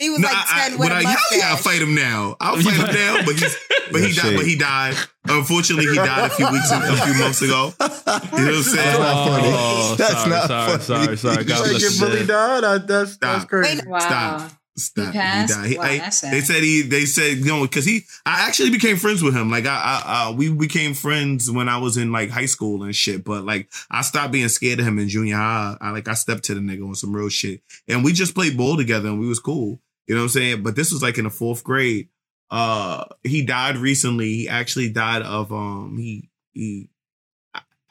[0.00, 1.94] He was No, like I, ten I, with but a hell yeah, I'll fight him
[1.94, 2.36] now.
[2.40, 3.56] I'll fight him now, but he's
[3.92, 4.36] but he died.
[4.36, 4.96] But he died.
[5.28, 7.72] Unfortunately, he died a few weeks, a few months ago.
[8.04, 9.00] You know what I'm saying?
[9.00, 9.48] not funny.
[9.54, 10.82] Oh, That's sorry, not sorry, funny.
[10.82, 11.44] sorry, sorry.
[11.44, 12.14] God Like bless your you.
[12.16, 12.88] bully died.
[12.88, 13.80] That's that's crazy.
[13.86, 13.98] Wow.
[14.00, 14.52] Stop.
[14.76, 15.12] Stop.
[15.12, 15.54] He passed?
[15.54, 15.70] died.
[15.70, 15.98] He- Wow, I-
[16.30, 16.82] they said he.
[16.82, 18.04] They said you know because he.
[18.26, 19.50] I actually became friends with him.
[19.50, 22.94] Like I, I, uh, we became friends when I was in like high school and
[22.94, 23.22] shit.
[23.24, 25.76] But like I stopped being scared of him in junior high.
[25.80, 28.56] I like I stepped to the nigga on some real shit, and we just played
[28.56, 29.80] ball together and we was cool.
[30.08, 30.62] You know what I'm saying?
[30.64, 32.08] But this was like in the fourth grade.
[32.50, 34.34] Uh, he died recently.
[34.34, 35.96] He actually died of um.
[35.98, 36.88] He he.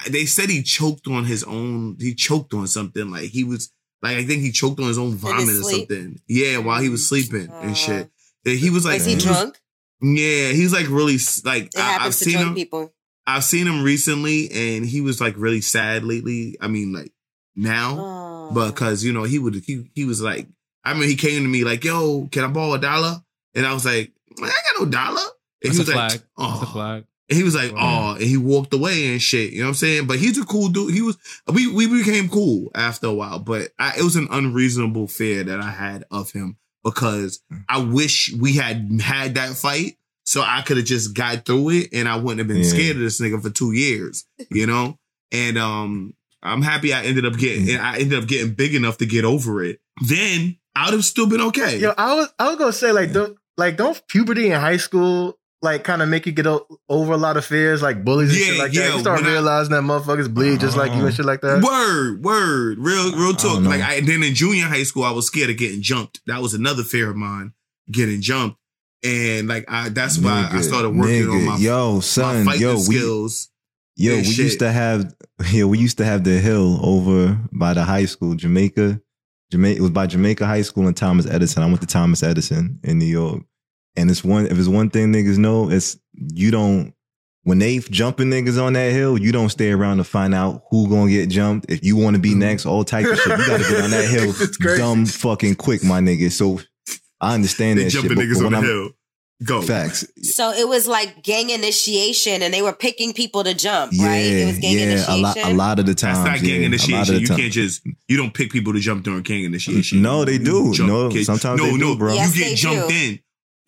[0.10, 1.96] They said he choked on his own.
[2.00, 3.72] He choked on something like he was
[4.04, 6.20] like I think he choked on his own vomit or something.
[6.28, 8.12] Yeah, while he was sleeping Uh, and shit.
[8.46, 9.60] And He was like, Was he was- drunk?
[10.02, 12.56] yeah, he's like really like It I, I've happens to seen drunk him.
[12.56, 12.94] people.
[13.26, 16.58] I've seen him recently, and he was like really sad lately.
[16.60, 17.14] I mean, like
[17.56, 18.52] now, Oh.
[18.70, 20.48] because you know he would he he was like
[20.84, 23.24] I mean, he came to me like, "Yo, can I borrow a dollar?"
[23.56, 25.22] And I was like, "I got no dollar."
[25.64, 26.12] And That's he a was flag.
[26.12, 27.06] like, That's a "Oh." flag.
[27.30, 29.54] And he was like, "Oh," and he walked away and shit.
[29.54, 30.08] You know what I'm saying?
[30.08, 30.94] But he's a cool dude.
[30.94, 31.18] He was.
[31.52, 35.60] We we became cool after a while, but I, it was an unreasonable fear that
[35.62, 39.96] I had of him because I wish we had had that fight
[40.26, 42.64] so I could have just got through it and I wouldn't have been Yeah.
[42.70, 44.26] scared of this nigga for two years.
[44.52, 45.00] You know,
[45.32, 47.74] and um, I'm happy I ended up getting.
[47.78, 49.80] I ended up getting big enough to get over it.
[50.08, 51.78] Then I would have still been okay.
[51.78, 55.38] Yo, I was I was gonna say like don't like don't puberty in high school
[55.64, 58.40] like kind of make you get o- over a lot of fears like bullies and
[58.40, 58.94] Yeah, shit like yeah, that.
[58.96, 61.12] You start when I- realizing that motherfuckers bleed just like you and uh-huh.
[61.16, 61.64] shit like that.
[61.64, 63.62] Word, word, real, real talk.
[63.62, 63.70] know.
[63.70, 66.22] Like, I, and then in junior high school, I was scared of getting jumped.
[66.28, 67.54] That was another fear of mine,
[67.92, 68.58] getting jumped.
[69.04, 72.76] And like, I that's why I started working on my, yo my son fighting yo
[72.76, 73.50] we skills.
[73.98, 74.46] yo and we shit.
[74.46, 75.14] used to have
[75.52, 79.02] yeah we used to have the hill over by the high school Jamaica
[79.52, 82.80] Jamaica it was by Jamaica High School and Thomas Edison I went to Thomas Edison
[82.84, 83.44] in New York
[83.96, 86.94] and it's one if it's one thing niggas know it's you don't
[87.44, 90.88] when they jumping niggas on that hill you don't stay around to find out who
[90.90, 92.38] gonna get jumped if you want to be mm.
[92.38, 94.08] next all type of shit you gotta get on that
[94.62, 96.60] hill dumb fucking quick my nigga so
[97.22, 98.90] I understand They that jumping shit but- niggas but on when the I'm- hill.
[99.46, 99.62] Go.
[99.62, 104.08] facts So it was like gang initiation, and they were picking people to jump, Yeah,
[104.08, 104.16] right?
[104.20, 105.14] It was gang yeah, initiation.
[105.14, 106.20] a lot, a lot of the times.
[106.20, 107.20] That's not gang yeah, a initiation.
[107.20, 110.02] You time- can't just you don't pick people to jump during gang initiation.
[110.02, 110.74] No, they do.
[110.80, 111.26] No, kids.
[111.26, 112.14] sometimes no, they do, no, bro.
[112.14, 112.96] Yes, you get jumped do.
[112.96, 113.20] in.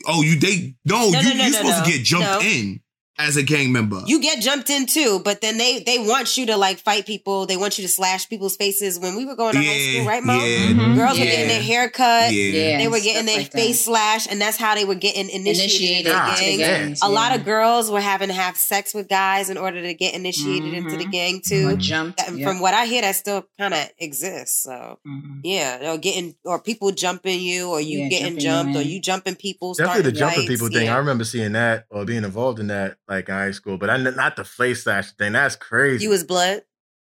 [0.07, 2.79] Oh, you they no, No, you no, no, you're no, supposed to get jumped in
[3.17, 4.01] as a gang member.
[4.05, 7.45] You get jumped in too, but then they they want you to like fight people.
[7.45, 8.99] They want you to slash people's faces.
[8.99, 10.39] When we were going to high school, right, mom?
[10.41, 10.95] yeah, Mhm.
[10.95, 12.33] Girls were getting their hair cut.
[12.33, 12.43] Yeah.
[12.51, 13.57] Yeah, They were getting their like that.
[13.57, 16.59] face slashed, and that's how they were getting initiated, initiated into the gang.
[16.59, 16.77] yeah.
[16.79, 16.99] gangs.
[17.01, 20.13] A lot of girls were having to have sex with guys in order to get
[20.13, 21.11] initiated into the Mhm.
[21.11, 21.77] gang Or too.
[21.77, 22.17] jumped.
[22.17, 22.45] That- yeah.
[22.45, 24.63] From what I hear, that still kind of exists.
[24.63, 25.39] So Mhm.
[25.43, 28.41] yeah, or getting or people jumping you, or you Yeah, getting jumping you
[28.73, 29.73] jumped, or you jumping people.
[29.73, 30.61] Definitely the starting jumping fights.
[30.61, 30.85] people thing.
[30.87, 30.95] Yeah.
[30.95, 33.97] I remember seeing that or being involved in that like in high school, but I
[33.97, 35.33] not the face slash thing.
[35.33, 36.03] That's crazy.
[36.03, 36.61] You was blood.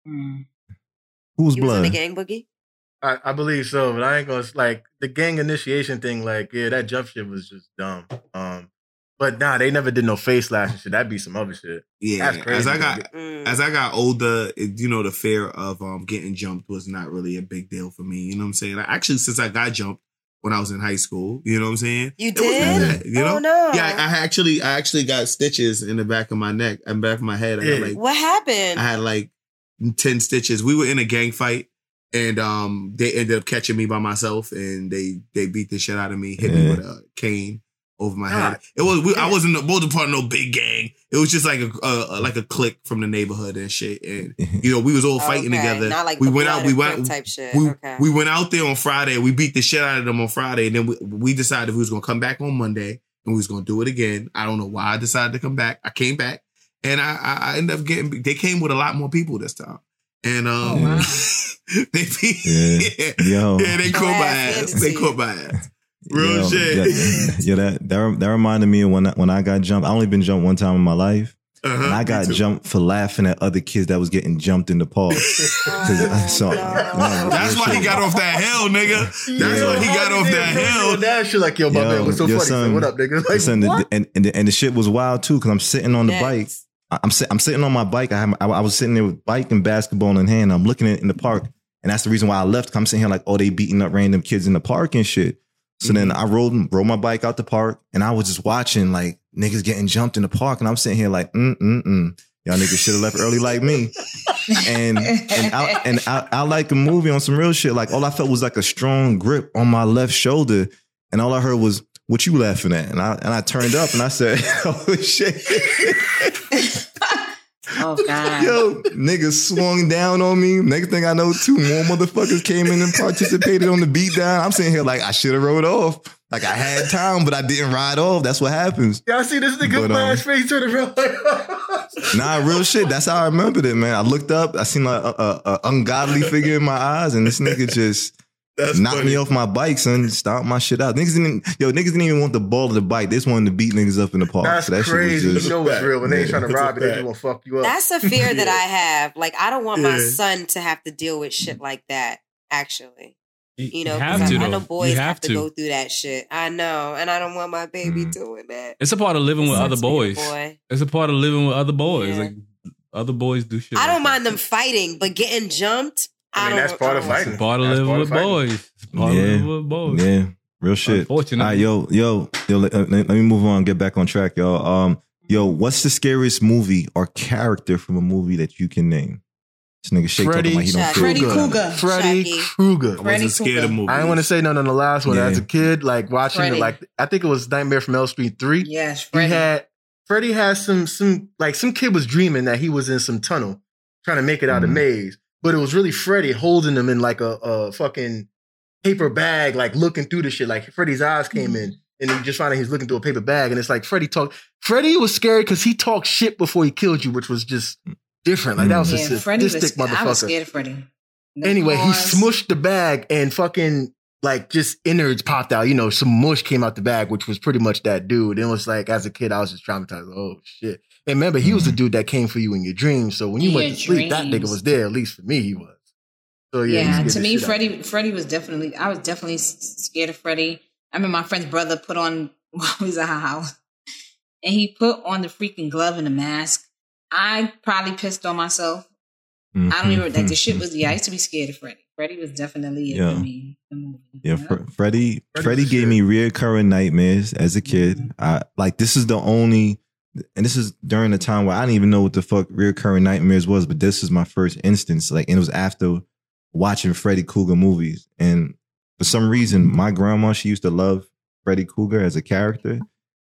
[0.06, 0.46] Mm.
[1.36, 1.84] Who's You was in blood?
[1.84, 2.46] the gang boogie.
[3.02, 6.24] I, I believe so, but I ain't gonna like the gang initiation thing.
[6.24, 8.06] Like, yeah, that jump shit was just dumb.
[8.32, 8.70] Um,
[9.18, 10.92] but nah, they never did no face slash and shit.
[10.92, 11.84] That'd be some other shit.
[12.00, 12.58] yeah, That's crazy.
[12.60, 13.46] as I got Mm.
[13.46, 17.10] as I got older, it, you know, the fear of um getting jumped was not
[17.12, 18.20] really a big deal for me.
[18.22, 18.76] You know what I'm saying?
[18.76, 20.02] Like, actually, since I got jumped
[20.44, 22.12] when I was in high school, you know what I'm saying?
[22.18, 22.82] You It wasn't did?
[23.00, 23.36] that, you know?
[23.36, 23.70] Oh no!
[23.72, 27.00] Yeah, I, I actually, I actually got stitches in the back of my neck and
[27.00, 27.60] back of my head.
[27.60, 27.78] I Yeah.
[27.78, 28.78] like, what happened?
[28.78, 29.30] I had like
[29.96, 30.62] ten stitches.
[30.62, 31.68] We were in a gang fight,
[32.12, 35.96] and um, they ended up catching me by myself, and they they beat the shit
[35.96, 36.56] out of me, hit Yeah.
[36.58, 37.62] me with a cane
[37.98, 38.60] over my God head.
[38.76, 40.90] It was we, I wasn't wasn't part of no big gang.
[41.10, 44.34] It was just like a uh, like a clique from the neighborhood and shit, and
[44.38, 45.88] you know we was all fighting Okay, together.
[45.88, 46.66] Not like we the went out.
[46.66, 47.54] We went type shit.
[47.54, 47.96] we, okay.
[48.00, 49.18] we went out there on Friday.
[49.18, 51.78] We beat the shit out of them on Friday, and then we, we decided we
[51.80, 54.30] was gonna come back on Monday and we was gonna do it again.
[54.34, 55.80] I don't know why I decided to come back.
[55.84, 56.42] I came back,
[56.82, 58.22] and I I, I ended up getting.
[58.22, 59.78] They came with a lot more people this time,
[60.24, 61.00] and um, Oh, wow.
[61.92, 62.44] they beat.
[62.44, 63.12] Yeah.
[63.24, 63.58] Yo.
[63.58, 64.80] yeah, they caught my ass ass.
[64.80, 65.70] They caught my ass.
[66.10, 66.76] Real Yo, shit.
[66.76, 69.86] Yeah, yeah, that, that that reminded me of when I, when I got jumped.
[69.86, 72.78] I only been jumped one time in my life, Uh-huh, and I got jumped for
[72.78, 75.14] laughing at other kids that was getting jumped in the park.
[75.64, 79.00] 'Cause, so, no, That's real why he got off that hill, nigga.
[79.38, 80.96] That's why he got off that hill.
[80.98, 82.40] That shit like yo, my Yo, man was so funny.
[82.40, 83.16] son- So what up, nigga?
[83.16, 83.88] Like, Listen, the- what?
[83.90, 86.48] and, and the, and the shit was wild too because I'm sitting on the bike.
[86.90, 88.12] I- I'm sit, I'm sitting on my bike.
[88.12, 90.52] I, have, I I was sitting there with bike and basketball in hand.
[90.52, 91.44] I'm looking at in the park,
[91.82, 92.68] and that's the reason why I left.
[92.70, 95.06] 'cause I'm sitting here like, oh, they beating up random kids in the park and
[95.06, 95.38] shit.
[95.80, 96.18] So then Mm-hmm.
[96.18, 99.64] I rolled rode my bike out the park, and I was just watching like niggas
[99.64, 102.20] getting jumped in the park, and I'm sitting here like, mm mm mm.
[102.46, 103.90] Y'all niggas should have left early like me.
[104.68, 107.72] And and I and I, I like a movie on some real shit.
[107.72, 110.68] Like all I felt was like a strong grip on my left shoulder,
[111.10, 113.94] and all I heard was, "What you laughing at?" And I and I turned up
[113.94, 115.36] and I said, "Oh shit."
[117.80, 118.42] Oh God.
[118.42, 120.60] Yo, niggas swung down on me.
[120.60, 124.44] Next thing I know, two more motherfuckers came in and participated on the beatdown.
[124.44, 126.00] I'm sitting here like I should have rode off.
[126.30, 128.22] Like I had time, but I didn't ride off.
[128.24, 129.02] That's what happens.
[129.06, 131.12] Y'all see this nigga But, um, flash face turning around like
[132.16, 132.88] Nah, real shit.
[132.88, 133.94] That's how I remembered it, man.
[133.94, 137.24] I looked up, I seen like a, a, a ungodly figure in my eyes, and
[137.26, 138.20] this nigga just
[138.56, 139.10] That's knocked funny.
[139.10, 140.08] me off my bike, son.
[140.10, 140.94] Stop my shit out.
[140.94, 143.10] Niggas didn't, yo, niggas didn't even want the ball of the bike.
[143.10, 144.44] They just wanted to beat niggas up in the park.
[144.46, 145.26] That's So that crazy.
[145.26, 147.02] shit was you know it's real when they ain't trying to rob you, they just
[147.02, 147.64] gonna fuck you up.
[147.64, 149.16] That's a fear that I have.
[149.16, 152.20] Like, I don't want my son to have to deal with shit like that.
[152.50, 153.16] Actually,
[153.56, 155.28] you know, have 'cause to, I, I know boys You have, have to.
[155.28, 155.34] to.
[155.34, 156.26] go through that shit.
[156.30, 158.12] I know, and I don't want my baby Mhm.
[158.12, 158.76] doing that.
[158.78, 160.14] It's a part of living with other boys.
[160.16, 160.58] boy.
[160.70, 162.10] It's a part of living with other boys.
[162.16, 162.22] Yeah.
[162.22, 162.32] Like
[162.92, 163.76] other boys do shit.
[163.76, 164.08] I like don't that.
[164.08, 166.08] mind them fighting, but getting jumped.
[166.34, 167.36] I I, mean, that's part of don't- fighting.
[167.36, 168.52] Part of living with boys.
[168.74, 169.20] It's part Yeah.
[169.20, 170.02] of living with boys.
[170.04, 170.26] Yeah,
[170.60, 170.98] real shit.
[171.00, 171.40] Unfortunately.
[171.44, 172.58] All right, yo, yo, yo.
[172.58, 173.64] Let, let- let me move on.
[173.64, 174.66] Get back on track, y'all.
[174.66, 179.22] Um, yo, what's the scariest movie or character from a movie that you can name?
[179.82, 181.20] This nigga Shake Freddy talking like he don't feel Freddy.
[181.20, 181.70] Krueger.
[181.72, 182.96] Freddy Krueger.
[182.98, 183.72] I wasn't scared of Krueger.
[183.74, 183.88] movies.
[183.90, 185.16] I didn't want to say no on the last one.
[185.16, 185.26] Yeah.
[185.26, 186.56] As a kid, like watching Freddy.
[186.56, 188.64] it, like I think it was Nightmare from Elm Street three.
[188.66, 189.32] Yes, He Freddy.
[189.34, 189.66] had
[190.06, 193.60] Freddy has some some like some kid was dreaming that he was in some tunnel
[194.06, 194.74] trying to make it out of Mhm.
[194.74, 198.28] maze, but it was really Freddy holding him in like a, a fucking
[198.82, 200.48] paper bag, like looking through the shit.
[200.48, 202.00] Like Freddy's eyes came in, mm-hmm.
[202.00, 204.08] and he just found out he's looking through a paper bag, and it's like Freddy
[204.08, 204.34] talked.
[204.60, 207.78] Freddy was scary because he talked shit before he killed you, which was just
[208.24, 208.56] different.
[208.56, 209.52] Like that was yeah, a Freddy was.
[209.52, 210.82] sadistic I was scared of Freddy.
[211.36, 213.92] The Anyway, he smushed the bag and fucking
[214.22, 215.68] like just innards popped out.
[215.68, 218.38] You know, some mush came out the bag, which was pretty much that dude.
[218.38, 220.10] And it was like, as a kid, I was just traumatized.
[220.16, 220.80] Oh shit!
[221.06, 221.76] And remember, he was the mm.
[221.76, 223.16] dude that came for you in your dreams.
[223.16, 224.86] So when you In went your to sleep, that nigga was there.
[224.86, 225.76] At least for me, he was.
[226.54, 228.74] So yeah, Yeah, to me, shit Freddy, Freddy was definitely.
[228.76, 230.60] I was definitely scared of Freddy.
[230.92, 233.54] I remember my friend's brother put on while we was at her house,
[234.42, 236.64] and he put on the freaking glove and the mask.
[237.10, 238.88] I probably pissed on myself.
[239.56, 240.74] I don't even like the shit was.
[240.74, 241.20] Yeah, I used to be mm-hmm.
[241.20, 241.78] scared of Freddy.
[241.94, 243.14] Freddy was definitely it Yeah.
[243.14, 243.56] for me.
[243.70, 244.00] the movie.
[244.24, 245.22] Yeah, Fre- Freddie.
[245.34, 245.88] Freddy Freddie gave shit.
[245.88, 247.98] me reoccurring nightmares as a kid.
[247.98, 248.10] Mm-hmm.
[248.18, 249.78] I like this is the only,
[250.36, 253.02] and this is during the time where I didn't even know what the fuck reoccurring
[253.02, 253.66] nightmares was.
[253.66, 255.10] But this is my first instance.
[255.10, 256.00] Like, and it was after
[256.52, 258.54] watching Freddy Krueger movies, and
[258.98, 261.06] for some reason, my grandma she used to love
[261.42, 262.80] Freddy Krueger as a character,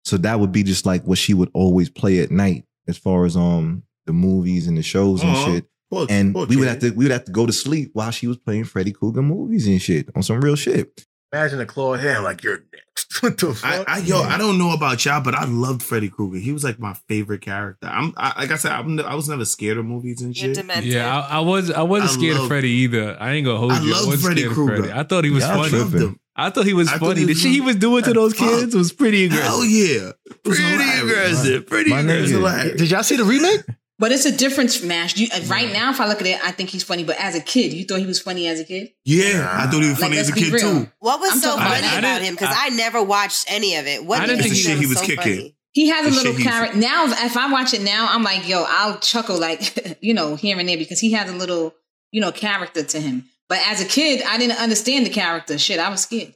[0.04, 3.24] so that would be just like what she would always play at night, as far
[3.24, 5.44] as um the movies and the shows and Aw.
[5.44, 8.10] shit Poor- and we would have to we would have to go to sleep while
[8.10, 11.06] she was playing Freddy Krueger movies and shit on some real shit.
[11.32, 12.86] Imagine a clawed hand like you're next.
[13.22, 13.88] what the I, fuck?
[13.88, 16.38] I yo, I don't know about y'all, but I loved Freddy Krueger.
[16.38, 17.86] He was like my favorite character.
[17.86, 20.84] I'm I, like I said, I'm, I was never scared of movies and You're shit.
[20.84, 21.70] Yeah, I, I was.
[21.70, 23.16] I wasn't I scared love- of Freddy either.
[23.20, 23.92] I ain't gonna hold I you.
[23.92, 24.92] love wasn't Freddy Krueger.
[24.94, 25.78] I thought he was Y'all funny.
[25.78, 26.20] loved him.
[26.34, 27.20] I thought he was I funny.
[27.20, 28.48] he The was shit he was doing to those fuck.
[28.48, 29.44] kids was pretty aggressive.
[29.44, 30.12] Hell yeah,
[30.44, 31.64] pretty hilarious.
[31.64, 32.76] pretty aggressive.
[32.78, 33.62] Did y'all see the remake?
[34.00, 35.16] But it's a difference, Mash.
[35.16, 37.02] You, uh, right now, if I look at it, I think he's funny.
[37.02, 38.90] But as a kid, you thought he was funny as a kid.
[39.04, 40.60] Yeah, I thought he was Like, funny as a kid real.
[40.84, 40.90] too.
[41.00, 42.34] What was I'm so funny about- I about him?
[42.34, 44.04] Because I- I, never watched any of it.
[44.04, 45.22] What I did didn't you think think he was was so kicking.
[45.38, 45.54] funny?
[45.72, 46.76] He has a little character.
[46.78, 50.58] Now, if I watch it now, I'm like, yo, I'll chuckle like, you know, here
[50.58, 51.74] and there because he has a little,
[52.12, 53.24] you know, character to him.
[53.48, 55.58] But as a kid, I didn't understand the character.
[55.58, 56.34] Shit, I was scared.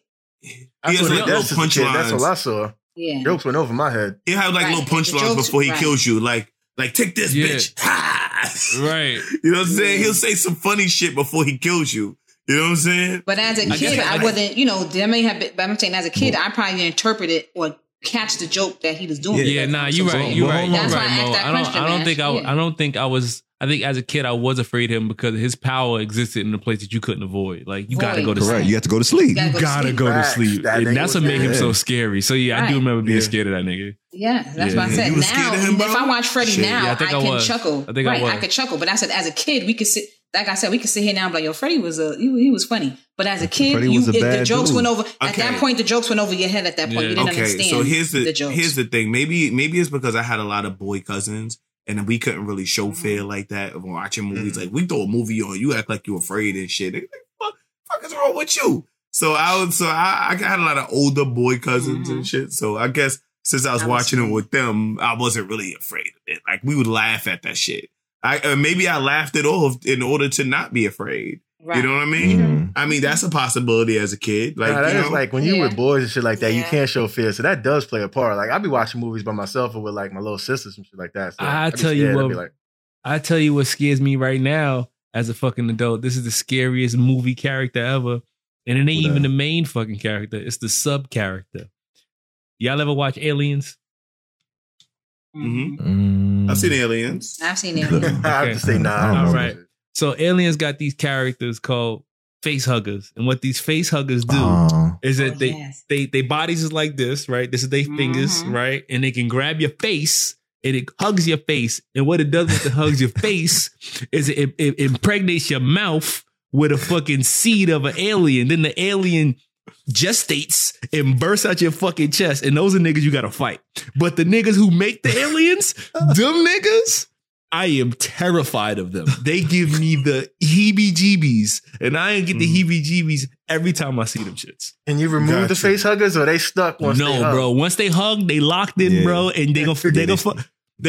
[0.83, 1.85] That's has what like little does as a kid.
[1.95, 2.73] That's all I saw.
[2.97, 3.23] Yeah.
[3.23, 4.21] Jokes went over my head.
[4.27, 5.79] He had like Right, little the punchlines before he right.
[5.81, 7.47] kills you, like like take this Yeah.
[7.47, 7.75] bitch.
[7.79, 8.19] Ha!
[8.81, 9.21] Right.
[9.45, 10.01] You know what I'm saying?
[10.03, 12.17] He'll say some funny shit before he kills you.
[12.49, 13.23] You know what I'm saying?
[13.25, 15.53] But as a I kid, guess I, I- wasn't, you know, there may have been,
[15.57, 18.81] but I'm saying as a kid, I probably didn't interpret it or catch the joke
[18.81, 19.47] that he was doing.
[19.47, 20.77] Yeah, nah, you right, you Well, right, hold you.
[20.77, 21.33] That's why right, I asked Mo.
[21.35, 22.53] that I don't, question, I don't think I, Yeah.
[22.53, 23.43] I don't think I was.
[23.63, 26.53] I think as a kid, I was afraid of him because his power existed in
[26.53, 27.65] a place that you couldn't avoid.
[27.67, 28.57] Like you got to go to Correct.
[28.59, 28.69] sleep.
[28.69, 29.37] You have to go to sleep.
[29.37, 29.97] gotta You go to gotta sleep.
[29.97, 32.21] go to sleep, That and that's what made him so scary.
[32.21, 33.23] So yeah, I do remember being Yeah.
[33.25, 33.95] scared of that nigga.
[34.13, 34.81] Yeah, that's Yeah.
[34.81, 35.55] why I said You was scared now.
[35.55, 35.87] of him, bro?
[35.87, 37.47] if I watch Freddy Shit, now, yeah, I I, think I can was.
[37.47, 37.85] chuckle.
[37.89, 38.41] I think I right, was.
[38.41, 38.79] could chuckle.
[38.79, 40.05] But I said, as a kid, we could sit.
[40.35, 42.17] Like I said, we could sit here now and be like, "Yo, Freddy was a
[42.17, 44.71] he, he was funny." But as a kid, Freddy you, was a it- the jokes
[44.71, 44.77] dude.
[44.77, 45.05] went over.
[45.21, 45.43] At Okay.
[45.43, 46.67] that point, the jokes went over your head.
[46.67, 47.09] At that point, Yeah.
[47.11, 47.71] you didn't okay, understand.
[47.71, 48.55] so here's the, the jokes.
[48.57, 49.11] here's the thing.
[49.13, 52.65] Maybe maybe it's because I had a lot of boy cousins and we couldn't really
[52.65, 53.01] show Mm-hmm.
[53.03, 54.57] fear like that of watching movies.
[54.57, 56.95] Like we throw a movie on, you act like you're afraid and shit.
[56.95, 57.55] Like, fuck,
[57.91, 58.87] fuck is wrong with you?
[59.11, 62.13] So I was so I, I had a lot of older boy cousins Mhm.
[62.13, 62.53] and shit.
[62.53, 65.75] So I guess since I was I was watching it with them, I wasn't really
[65.75, 66.41] afraid of it.
[66.49, 67.91] Like we would laugh at that shit.
[68.23, 71.41] I uh, maybe I laughed it off in order to not be afraid.
[71.63, 71.77] Right.
[71.79, 72.39] You know what I mean?
[72.41, 72.73] Mm.
[72.77, 74.59] I mean that's a possibility as a kid.
[74.59, 75.63] Like Nah, that you is know, like when you Yeah.
[75.63, 77.33] with boys and shit like that, you can't show fear.
[77.33, 78.37] So that does play a part.
[78.37, 80.99] Like I be watching movies by myself or with like my little sisters and shit
[80.99, 81.33] like that.
[81.35, 82.17] So I I'd tell you scared.
[82.19, 82.53] I'd what- like,
[83.05, 86.03] I tell you what scares me right now as a fucking adult.
[86.03, 88.21] This is the scariest movie character ever.
[88.67, 89.29] And it ain't even that?
[89.29, 90.37] the main fucking character.
[90.37, 91.67] It's the sub character.
[92.61, 93.77] Y'all ever watch Aliens?
[95.37, 95.79] Mhm.
[95.79, 96.51] Mm.
[96.51, 97.39] I've seen aliens.
[97.43, 97.85] I've seen it.
[98.25, 98.91] I have to say nah.
[98.95, 99.33] I don't know.
[99.33, 99.57] right.
[99.95, 102.05] So Aliens got these characters called
[102.43, 103.13] face huggers.
[103.17, 104.99] And what these face huggers do Oh.
[105.03, 105.85] is that Oh, they yes.
[105.89, 107.51] they they bodies is like this, right?
[107.51, 108.53] This is their fingers, Mhm.
[108.53, 108.85] right?
[108.91, 111.81] And they can grab your face and it hugs your face.
[111.95, 113.71] And what it does with it hugs your face
[114.11, 118.49] is it, it impregnates your mouth with a fucking seed of an alien.
[118.49, 119.37] Then the alien
[119.91, 122.45] gestates and bursts out your fucking chest.
[122.45, 123.61] And those are niggas you gotta fight.
[123.97, 127.07] But the niggas who make the aliens, them niggas,
[127.53, 129.07] I am terrified of them.
[129.23, 131.61] They give me the heebie jeebies.
[131.83, 132.65] And I get the mm.
[132.65, 134.73] heebie jeebies every time I see them shits.
[134.87, 135.55] And you remove Got the you.
[135.57, 137.21] face huggers or they stuck once no, they?
[137.21, 137.51] No, bro.
[137.51, 139.03] Once they hug, they locked in, Yeah.
[139.05, 140.43] bro, and they gonna they they- gonna fu- they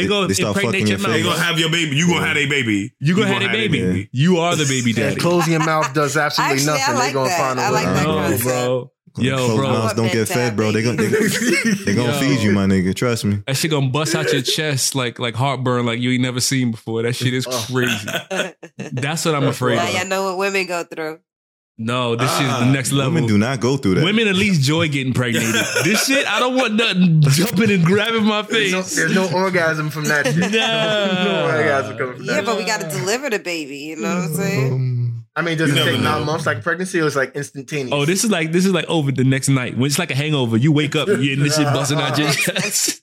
[0.03, 1.17] they- gonna they start impregnate fucking your your mouth.
[1.17, 1.95] They gonna have your baby.
[1.97, 2.93] You gonna have a baby.
[2.99, 3.81] you gonna have a baby.
[3.81, 4.09] baby.
[4.13, 5.15] You are the baby And daddy.
[5.19, 6.95] closing your mouth does absolutely Actually, nothing.
[6.95, 7.37] like they gonna that.
[7.39, 7.73] find a I way.
[7.75, 8.91] like that no, bro.
[9.17, 9.69] Yo, Closed bro.
[9.69, 10.71] mouths don't get fed, bro.
[10.71, 12.19] They gonna they, they gonna Yo.
[12.19, 12.95] feed you, my nigga.
[12.95, 13.43] Trust me.
[13.45, 16.71] That shit gonna bust out your chest like like heartburn, like you ain't never seen
[16.71, 17.03] before.
[17.03, 17.65] That shit is Oh.
[17.71, 18.07] crazy.
[18.91, 19.93] That's what I'm afraid now of.
[19.93, 21.19] y'all know what women go through.
[21.77, 23.13] No, this shit is Ah, the next level.
[23.13, 24.03] Women do not go through that.
[24.03, 25.45] Women at least joy getting pregnant.
[25.83, 28.95] this shit, I don't want nothing jumping and grabbing my There's no, face.
[28.95, 30.37] there's no orgasm from that shit.
[30.37, 30.47] Nah.
[31.23, 32.45] no orgasm coming from Yeah, that.
[32.45, 33.77] but we got to deliver the baby.
[33.77, 35.02] You know what I'm saying?
[35.35, 37.35] I mean, does You it never take nine months like pregnancy or is it like
[37.35, 37.91] instantaneous?
[37.91, 39.75] Oh, this is like this is like over the next night.
[39.75, 42.29] When it's like a hangover, you wake up you and this shit busting out your
[42.31, 43.01] chest.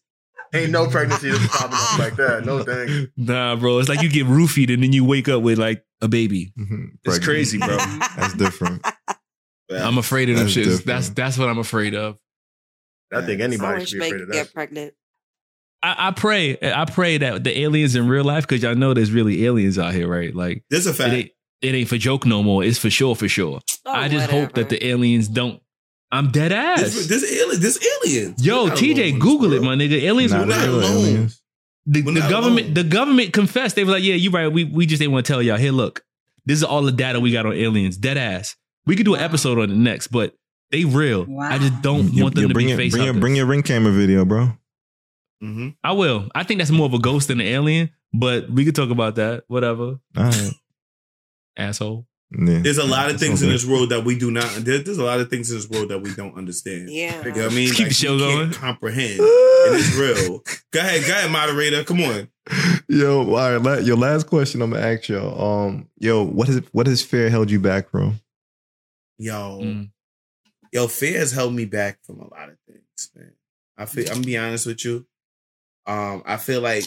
[0.52, 2.44] Ain't no pregnancy that's popping up like that.
[2.44, 3.08] No thing.
[3.16, 3.78] Nah, bro.
[3.78, 6.52] It's like you get roofied and then you wake up with like a baby.
[6.58, 6.84] Mm-hmm.
[7.04, 7.76] It's crazy, bro.
[7.76, 8.84] That's different.
[9.70, 10.64] I'm afraid of them That's shits.
[10.64, 10.86] different.
[10.86, 12.16] That's that's what I'm afraid of.
[13.12, 14.34] I think anybody wish should be afraid of that.
[14.34, 14.94] get pregnant.
[15.82, 19.10] I, I pray, I pray that the aliens in real life, because y'all know there's
[19.12, 20.34] really aliens out here, right?
[20.34, 21.12] Like This a fact.
[21.14, 21.30] ain't,
[21.62, 22.64] it ain't for joke no more.
[22.64, 23.60] It's for sure, for sure.
[23.86, 25.60] Oh, I just hope that the aliens don't.
[26.12, 26.80] I'm dead ass.
[26.80, 27.60] This, this alien.
[27.60, 28.44] This aliens.
[28.44, 30.02] Yo, TJ, alone this Google it, my nigga.
[30.02, 30.82] Aliens Not were not alone.
[30.84, 31.40] aliens.
[31.86, 32.74] the, We're the not government alone.
[32.74, 35.32] the government confessed they were like yeah you're right we, we just didn't want to
[35.32, 36.04] tell y'all here look
[36.44, 38.54] this is all the data we got on aliens dead ass
[38.86, 40.34] we could do an episode on it next but
[40.70, 41.48] they real Wow.
[41.50, 43.46] i just don't You- want them to bring be your, face bring, your, bring your
[43.46, 44.52] ring camera video, bro.
[45.42, 45.74] Mhm.
[45.82, 48.74] i will i think that's more of a ghost than an alien but we could
[48.76, 50.50] talk about that whatever All right.
[51.56, 52.60] Asshole Yeah.
[52.60, 54.48] There's a lot of things all in this world that we do not.
[54.64, 56.88] There, there's a lot of things in this world that we don't understand.
[56.90, 57.18] Yeah.
[57.24, 58.50] You know what I mean, Keep the show going.
[58.50, 59.18] Can't comprehend.
[59.20, 60.42] and it's real.
[60.72, 61.82] Go ahead, go ahead, moderator.
[61.82, 62.28] Come on.
[62.88, 63.82] Yo, all right.
[63.82, 65.66] Your last question I'm gonna ask y'all.
[65.66, 68.20] Um, yo, what is what has fear held you back from?
[69.18, 69.90] Yo, Mm.
[70.72, 73.32] yo, fear has held me back from a lot of things, man.
[73.76, 74.06] I feel.
[74.06, 75.06] I'm gonna be honest with you.
[75.86, 76.84] Um, I feel like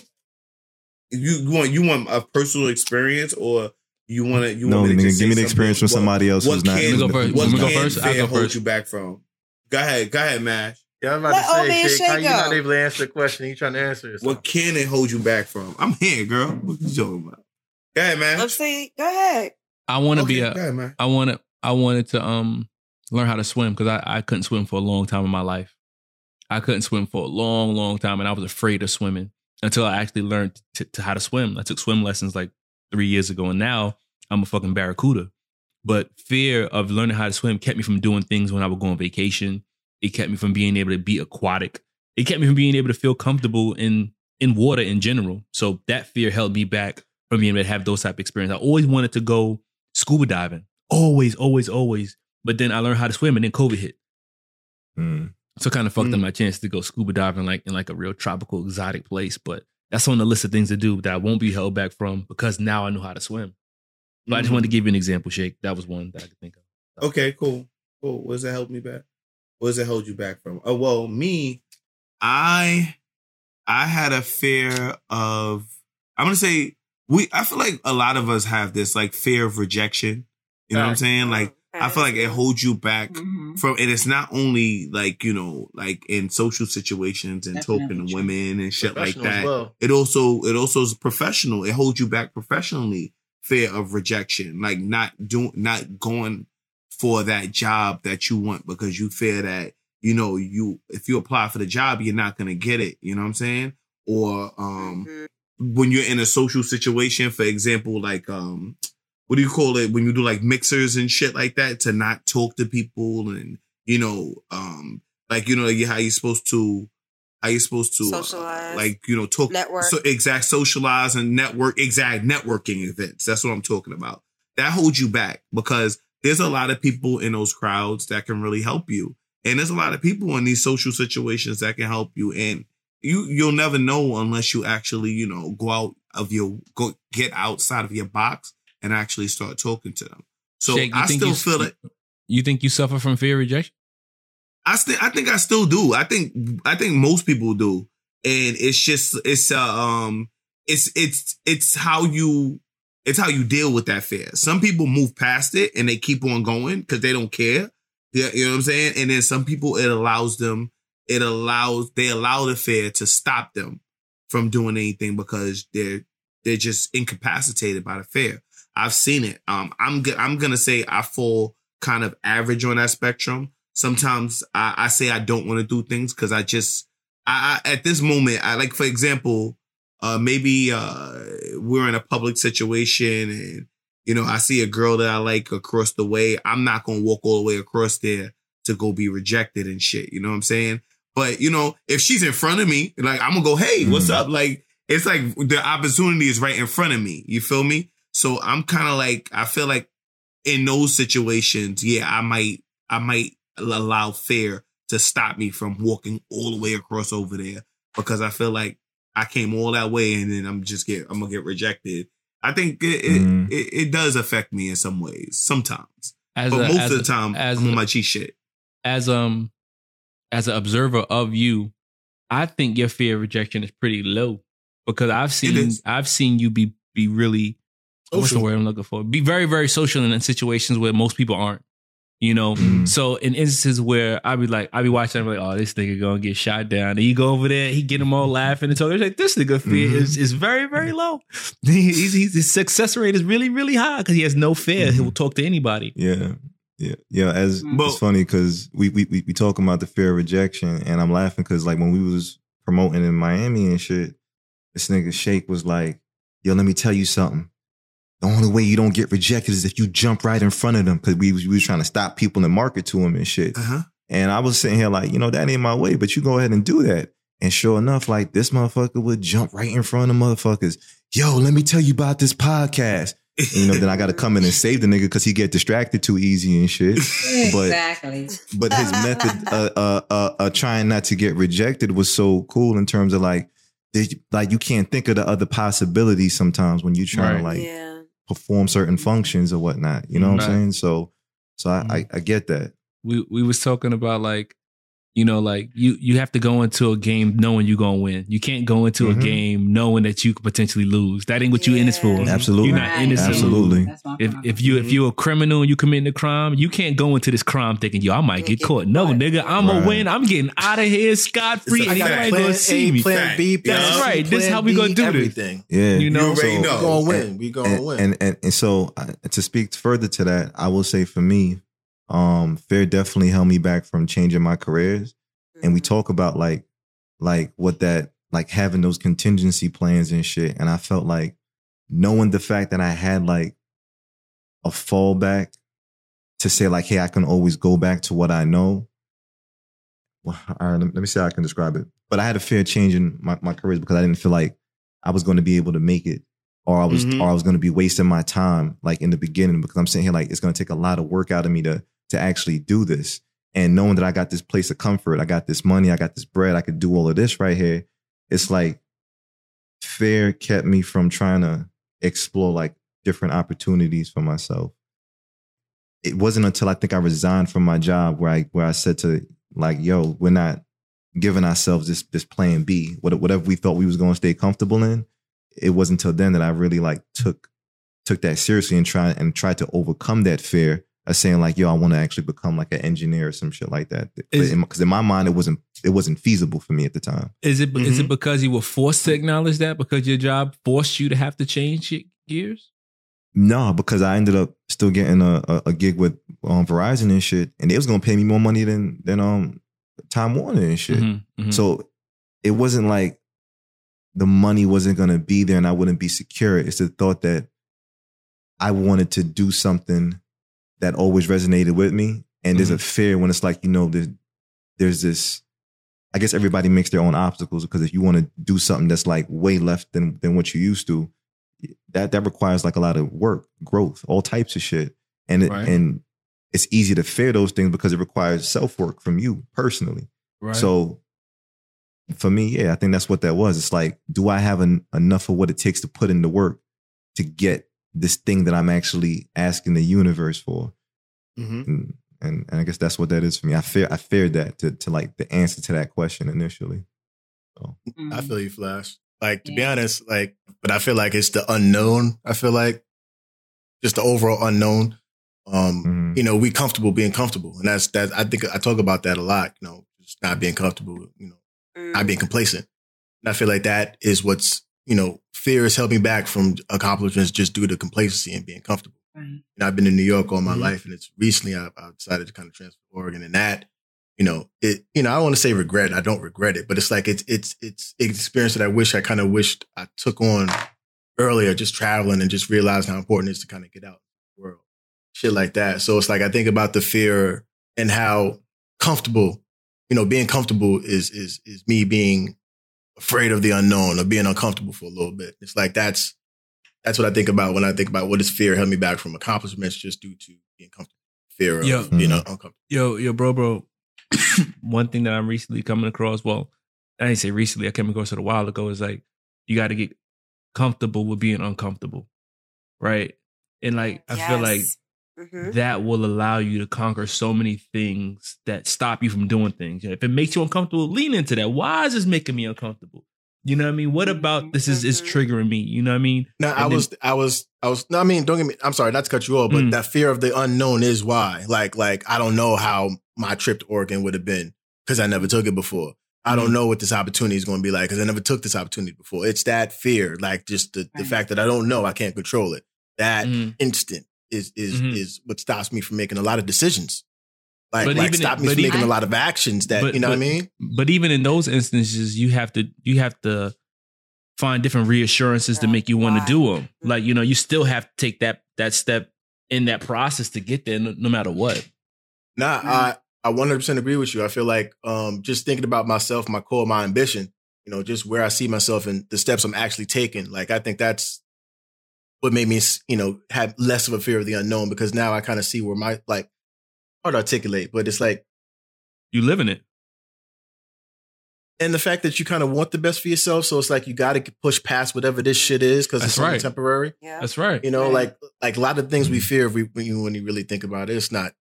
[1.11, 3.71] you, you want you want a personal experience or
[4.07, 5.87] you want to you No, want me to nigga, just give me the experience from
[5.87, 6.79] somebody else what who's not.
[6.79, 7.33] can- Let me go first.
[7.35, 7.97] What Let me go first?
[7.99, 8.55] I'll fear go hold first.
[8.55, 9.21] you back from?
[9.69, 10.77] Go ahead, go ahead, Mash.
[11.01, 13.05] Yeah, I'm about Let to old man say, Shake, how you not able to answer
[13.05, 13.47] the question?
[13.47, 14.21] You trying to answer it?
[14.23, 15.75] What can it hold you back from?
[15.79, 16.51] I'm here, girl.
[16.51, 17.43] What you talking about?
[17.95, 18.39] Go ahead, man.
[18.39, 18.93] Let's see.
[18.97, 19.51] go ahead.
[19.87, 20.95] i want to Okay, be go a ahead, man.
[20.97, 22.69] I wanted I wanted to um
[23.11, 25.41] learn how to swim because I, I couldn't swim for a long time in my
[25.41, 25.75] life.
[26.49, 29.31] I couldn't swim for a long, long time, and I was afraid of swimming
[29.61, 31.57] until I actually learned to, to how to swim.
[31.57, 32.51] I took swim lessons like
[32.93, 33.97] three years ago, and now
[34.31, 35.31] I'm a fucking barracuda.
[35.83, 38.79] But fear of learning how to swim kept me from doing things when I would
[38.79, 39.63] go on vacation.
[40.01, 41.81] It kept me from being able to be aquatic.
[42.15, 45.43] It kept me from being able to feel comfortable in in water in general.
[45.51, 48.57] So that fear held me back from being able to have those type of experiences.
[48.57, 49.59] I always wanted to go
[49.93, 50.65] scuba diving.
[50.89, 52.17] always, always, always.
[52.45, 53.95] But then I learned how to swim, and then COVID hit.
[54.99, 55.33] Mm.
[55.59, 56.15] So kind of fucked Mm.
[56.15, 59.37] up my chance to go scuba diving like in like a real tropical exotic place.
[59.37, 59.63] But
[59.93, 62.21] that's on the list of things to do that I won't be held back from
[62.21, 63.53] because now I know how to swim.
[64.25, 64.71] But I just wanted to mm-hmm.
[64.71, 65.61] give you an example, Shake.
[65.61, 67.03] That was one that I could think of.
[67.09, 67.67] Okay, cool.
[68.01, 68.23] Cool.
[68.23, 69.03] What does it help me back?
[69.59, 70.61] What does it hold you back from?
[70.65, 71.61] Oh well, me,
[72.19, 72.95] I
[73.67, 75.67] I had a fear of
[76.17, 76.75] I'm gonna say
[77.07, 80.25] we I feel like a lot of us have this like fear of rejection.
[80.69, 81.29] You know what I'm saying?
[81.29, 83.55] Like I feel like it holds you back Mm-hmm.
[83.55, 88.05] from and it's not only like, you know, like in social situations and talking Definitely
[88.07, 88.21] to true.
[88.21, 89.45] women and shit like that.
[89.45, 89.75] well.
[89.79, 91.63] It also it also is professional.
[91.63, 93.13] It holds you back professionally.
[93.43, 96.45] Fear of rejection, like not doing, not going
[96.97, 101.17] for that job that you want because you fear that you know you if you
[101.17, 102.97] apply for the job you're not gonna get it.
[103.01, 103.73] You know what I'm saying?
[104.07, 105.27] Or um Mhm.
[105.75, 108.77] when you're in a social situation, for example, like um
[109.33, 111.91] what do you call it when you do like mixers and shit like that to
[111.91, 116.47] not talk to people and you know um like you know like how you're supposed
[116.47, 116.87] to
[117.41, 118.75] how you're supposed to uh, Socialize.
[118.75, 119.85] like you know talk Network.
[119.85, 123.25] so exact socialize and network exact networking events.
[123.25, 124.21] That's what i'm talking about.
[124.55, 128.39] That holds you back because there's a lot of people in those crowds that can
[128.39, 129.15] really help you.
[129.43, 132.33] And there's a lot of people in these social situations that can help you.
[132.33, 132.65] And
[133.01, 137.33] you you'll never know unless you actually you know go out of your go get
[137.33, 138.53] outside of your box
[138.83, 140.23] and actually start talking to them
[140.59, 141.75] so i still you- feel it
[142.27, 143.73] You think you suffer from fear of rejection?
[144.65, 145.93] I still I think I still do.
[145.93, 146.31] I think
[146.65, 147.87] I think most people do.
[148.23, 150.29] And it's just it's uh, um
[150.65, 152.61] it's it's it's how you
[153.05, 154.29] it's how you deal with that fear.
[154.35, 157.69] Some people move past it and they keep on going because they don't care.
[158.13, 158.93] Yeah, you know what I'm saying?
[158.97, 160.71] And then some people it allows them
[161.09, 163.81] it allows they allow the fear to stop them
[164.29, 166.05] from doing anything because they're
[166.45, 168.41] they're just incapacitated by the fear.
[168.75, 169.39] I've seen it.
[169.47, 173.51] Um, I'm go- I'm gonna say I fall kind of average on that spectrum.
[173.73, 176.87] Sometimes I, I say I don't want to do things because I just
[177.25, 179.57] I, I at this moment I like for example,
[180.01, 181.19] uh, maybe uh,
[181.55, 183.67] we're in a public situation and
[184.05, 186.37] you know I see a girl that I like across the way.
[186.45, 188.33] I'm not gonna walk all the way across there
[188.65, 190.13] to go be rejected and shit.
[190.13, 190.81] You know what I'm saying?
[191.15, 194.09] But you know, if she's in front of me, like I'm gonna go, hey, what's
[194.09, 194.13] Mhm.
[194.15, 194.27] up?
[194.29, 197.23] Like it's like the opportunity is right in front of me.
[197.27, 197.89] You feel me?
[198.13, 199.89] So I'm kind of like I feel like
[200.45, 206.21] in those situations, yeah, I might I might allow fear to stop me from walking
[206.29, 207.63] all the way across over there
[207.95, 208.77] because I feel like
[209.15, 212.07] I came all that way and then I'm just get I'm gonna get rejected.
[212.41, 213.49] I think it it, Mhm.
[213.51, 216.97] it, it does affect me in some ways, sometimes, As but a- most as of
[216.99, 218.35] the time as I'm on my G shit.
[218.83, 219.51] as um
[220.31, 221.71] as an observer of you,
[222.29, 224.43] I think your fear of rejection is pretty low
[224.85, 225.71] because I've seen.
[225.85, 227.57] I've seen you be be really
[228.19, 229.03] what's the word I'm looking for?
[229.03, 231.61] Be very very social in situations where most people aren't.
[232.19, 232.87] You know, Mm.
[232.87, 235.99] so in instances where I be like, I be watching, I'm like, oh, this nigga
[235.99, 236.91] gonna get shot down.
[236.91, 238.93] And you go over there, he get them all laughing and talking.
[238.93, 239.95] It's like this nigga fear Mhm.
[239.95, 241.19] is, is very very low.
[241.65, 244.91] he's, he's, his success rate is really really high because he has no fear.
[244.93, 245.91] He will talk to anybody.
[245.97, 246.33] Yeah.
[246.77, 246.95] Yeah.
[247.09, 247.31] Yeah.
[247.33, 250.81] As But- it's funny because we, we we we talking about the fear of rejection
[250.83, 254.15] and I'm laughing because like when we was promoting in Miami and shit,
[254.73, 255.99] this nigga Shake was like,
[256.43, 257.49] yo, let me tell you something.
[258.23, 260.85] The only way you don't get rejected is if you jump right in front of
[260.85, 263.27] them because we was, we was trying to stop people and market to them and
[263.27, 263.57] shit.
[263.57, 263.81] Uh-huh.
[264.07, 266.37] And I was sitting here like, you know, that ain't my way, but you go
[266.37, 267.11] ahead and do that.
[267.41, 270.77] And sure enough, like this motherfucker would jump right in front of motherfuckers.
[271.13, 273.15] Yo, let me tell you about this podcast.
[273.51, 275.51] You know, then I got to come in and save the nigga because he get
[275.51, 276.99] distracted too easy and shit.
[277.51, 278.29] But exactly.
[278.57, 282.77] but his method, uh, uh, uh, uh, trying not to get rejected was so cool
[282.77, 283.49] in terms of like,
[283.91, 287.61] they, like you can't think of the other possibilities sometimes when you trying to like
[287.61, 287.92] yeah.
[288.27, 289.03] Perform certain mm-hmm.
[289.03, 290.09] functions or whatnot.
[290.09, 290.49] You know what Right.
[290.49, 290.71] I'm saying?
[290.73, 291.11] So,
[291.57, 292.15] so I, I, mm-hmm.
[292.15, 292.73] I get that.
[293.03, 294.55] we we was talking about like
[295.15, 298.25] you know like you you have to go into a game knowing you're gonna win
[298.27, 299.21] you can't go into a Mhm.
[299.21, 302.69] game knowing that you could potentially lose that ain't what you in this for Absolutely.
[302.69, 303.21] you're not in this.
[303.21, 303.85] Absolutely.
[304.19, 307.13] If if you if you're a criminal and you committing a crime, you can't go
[307.15, 308.87] into this crime thinking, yo, I might get get caught.
[308.87, 309.17] No, caught.
[309.17, 309.73] nigga, I'm Right.
[309.75, 310.07] gonna win.
[310.07, 312.25] I'm getting out of here scot free, It's and like ain't that.
[312.31, 313.01] nobody gonna see me.
[313.03, 314.25] plan B, plan That's C, right.
[314.29, 315.07] This is how we gonna D, do this.
[315.09, 315.63] everything.
[315.69, 315.97] Yeah.
[315.97, 316.75] You know, You already so- know.
[316.75, 317.37] We gonna win.
[317.37, 317.99] We gonna and, win.
[317.99, 321.59] And, and and so uh, to speak further to that, I will say for me,
[322.13, 325.15] um, fear definitely held me back from changing my careers.
[325.61, 325.93] And we Mm-hmm.
[325.95, 326.65] talk about like
[327.19, 330.57] like what that like having those contingency plans and shit.
[330.59, 331.35] And I felt like
[331.89, 333.55] knowing the fact that I had like
[334.65, 335.53] a fallback
[336.39, 338.87] to say like, hey, I can always go back to what I know.
[340.23, 341.85] Well, all right, let me see how I can describe it.
[342.09, 344.55] But I had a fear of changing my, my careers because I didn't feel like
[345.03, 346.21] I was going to be able to make it
[346.65, 347.19] or I was Mhm.
[347.21, 349.87] or I was going to be wasting my time like in the beginning because I'm
[349.87, 351.83] sitting here like it's going to take a lot of work out of me to
[352.09, 353.21] to actually do this.
[353.55, 356.15] And knowing that I got this place of comfort, I got this money, I got
[356.15, 357.85] this bread, I could do all of this right here.
[358.29, 358.81] It's like
[359.81, 361.69] fear kept me from trying to
[362.01, 364.71] explore like different opportunities for myself.
[366.03, 368.97] It wasn't until I think I resigned from my job where I where I said
[368.99, 369.25] to
[369.55, 370.63] like, yo, we're not
[371.19, 372.95] giving ourselves this this plan B.
[373.01, 375.05] Whatever we thought we was going to stay comfortable in,
[375.55, 377.49] it wasn't until then that I really like took
[378.05, 381.69] took that seriously and tried and tried to overcome that fear of saying like, yo,
[381.69, 384.09] I want to actually become like an engineer or some shit like that.
[384.15, 387.31] Because in, my mind, it wasn't it wasn't feasible for me at the time.
[387.41, 388.05] Is it is Mhm.
[388.05, 391.35] it because you were forced to acknowledge that because your job forced you to have
[391.37, 391.93] to change
[392.27, 392.71] gears?
[393.35, 397.21] No, because I ended up still getting a, a, a gig with um, Verizon and
[397.23, 399.59] shit, and they was gonna pay me more money than than um
[400.09, 400.99] Time Warner and shit.
[400.99, 401.53] Mhm, mhm.
[401.53, 401.89] So
[402.43, 403.19] it wasn't like
[404.15, 406.57] the money wasn't gonna be there and I wouldn't be secure.
[406.59, 407.47] It's the thought that
[408.59, 410.19] I wanted to do something
[410.83, 412.25] that always resonated with me.
[412.43, 412.79] And there's a mm-hmm.
[412.79, 414.09] fear when it's like, you know, there's
[414.77, 415.41] there's this
[416.13, 419.07] I guess everybody makes their own obstacles because if you want to do something that's
[419.07, 421.09] like way left than than what you used to,
[421.89, 424.95] that that requires like a lot of work, growth, all types of shit.
[425.27, 425.67] And it, Right.
[425.67, 426.01] and
[426.51, 430.09] it's easy to fear those things because it requires self work from you personally.
[430.41, 430.55] Right.
[430.55, 430.99] So
[432.15, 433.57] for me, yeah, I think that's what that was.
[433.57, 436.29] It's like, do I have en- enough of what it takes to put in the
[436.29, 436.59] work
[437.15, 440.73] to get this thing that I'm actually asking the universe for?
[441.39, 441.67] Mhm.
[441.67, 443.55] And, and and I guess that's what that is for me.
[443.55, 446.85] I fear I feared that to to like the answer to that question initially.
[447.57, 447.77] So
[448.11, 448.97] I feel you, Flash.
[449.21, 452.17] Like to be honest, like, but I feel like it's the unknown.
[452.25, 452.83] I feel like
[453.83, 454.97] just the overall unknown.
[455.45, 458.11] Um, you know, we comfortable being comfortable, and that's that.
[458.13, 459.55] I think I talk about that a lot.
[459.61, 461.07] You know, just not being comfortable.
[461.17, 461.29] You
[461.75, 462.65] know, not being complacent.
[463.23, 466.55] And I feel like that is what's you know, fear has held me back from
[466.69, 468.99] accomplishments just due to complacency and being comfortable.
[469.15, 469.23] Right.
[469.23, 470.59] And I've been in New York all my Mhm.
[470.59, 473.69] life, and it's recently I, I decided to kind of transfer to Oregon, and that,
[474.17, 475.93] you know, it, you know, I don't want to say regret.
[475.93, 479.01] I don't regret it, but it's like it's it's it's experience that I wish I
[479.01, 480.49] kind of wished I took on
[481.19, 484.01] earlier, just traveling and just realizing how important it is to kind of get out
[484.01, 484.61] in the world,
[485.13, 485.81] shit like that.
[485.81, 487.45] So it's like I think about the fear
[487.77, 488.39] and how
[488.79, 489.43] comfortable,
[489.89, 492.35] you know, being comfortable is is is me being
[492.97, 495.35] afraid of the unknown or being uncomfortable for a little bit.
[495.41, 496.15] It's like that's
[496.83, 498.97] that's what I think about when I think about what does fear held me back
[498.97, 500.99] from accomplishments just due to being comfortable.
[501.29, 501.87] Fear of Yo.
[501.87, 502.17] being hmm.
[502.17, 502.55] uncomfortable.
[502.69, 503.65] Yo, yo, bro, bro.
[504.61, 506.51] One thing that I'm recently coming across, well,
[506.99, 509.01] I didn't say recently, I came across it a while ago, is like
[509.47, 509.95] you got to get
[510.53, 512.07] comfortable with being uncomfortable,
[512.79, 513.13] right?
[513.61, 514.61] And like I feel like
[515.17, 515.27] Yes.
[515.31, 515.53] Mhm.
[515.53, 519.83] that will allow you to conquer so many things that stop you from doing things.
[519.85, 521.49] If it makes you uncomfortable, lean into that.
[521.51, 523.05] Why is this making me uncomfortable?
[523.43, 523.91] You know what I mean?
[523.91, 525.57] What about this is is triggering me?
[525.57, 526.27] You know what I mean?
[526.39, 527.85] No, I then- was, I was, I was.
[527.89, 528.55] No, I mean, don't get me.
[528.63, 529.71] I'm sorry, not to cut you off, but Mm.
[529.71, 531.43] that fear of the unknown is why.
[531.47, 534.53] Like, like I don't know how my trip to Oregon would have been
[534.87, 535.93] because I never took it before.
[536.25, 536.53] I don't Mm.
[536.53, 538.93] know what this opportunity is going to be like because I never took this opportunity
[538.97, 539.27] before.
[539.27, 542.53] It's that fear, like just the, the fact that I don't know, I can't control
[542.53, 542.63] it.
[542.97, 543.55] That Mm.
[543.59, 544.95] instant is is Mhm.
[544.97, 547.03] is what stops me from making a lot of decisions.
[547.71, 549.81] Like, But like even- stop me but from making even- a lot of actions that
[549.81, 550.49] But- you know what I mean.
[550.59, 553.55] But even in those instances, you have to you have to
[554.37, 556.69] find different reassurances to make you want to do them.
[556.83, 559.11] Like you know, you still have to take that that step
[559.49, 561.67] in that process to get there, no, no matter what.
[562.37, 564.23] Nah, I I 100% agree with you.
[564.23, 567.31] I feel like um just thinking about myself, my core, my ambition,
[567.65, 570.29] you know, just where I see myself and the steps I'm actually taking.
[570.29, 571.21] Like I think that's
[572.23, 575.11] what made me, you know, have less of a fear of the unknown because now
[575.13, 576.29] I kind of see where my like
[577.03, 578.25] hard to articulate, but it's like
[579.11, 579.61] You live in it.
[581.59, 583.87] and the fact that you kind of want the best for yourself, so it's like
[583.87, 585.47] you got to push past whatever this mm-hmm.
[585.47, 586.39] shit is because it's only right.
[586.41, 586.93] temporary.
[587.01, 587.19] Yeah.
[587.19, 587.61] That's right.
[587.61, 589.25] You know, like like a lot of things we mm-hmm.
[589.25, 591.33] fear if we, when you when you really think about it, it's not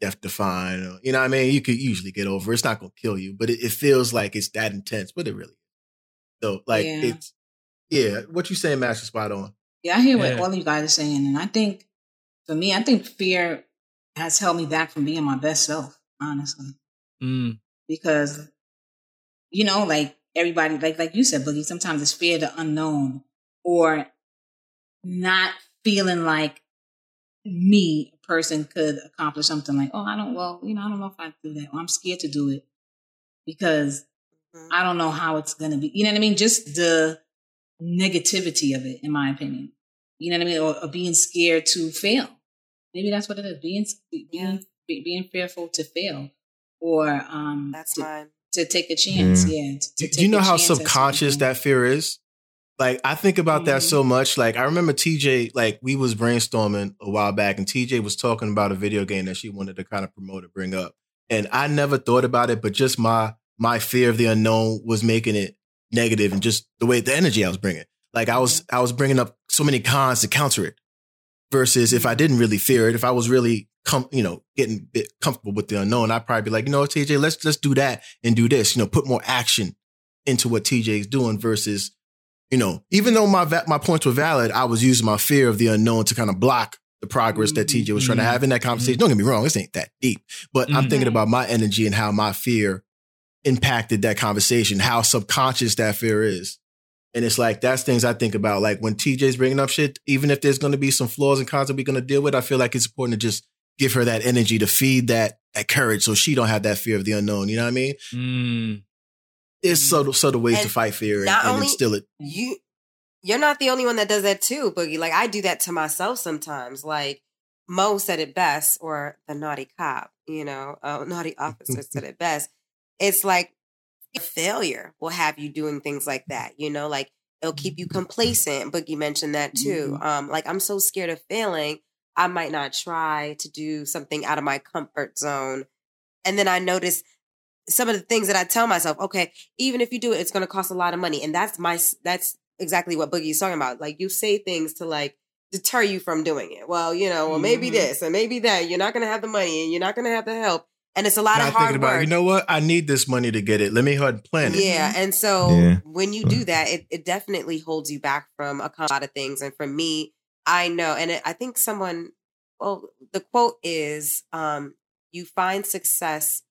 [0.00, 0.86] death defying.
[0.86, 1.52] Or, you know what I mean?
[1.52, 2.52] You could usually get over.
[2.52, 2.54] it.
[2.54, 5.34] It's not gonna kill you, but it, it feels like it's that intense, but it
[5.34, 5.50] really.
[5.50, 5.56] Is.
[6.44, 7.02] So like Yeah.
[7.02, 7.34] it's
[7.90, 8.20] yeah.
[8.30, 9.04] What you saying, Master?
[9.04, 9.54] Spot on.
[9.82, 10.38] Yeah, I hear what Yeah.
[10.40, 11.86] all of you guys are saying, and I think
[12.46, 13.64] for me, I think fear
[14.16, 16.74] has held me back from being my best self, honestly,
[17.22, 17.60] Mm.
[17.86, 18.48] because
[19.50, 21.64] you know, like everybody, like like you said, Boogie.
[21.64, 23.24] Sometimes it's fear of the unknown,
[23.64, 24.06] or
[25.04, 26.60] not feeling like
[27.44, 29.76] me, a person, could accomplish something.
[29.76, 30.34] Like, oh, I don't.
[30.34, 31.68] Well, you know, I don't know if I do that.
[31.72, 32.66] Or I'm scared to do it
[33.46, 34.04] because
[34.72, 35.90] I don't know how it's gonna be.
[35.94, 36.36] You know what I mean?
[36.36, 37.20] Just the
[37.82, 39.72] negativity of it, in my opinion.
[40.18, 40.60] You know what I mean?
[40.60, 42.28] Or, or being scared to fail.
[42.94, 43.58] Maybe that's what it is.
[43.60, 43.86] Being
[44.32, 46.30] being be- being fearful to fail,
[46.80, 48.28] or um, That's to, mine.
[48.54, 49.44] to take a chance.
[49.44, 49.48] Mm.
[49.50, 49.78] Yeah.
[49.78, 52.18] to- to Do, do you know a how subconscious that fear is?
[52.78, 53.88] Like I think about that Mhm.
[53.90, 54.38] so much.
[54.38, 58.50] Like I remember TJ, like we was brainstorming a while back, and TJ was talking
[58.50, 60.94] about a video game that she wanted to kind of promote or bring up.
[61.30, 65.02] And I never thought about it, but just my my fear of the unknown was
[65.04, 65.56] making it
[65.92, 67.84] negative, and just the way the energy I was bringing.
[68.14, 70.74] Like I was I was bringing up so many cons to counter it.
[71.50, 74.86] Versus if I didn't really fear it, if I was really com- you know getting
[74.92, 77.74] bit comfortable with the unknown, I'd probably be like, you know, TJ, let's let's do
[77.76, 78.76] that and do this.
[78.76, 79.74] You know, put more action
[80.26, 81.92] into what TJ is doing versus
[82.50, 85.48] you know, even though my va- my points were valid, I was using my fear
[85.48, 88.30] of the unknown to kind of block the progress that TJ was trying to Mhm.
[88.32, 88.98] have in that conversation.
[88.98, 90.20] Don't get me wrong, this ain't that deep,
[90.52, 90.90] but I'm Mhm.
[90.90, 92.84] thinking about my energy and how my fear
[93.44, 96.58] impacted that conversation, how subconscious that fear is.
[97.14, 98.62] And it's like that's things I think about.
[98.62, 101.48] Like when TJ's bringing up shit, even if there's going to be some flaws and
[101.48, 103.46] cons that we're going to deal with, I feel like it's important to just
[103.78, 106.96] give her that energy to feed that that courage, so she don't have that fear
[106.96, 107.48] of the unknown.
[107.48, 107.94] You know what I mean?
[108.12, 108.82] Mm.
[109.62, 112.04] There's subtle subtle ways to fight fear and, and instill it.
[112.20, 112.58] you
[113.22, 114.98] you're not the only one that does that too, Boogie.
[114.98, 116.84] Like I do that to myself sometimes.
[116.84, 117.22] Like
[117.68, 122.18] Mo said it best, or the naughty cop, you know, uh, naughty officer said it
[122.18, 122.50] best.
[122.98, 123.54] It's like
[124.18, 127.10] failure will have you doing things like that, you know, like
[127.42, 128.72] it'll keep you complacent.
[128.72, 129.96] Boogie mentioned that too.
[130.00, 131.78] Um, like I'm so scared of failing,
[132.16, 135.66] I might not try to do something out of my comfort zone.
[136.24, 137.02] And then I notice
[137.68, 140.32] some of the things that I tell myself, okay, even if you do it, it's
[140.32, 141.22] going to cost a lot of money.
[141.22, 143.80] And that's my, that's exactly what Boogie's talking about.
[143.80, 145.16] Like you say things to like
[145.52, 146.68] deter you from doing it.
[146.68, 147.74] Well, you know, well, maybe Mhm.
[147.74, 148.68] this and maybe that.
[148.68, 150.66] You're not going to have the money and you're not going to have the help.
[150.98, 152.00] And it's a lot Not of hard about, work.
[152.02, 152.44] you know what?
[152.48, 153.72] I need this money to get it.
[153.72, 154.64] Let me go ahead and plan it.
[154.64, 154.92] Yeah.
[154.96, 155.76] And so Yeah.
[155.84, 159.40] when you do that, it, it definitely holds you back from a lot of things.
[159.40, 160.12] And for me,
[160.44, 162.10] I know, and it, I think someone,
[162.58, 164.74] well, the quote is, um,
[165.12, 166.42] you find success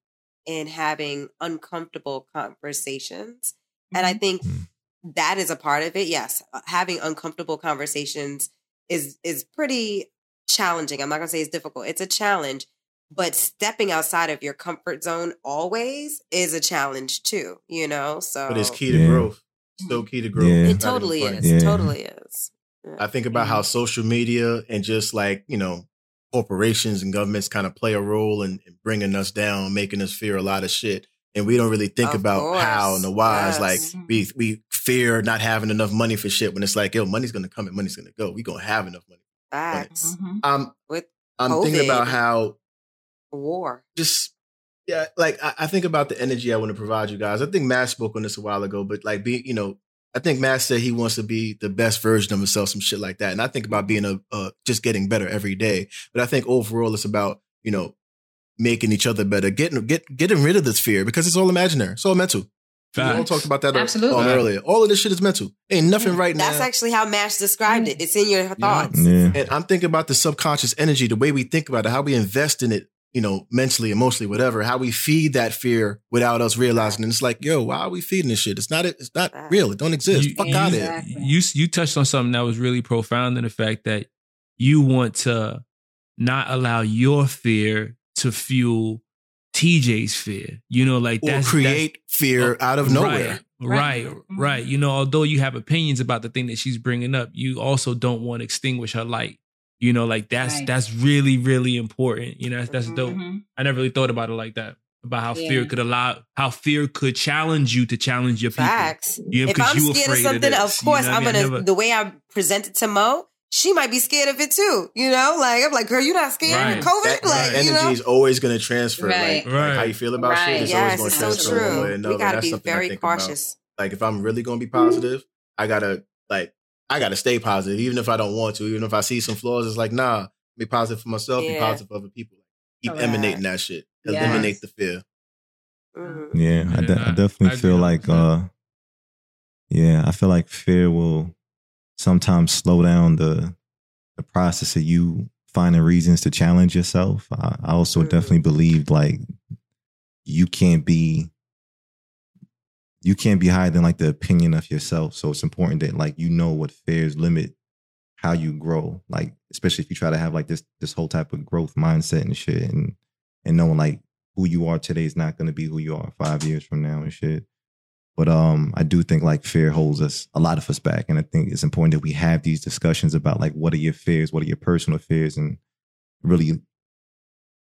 [0.46, 3.54] in having uncomfortable conversations.
[3.94, 4.70] And I think Mm.
[5.16, 6.08] that is a part of it.
[6.08, 6.42] Yes.
[6.54, 8.50] uh, Having uncomfortable conversations
[8.88, 10.06] is, is pretty
[10.48, 11.02] challenging.
[11.02, 11.88] I'm not going to say it's difficult.
[11.88, 12.66] It's a challenge,
[13.12, 18.20] but stepping outside of your comfort zone always is a challenge too, you know?
[18.20, 19.08] So But it's key to Yeah.
[19.08, 19.42] growth.
[19.80, 20.48] Still key to growth.
[20.48, 20.68] Yeah.
[20.70, 21.46] it totally is.
[21.46, 21.58] Yeah.
[21.58, 22.52] It totally is.
[23.00, 25.88] I think about how social media and just like, you know,
[26.34, 30.14] corporations and governments kind of play a role in, in bringing us down, making us
[30.14, 31.08] fear a lot of shit.
[31.36, 33.58] And we don't really think Of about how and the whys.
[33.58, 33.94] course.
[33.94, 37.32] Like we we fear not having enough money for shit when it's like, yo, money's
[37.32, 38.32] gonna come and money's gonna go.
[38.32, 39.22] We gonna have enough money.
[39.52, 40.16] Facts.
[40.22, 40.40] Mhm.
[40.44, 41.06] Um With
[41.38, 42.58] I'm thinking about how
[43.32, 43.84] War.
[43.98, 44.34] just
[44.88, 47.42] yeah, like I, I think about the energy I want to provide you guys.
[47.42, 49.78] I think Matt spoke on this a while ago, but like being, you know,
[50.16, 53.00] I think Matt said he wants to be the best version of himself, some shit
[53.00, 53.34] like that.
[53.34, 55.90] And I think about being a uh, just getting better every day.
[56.14, 57.96] But I think overall, it's about you know
[58.58, 61.94] making each other better, getting get getting rid of this fear because it's all imaginary,
[61.94, 62.48] it's all mental.
[62.96, 64.20] We all talked about that uh, Absolutely.
[64.20, 64.60] um, earlier.
[64.62, 65.52] All of this shit is mental.
[65.70, 66.50] Ain't nothing right now.
[66.50, 68.02] That's actually how Mash described it.
[68.02, 69.00] It's in your thoughts.
[69.00, 69.32] Yeah.
[69.36, 72.16] And I'm thinking about the subconscious energy, the way we think about it, how we
[72.16, 76.58] invest in it, you know, mentally, emotionally, whatever, how we feed that fear without us
[76.58, 77.04] realizing.
[77.04, 78.58] And it's like, yo, why are we feeding this shit?
[78.60, 79.72] It's not, it's not real.
[79.72, 80.28] It don't exist.
[80.28, 80.84] You- Fuck out of here.
[80.84, 81.24] Exactly.
[81.24, 84.08] you you touched on something that was really profound in the fact that
[84.58, 85.64] you want to
[86.18, 89.02] not allow your fear to fuel
[89.56, 90.62] TJ's fear.
[90.70, 93.40] You know, like Or that's create fear that's- out of nowhere.
[93.60, 94.16] Right, right, Right.
[94.38, 94.66] right.
[94.66, 97.94] You know, although you have opinions about the thing that she's bringing up, you also
[97.96, 99.40] don't want to extinguish her light.
[99.80, 100.68] You know, like that's Right.
[100.68, 102.42] that's really really important.
[102.42, 103.14] You know, that's, that's dope.
[103.14, 103.44] Mhm.
[103.58, 104.76] I never really thought about it like that.
[105.04, 108.66] About how fear could allow, how fear could challenge you to challenge your people.
[108.66, 109.20] Facts.
[109.30, 111.34] Yeah, if I'm you scared of something, of, this, you course know I'm mean?
[111.34, 111.44] Gonna.
[111.50, 114.90] never- the way I present it to Mo, she might be scared of it too.
[114.96, 116.78] You know, like I'm like, girl, you're not scared Right.
[116.80, 117.04] of COVID?
[117.04, 119.06] That, like, that you energy know, is always going to transfer.
[119.08, 119.46] Right.
[119.46, 119.68] Like, Right.
[119.70, 120.46] like how you feel about Right.
[120.54, 121.94] shit is yes, always it's going so to transfer one way or true.
[121.94, 122.16] another.
[122.16, 123.20] We gotta That's be very think about.
[123.20, 123.56] cautious.
[123.78, 125.24] Like if I'm really going to be positive,
[125.58, 126.54] I gotta like
[126.90, 128.64] I gotta stay positive, even if I don't want to.
[128.64, 130.28] Even if I see some flaws, it's like nah,
[130.58, 132.38] be positive for myself, be positive for other people.
[132.82, 133.04] Keep Correct.
[133.04, 133.86] emanating that shit.
[134.06, 134.16] Yes.
[134.24, 135.04] Eliminate the fear.
[135.98, 136.30] Mhm.
[136.34, 138.42] Yeah, I, de- Yeah, I definitely I agree feel like, uh,
[139.70, 141.36] yeah, I feel like fear will
[141.98, 143.56] sometimes slow down the
[144.16, 147.28] the process of you finding reasons to challenge yourself.
[147.32, 148.10] I, I also Mhm.
[148.10, 149.20] definitely believe like
[150.26, 151.30] you can't be
[153.08, 155.14] you can't be higher than like the opinion of yourself.
[155.14, 157.54] So it's important that like you know what fears limit
[158.18, 159.02] how you grow.
[159.08, 162.24] Like especially if you try to have like this this whole type of growth mindset
[162.24, 162.96] and shit, and
[163.46, 164.02] and knowing like
[164.36, 166.82] who you are today is not going to be who you are five years from
[166.82, 167.46] now and shit.
[168.18, 171.18] But um, I do think like fear holds us a lot of us back, and
[171.18, 174.34] I think it's important that we have these discussions about like what are your fears,
[174.34, 175.60] what are your personal fears, and
[176.24, 176.62] really,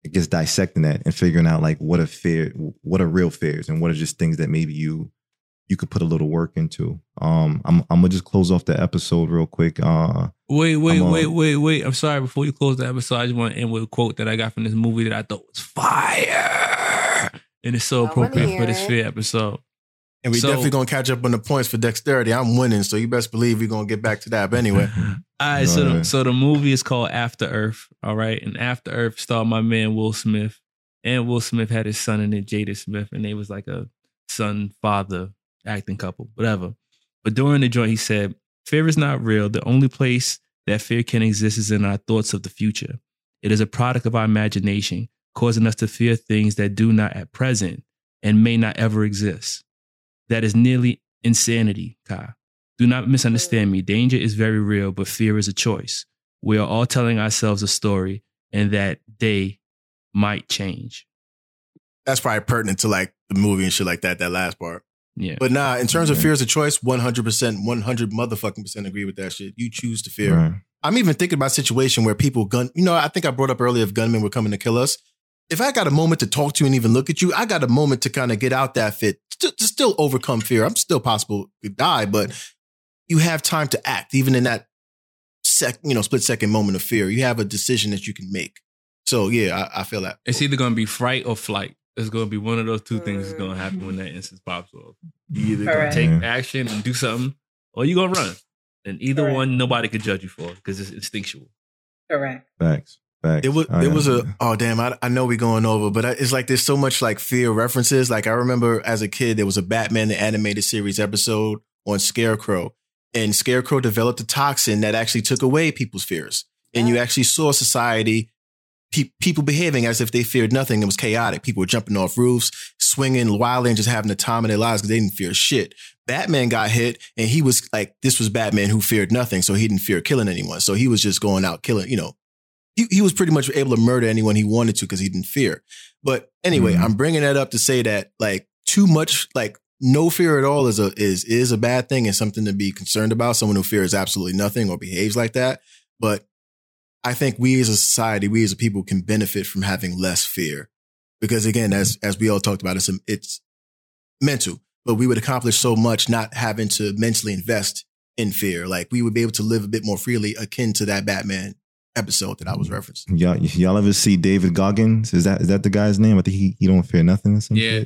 [0.05, 2.51] I guess dissecting that and figuring out like what are fear,
[2.81, 5.09] what are real fears, and what are just things that maybe you
[5.69, 6.99] you could put a little work into.
[7.21, 9.79] Um, I'm I'm gonna just close off the episode real quick.
[9.81, 11.85] Uh, Wait, wait, I'm, uh, wait, wait, wait.
[11.85, 12.21] I'm sorry.
[12.21, 14.37] Before you close the episode, I just want to end with a quote that I
[14.37, 17.29] got from this movie that I thought was fire.
[17.63, 18.87] And it's so appropriate for this it.
[18.87, 19.59] fear episode.
[20.23, 22.33] And we So- definitely gonna catch up on the points for dexterity.
[22.33, 24.49] I'm winning, so you best believe we're gonna get back to that.
[24.49, 24.89] But anyway,
[25.39, 27.87] All right, so the, so the movie is called After Earth.
[28.03, 30.59] All right, and After Earth starred my man Will Smith,
[31.03, 33.87] and Will Smith had his son in it, Jaden Smith, and they was like a
[34.29, 35.29] son father
[35.67, 36.73] acting couple, whatever.
[37.23, 38.35] But during the joint, he said,
[38.65, 39.49] "Fear is not real.
[39.49, 42.99] The only place that fear can exist is in our thoughts of the future.
[43.41, 47.15] It is a product of our imagination, causing us to fear things that do not
[47.15, 47.83] at present
[48.23, 49.63] and may not ever exist.
[50.29, 52.33] That is nearly insanity, Kai."
[52.77, 53.81] Do not misunderstand me.
[53.81, 56.05] Danger is very real, but fear is a choice.
[56.43, 59.59] We are all telling ourselves a story, and that day
[60.13, 61.05] might change.
[62.05, 64.19] that's probably pertinent to like the movie and shit like that.
[64.19, 64.83] That last part.
[65.19, 65.35] Yeah.
[65.39, 66.23] But nah, in terms of Okay.
[66.23, 69.53] fear as a choice, 100 percent, 100 motherfucking percent agree with that shit.
[69.57, 70.35] You choose to fear.
[70.35, 70.53] right.
[70.83, 72.69] I'm even thinking about a situation where people gun.
[72.75, 74.97] You know, I think I brought up earlier if gunmen were coming to kill us.
[75.49, 77.45] If I got a moment to talk to you and even look at you, I
[77.45, 80.63] got a moment to kind of get out that fit, to, to still overcome fear.
[80.65, 82.31] I'm still possible to die, but
[83.07, 84.67] you have time to act, even in that
[85.43, 87.09] sec, you know, split second moment of fear.
[87.09, 88.59] You have a decision that you can make.
[89.05, 90.19] So yeah, I, I feel that.
[90.25, 91.75] It's either going to be fright or flight.
[91.97, 93.59] It's going to be one of those two things that's going to mm.
[93.59, 94.95] happen when that instance pops off.
[95.31, 95.95] You either going Correct.
[95.95, 97.35] to take action and do something,
[97.73, 98.35] or you going to run.
[98.85, 99.35] And either Correct.
[99.35, 101.49] one, nobody could judge you for because it's instinctual.
[102.09, 102.47] Correct.
[102.59, 102.99] Facts.
[103.21, 103.45] Facts.
[103.45, 105.89] It was I oh, it was a oh damn I, I know we're going over
[105.89, 109.07] but I, it's like there's so much like fear references like I remember as a
[109.07, 112.75] kid there was a Batman the animated series episode on Scarecrow
[113.15, 116.45] and Scarecrow developed a toxin that actually took away people's fears
[116.75, 118.29] and you actually saw society
[118.91, 122.17] pe- people behaving as if they feared nothing it was chaotic people were jumping off
[122.17, 125.33] roofs swinging wildly and just having the time of their lives because they didn't fear
[125.33, 125.73] shit
[126.05, 129.67] Batman got hit and he was like this was Batman who feared nothing so he
[129.67, 132.13] didn't fear killing anyone so he was just going out killing you know
[132.75, 135.25] he, he was pretty much able to murder anyone he wanted to because he didn't
[135.25, 135.63] fear.
[136.03, 136.83] But anyway, Mhm.
[136.83, 140.67] I'm bringing that up to say that like too much, like no fear at all
[140.67, 143.35] is a is is a bad thing and something to be concerned about.
[143.35, 145.61] Someone who fears absolutely nothing or behaves like that.
[145.99, 146.26] But
[147.07, 150.25] I think we as a society, we as a people, can benefit from having less
[150.25, 150.69] fear
[151.21, 153.41] because again, as as we all talked about, it's it's
[154.21, 154.59] mental.
[154.85, 157.85] But we would accomplish so much not having to mentally invest
[158.17, 158.67] in fear.
[158.67, 161.55] Like we would be able to live a bit more freely, akin to that Batman
[161.95, 163.19] episode that I was referencing.
[163.19, 165.13] Y'all, y'all ever see David Goggins?
[165.13, 166.17] Is that is that the guy's name?
[166.17, 167.63] I think he, he don't fear nothing or something.
[167.63, 167.83] Yeah.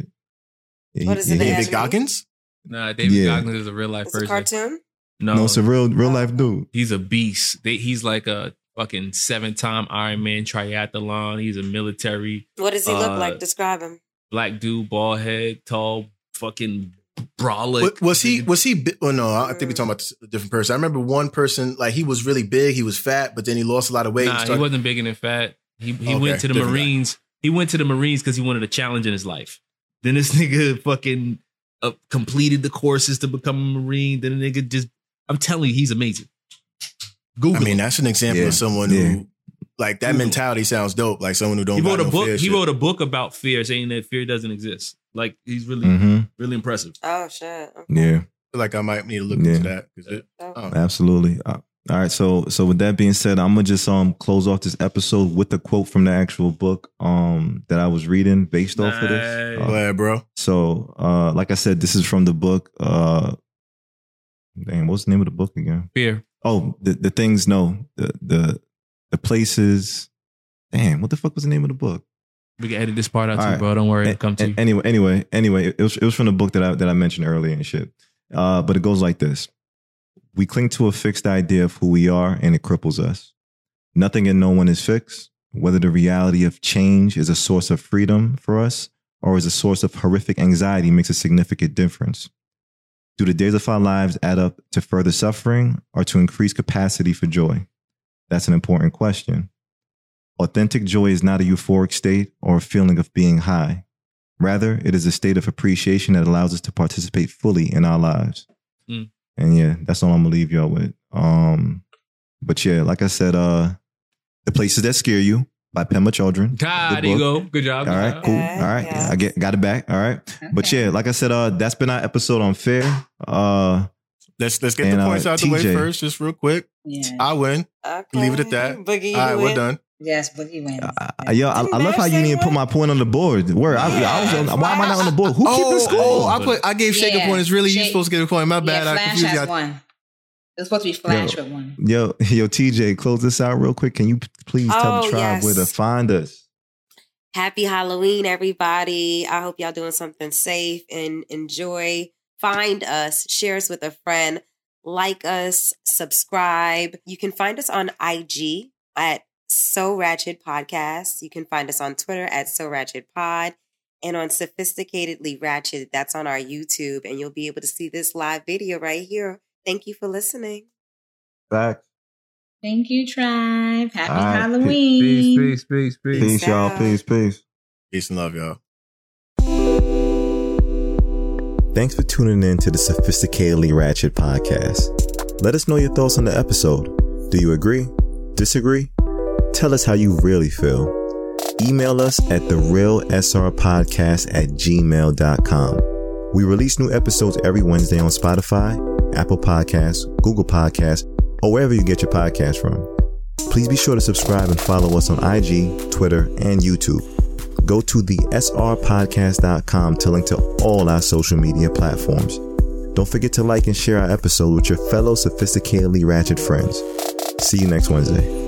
[0.94, 1.72] Yeah, What he- is it, yeah, he- David anime?
[1.72, 2.26] Goggins?
[2.66, 3.26] Nah, David Yeah.
[3.26, 4.28] Goggins is a real life It's a person.
[4.28, 4.80] cartoon.
[5.20, 6.14] No, No, it's a real real oh.
[6.14, 6.68] life dude.
[6.74, 7.64] he's a beast.
[7.64, 11.40] They, he's like a fucking seven time Ironman triathlon.
[11.42, 13.40] He's a military What does he look Uh, like?
[13.40, 14.00] Describe him.
[14.32, 16.94] black dude, bald head, tall, fucking
[17.38, 18.02] brolic.
[18.02, 20.74] Wa- was he was he oh no i think we're talking about a different person
[20.74, 23.64] i remember one person like he was really big he was fat but then he
[23.64, 25.56] lost a lot of weight Nah, started- he wasn't big and fat.
[25.78, 26.80] He he Okay, went to the different guy.
[26.82, 27.18] Marines.
[27.42, 29.60] He went to the Marines because he wanted a challenge in his life.
[30.04, 31.40] Then this nigga fucking
[31.84, 34.22] uh, completed the courses to become a Marine.
[34.22, 34.88] Then the nigga just,
[35.28, 36.28] I'm telling you, he's amazing.
[37.40, 37.62] Google.
[37.62, 39.00] i mean that's an example Yeah, of someone yeah.
[39.10, 39.28] who
[39.80, 40.26] like that Google.
[40.26, 42.28] mentality sounds dope like someone who don't he wrote a no book.
[42.30, 42.52] He shit.
[42.52, 44.98] wrote a book about fear, saying that fear doesn't exist.
[45.14, 46.94] Like he's really, hmm really impressive.
[47.04, 47.72] Oh shit.
[47.76, 47.84] Okay.
[47.90, 49.52] Yeah, feel like i might need to look Yeah.
[49.54, 50.72] into that 'cause it- Oh.
[50.76, 51.40] absolutely.
[51.46, 51.58] Uh,
[51.90, 54.78] all right, so so with that being said, I'm gonna just um close off this
[54.80, 58.94] episode with a quote from the actual book um that I was reading based off
[59.02, 59.58] of this.
[59.60, 59.68] Nice.
[59.68, 62.70] Uh, ahead bro so uh like I said, this is from the book.
[62.80, 63.34] Uh,
[64.64, 65.90] damn, what's the name of the book again?
[65.96, 66.24] Fear.
[66.44, 67.48] Oh, the the things.
[67.48, 68.62] No, the the
[69.12, 70.10] the places.
[70.72, 72.04] Damn, what the fuck was the name of the book?
[72.60, 73.60] We can edit this part out All too, right.
[73.60, 73.76] bro.
[73.76, 74.56] Don't worry, it'll come to you.
[74.58, 77.28] Anyway, anyway, anyway, it was it was from the book that I that I mentioned
[77.28, 77.92] earlier and shit.
[78.34, 79.50] Uh, but it goes like this:
[80.36, 83.34] We cling to a fixed idea of who we are, and it cripples us.
[83.94, 85.30] Nothing and no one is fixed.
[85.52, 88.90] Whether the reality of change is a source of freedom for us
[89.22, 92.30] or is a source of horrific anxiety makes a significant difference.
[93.18, 97.14] Do the days of our lives add up to further suffering or to increase capacity
[97.14, 97.68] for joy?
[98.30, 99.50] That's an important question.
[100.40, 103.86] Authentic joy is not a euphoric state or a feeling of being high.
[104.40, 108.00] Rather, it is a state of appreciation that allows us to participate fully in our
[108.00, 108.48] lives.
[108.90, 109.12] Mm.
[109.38, 110.94] And yeah, that's all I'm gonna leave y'all with.
[111.12, 111.84] Um,
[112.42, 113.70] but yeah, like I said, uh,
[114.46, 116.58] the places that scare you by Pema Chödrön.
[116.64, 117.40] Ah, Good there you go.
[117.42, 117.88] Good job.
[117.88, 118.24] All good right, job.
[118.24, 118.34] cool.
[118.36, 119.10] Okay, All right, yeah.
[119.12, 119.90] I get got it back.
[119.90, 120.20] All right,
[120.54, 122.84] but yeah, like I said, uh, that's been our episode on fair.
[123.26, 123.88] Uh,
[124.40, 127.04] let's let's get And, the uh, points out the way first just real quick Yeah.
[127.20, 128.20] i win Okay.
[128.22, 128.78] Leave it at that.
[128.78, 130.82] Boogie, all right you we're done Yes, Boogie wins.
[130.82, 133.52] Uh, yo, I, I love how you didn't even put my point on the board.
[133.54, 135.34] Word, I, I was on, why am I not on the board?
[135.34, 136.00] Who keeping Oh, score?
[136.02, 137.40] oh, I put I gave Shake a point.
[137.40, 138.48] It's really you supposed to get a point.
[138.48, 138.86] My bad.
[138.86, 139.46] yeah, I confused you.
[139.48, 139.80] one.
[140.58, 141.76] It was supposed to be Flash with one.
[141.80, 143.96] Yo, yo, TJ, close this out real quick.
[143.96, 145.44] Can you please tell Oh, the tribe yes.
[145.44, 146.48] where to find us?
[147.34, 149.26] Happy Halloween, everybody.
[149.26, 152.10] I hope y'all doing something safe and enjoy.
[152.40, 154.42] Find us, share us with a friend,
[154.84, 156.98] like us, subscribe.
[157.06, 161.22] You can find us on IG at So Ratchet Podcast.
[161.22, 163.54] You can find us on Twitter at So Ratchet Pod
[164.04, 165.90] and on Sophisticatedly Ratchet.
[165.94, 169.40] That's on our YouTube, and you'll be able to see this live video right here.
[169.66, 170.68] Thank you for listening.
[171.50, 171.82] Back.
[172.62, 173.92] Thank you, Tribe.
[173.92, 174.36] Happy All right.
[174.40, 175.02] Halloween.
[175.02, 176.24] Peace, peace, peace, peace.
[176.24, 176.78] Peace, y'all.
[176.78, 177.44] Peace, peace.
[177.92, 178.60] Peace and love, y'all.
[181.74, 185.42] Thanks for tuning in to the Sophisticatedly Ratchet podcast.
[185.42, 186.86] Let us know your thoughts on the episode.
[187.32, 187.88] Do you agree?
[188.36, 188.92] Disagree?
[189.54, 190.90] Tell us how you really feel.
[191.62, 195.80] Email us at the real SR podcast at gmail.com.
[196.34, 198.78] We release new episodes every Wednesday on Spotify,
[199.16, 201.06] Apple Podcasts, Google Podcasts,
[201.44, 202.88] or wherever you get your podcast from.
[203.52, 207.02] Please be sure to subscribe and follow us on IG, Twitter, and YouTube.
[207.66, 212.38] Go to the srpodcast.com to link to all our social media platforms.
[212.94, 216.82] Don't forget to like and share our episode with your fellow sophisticatedly ratchet friends.
[217.40, 218.41] See you next Wednesday.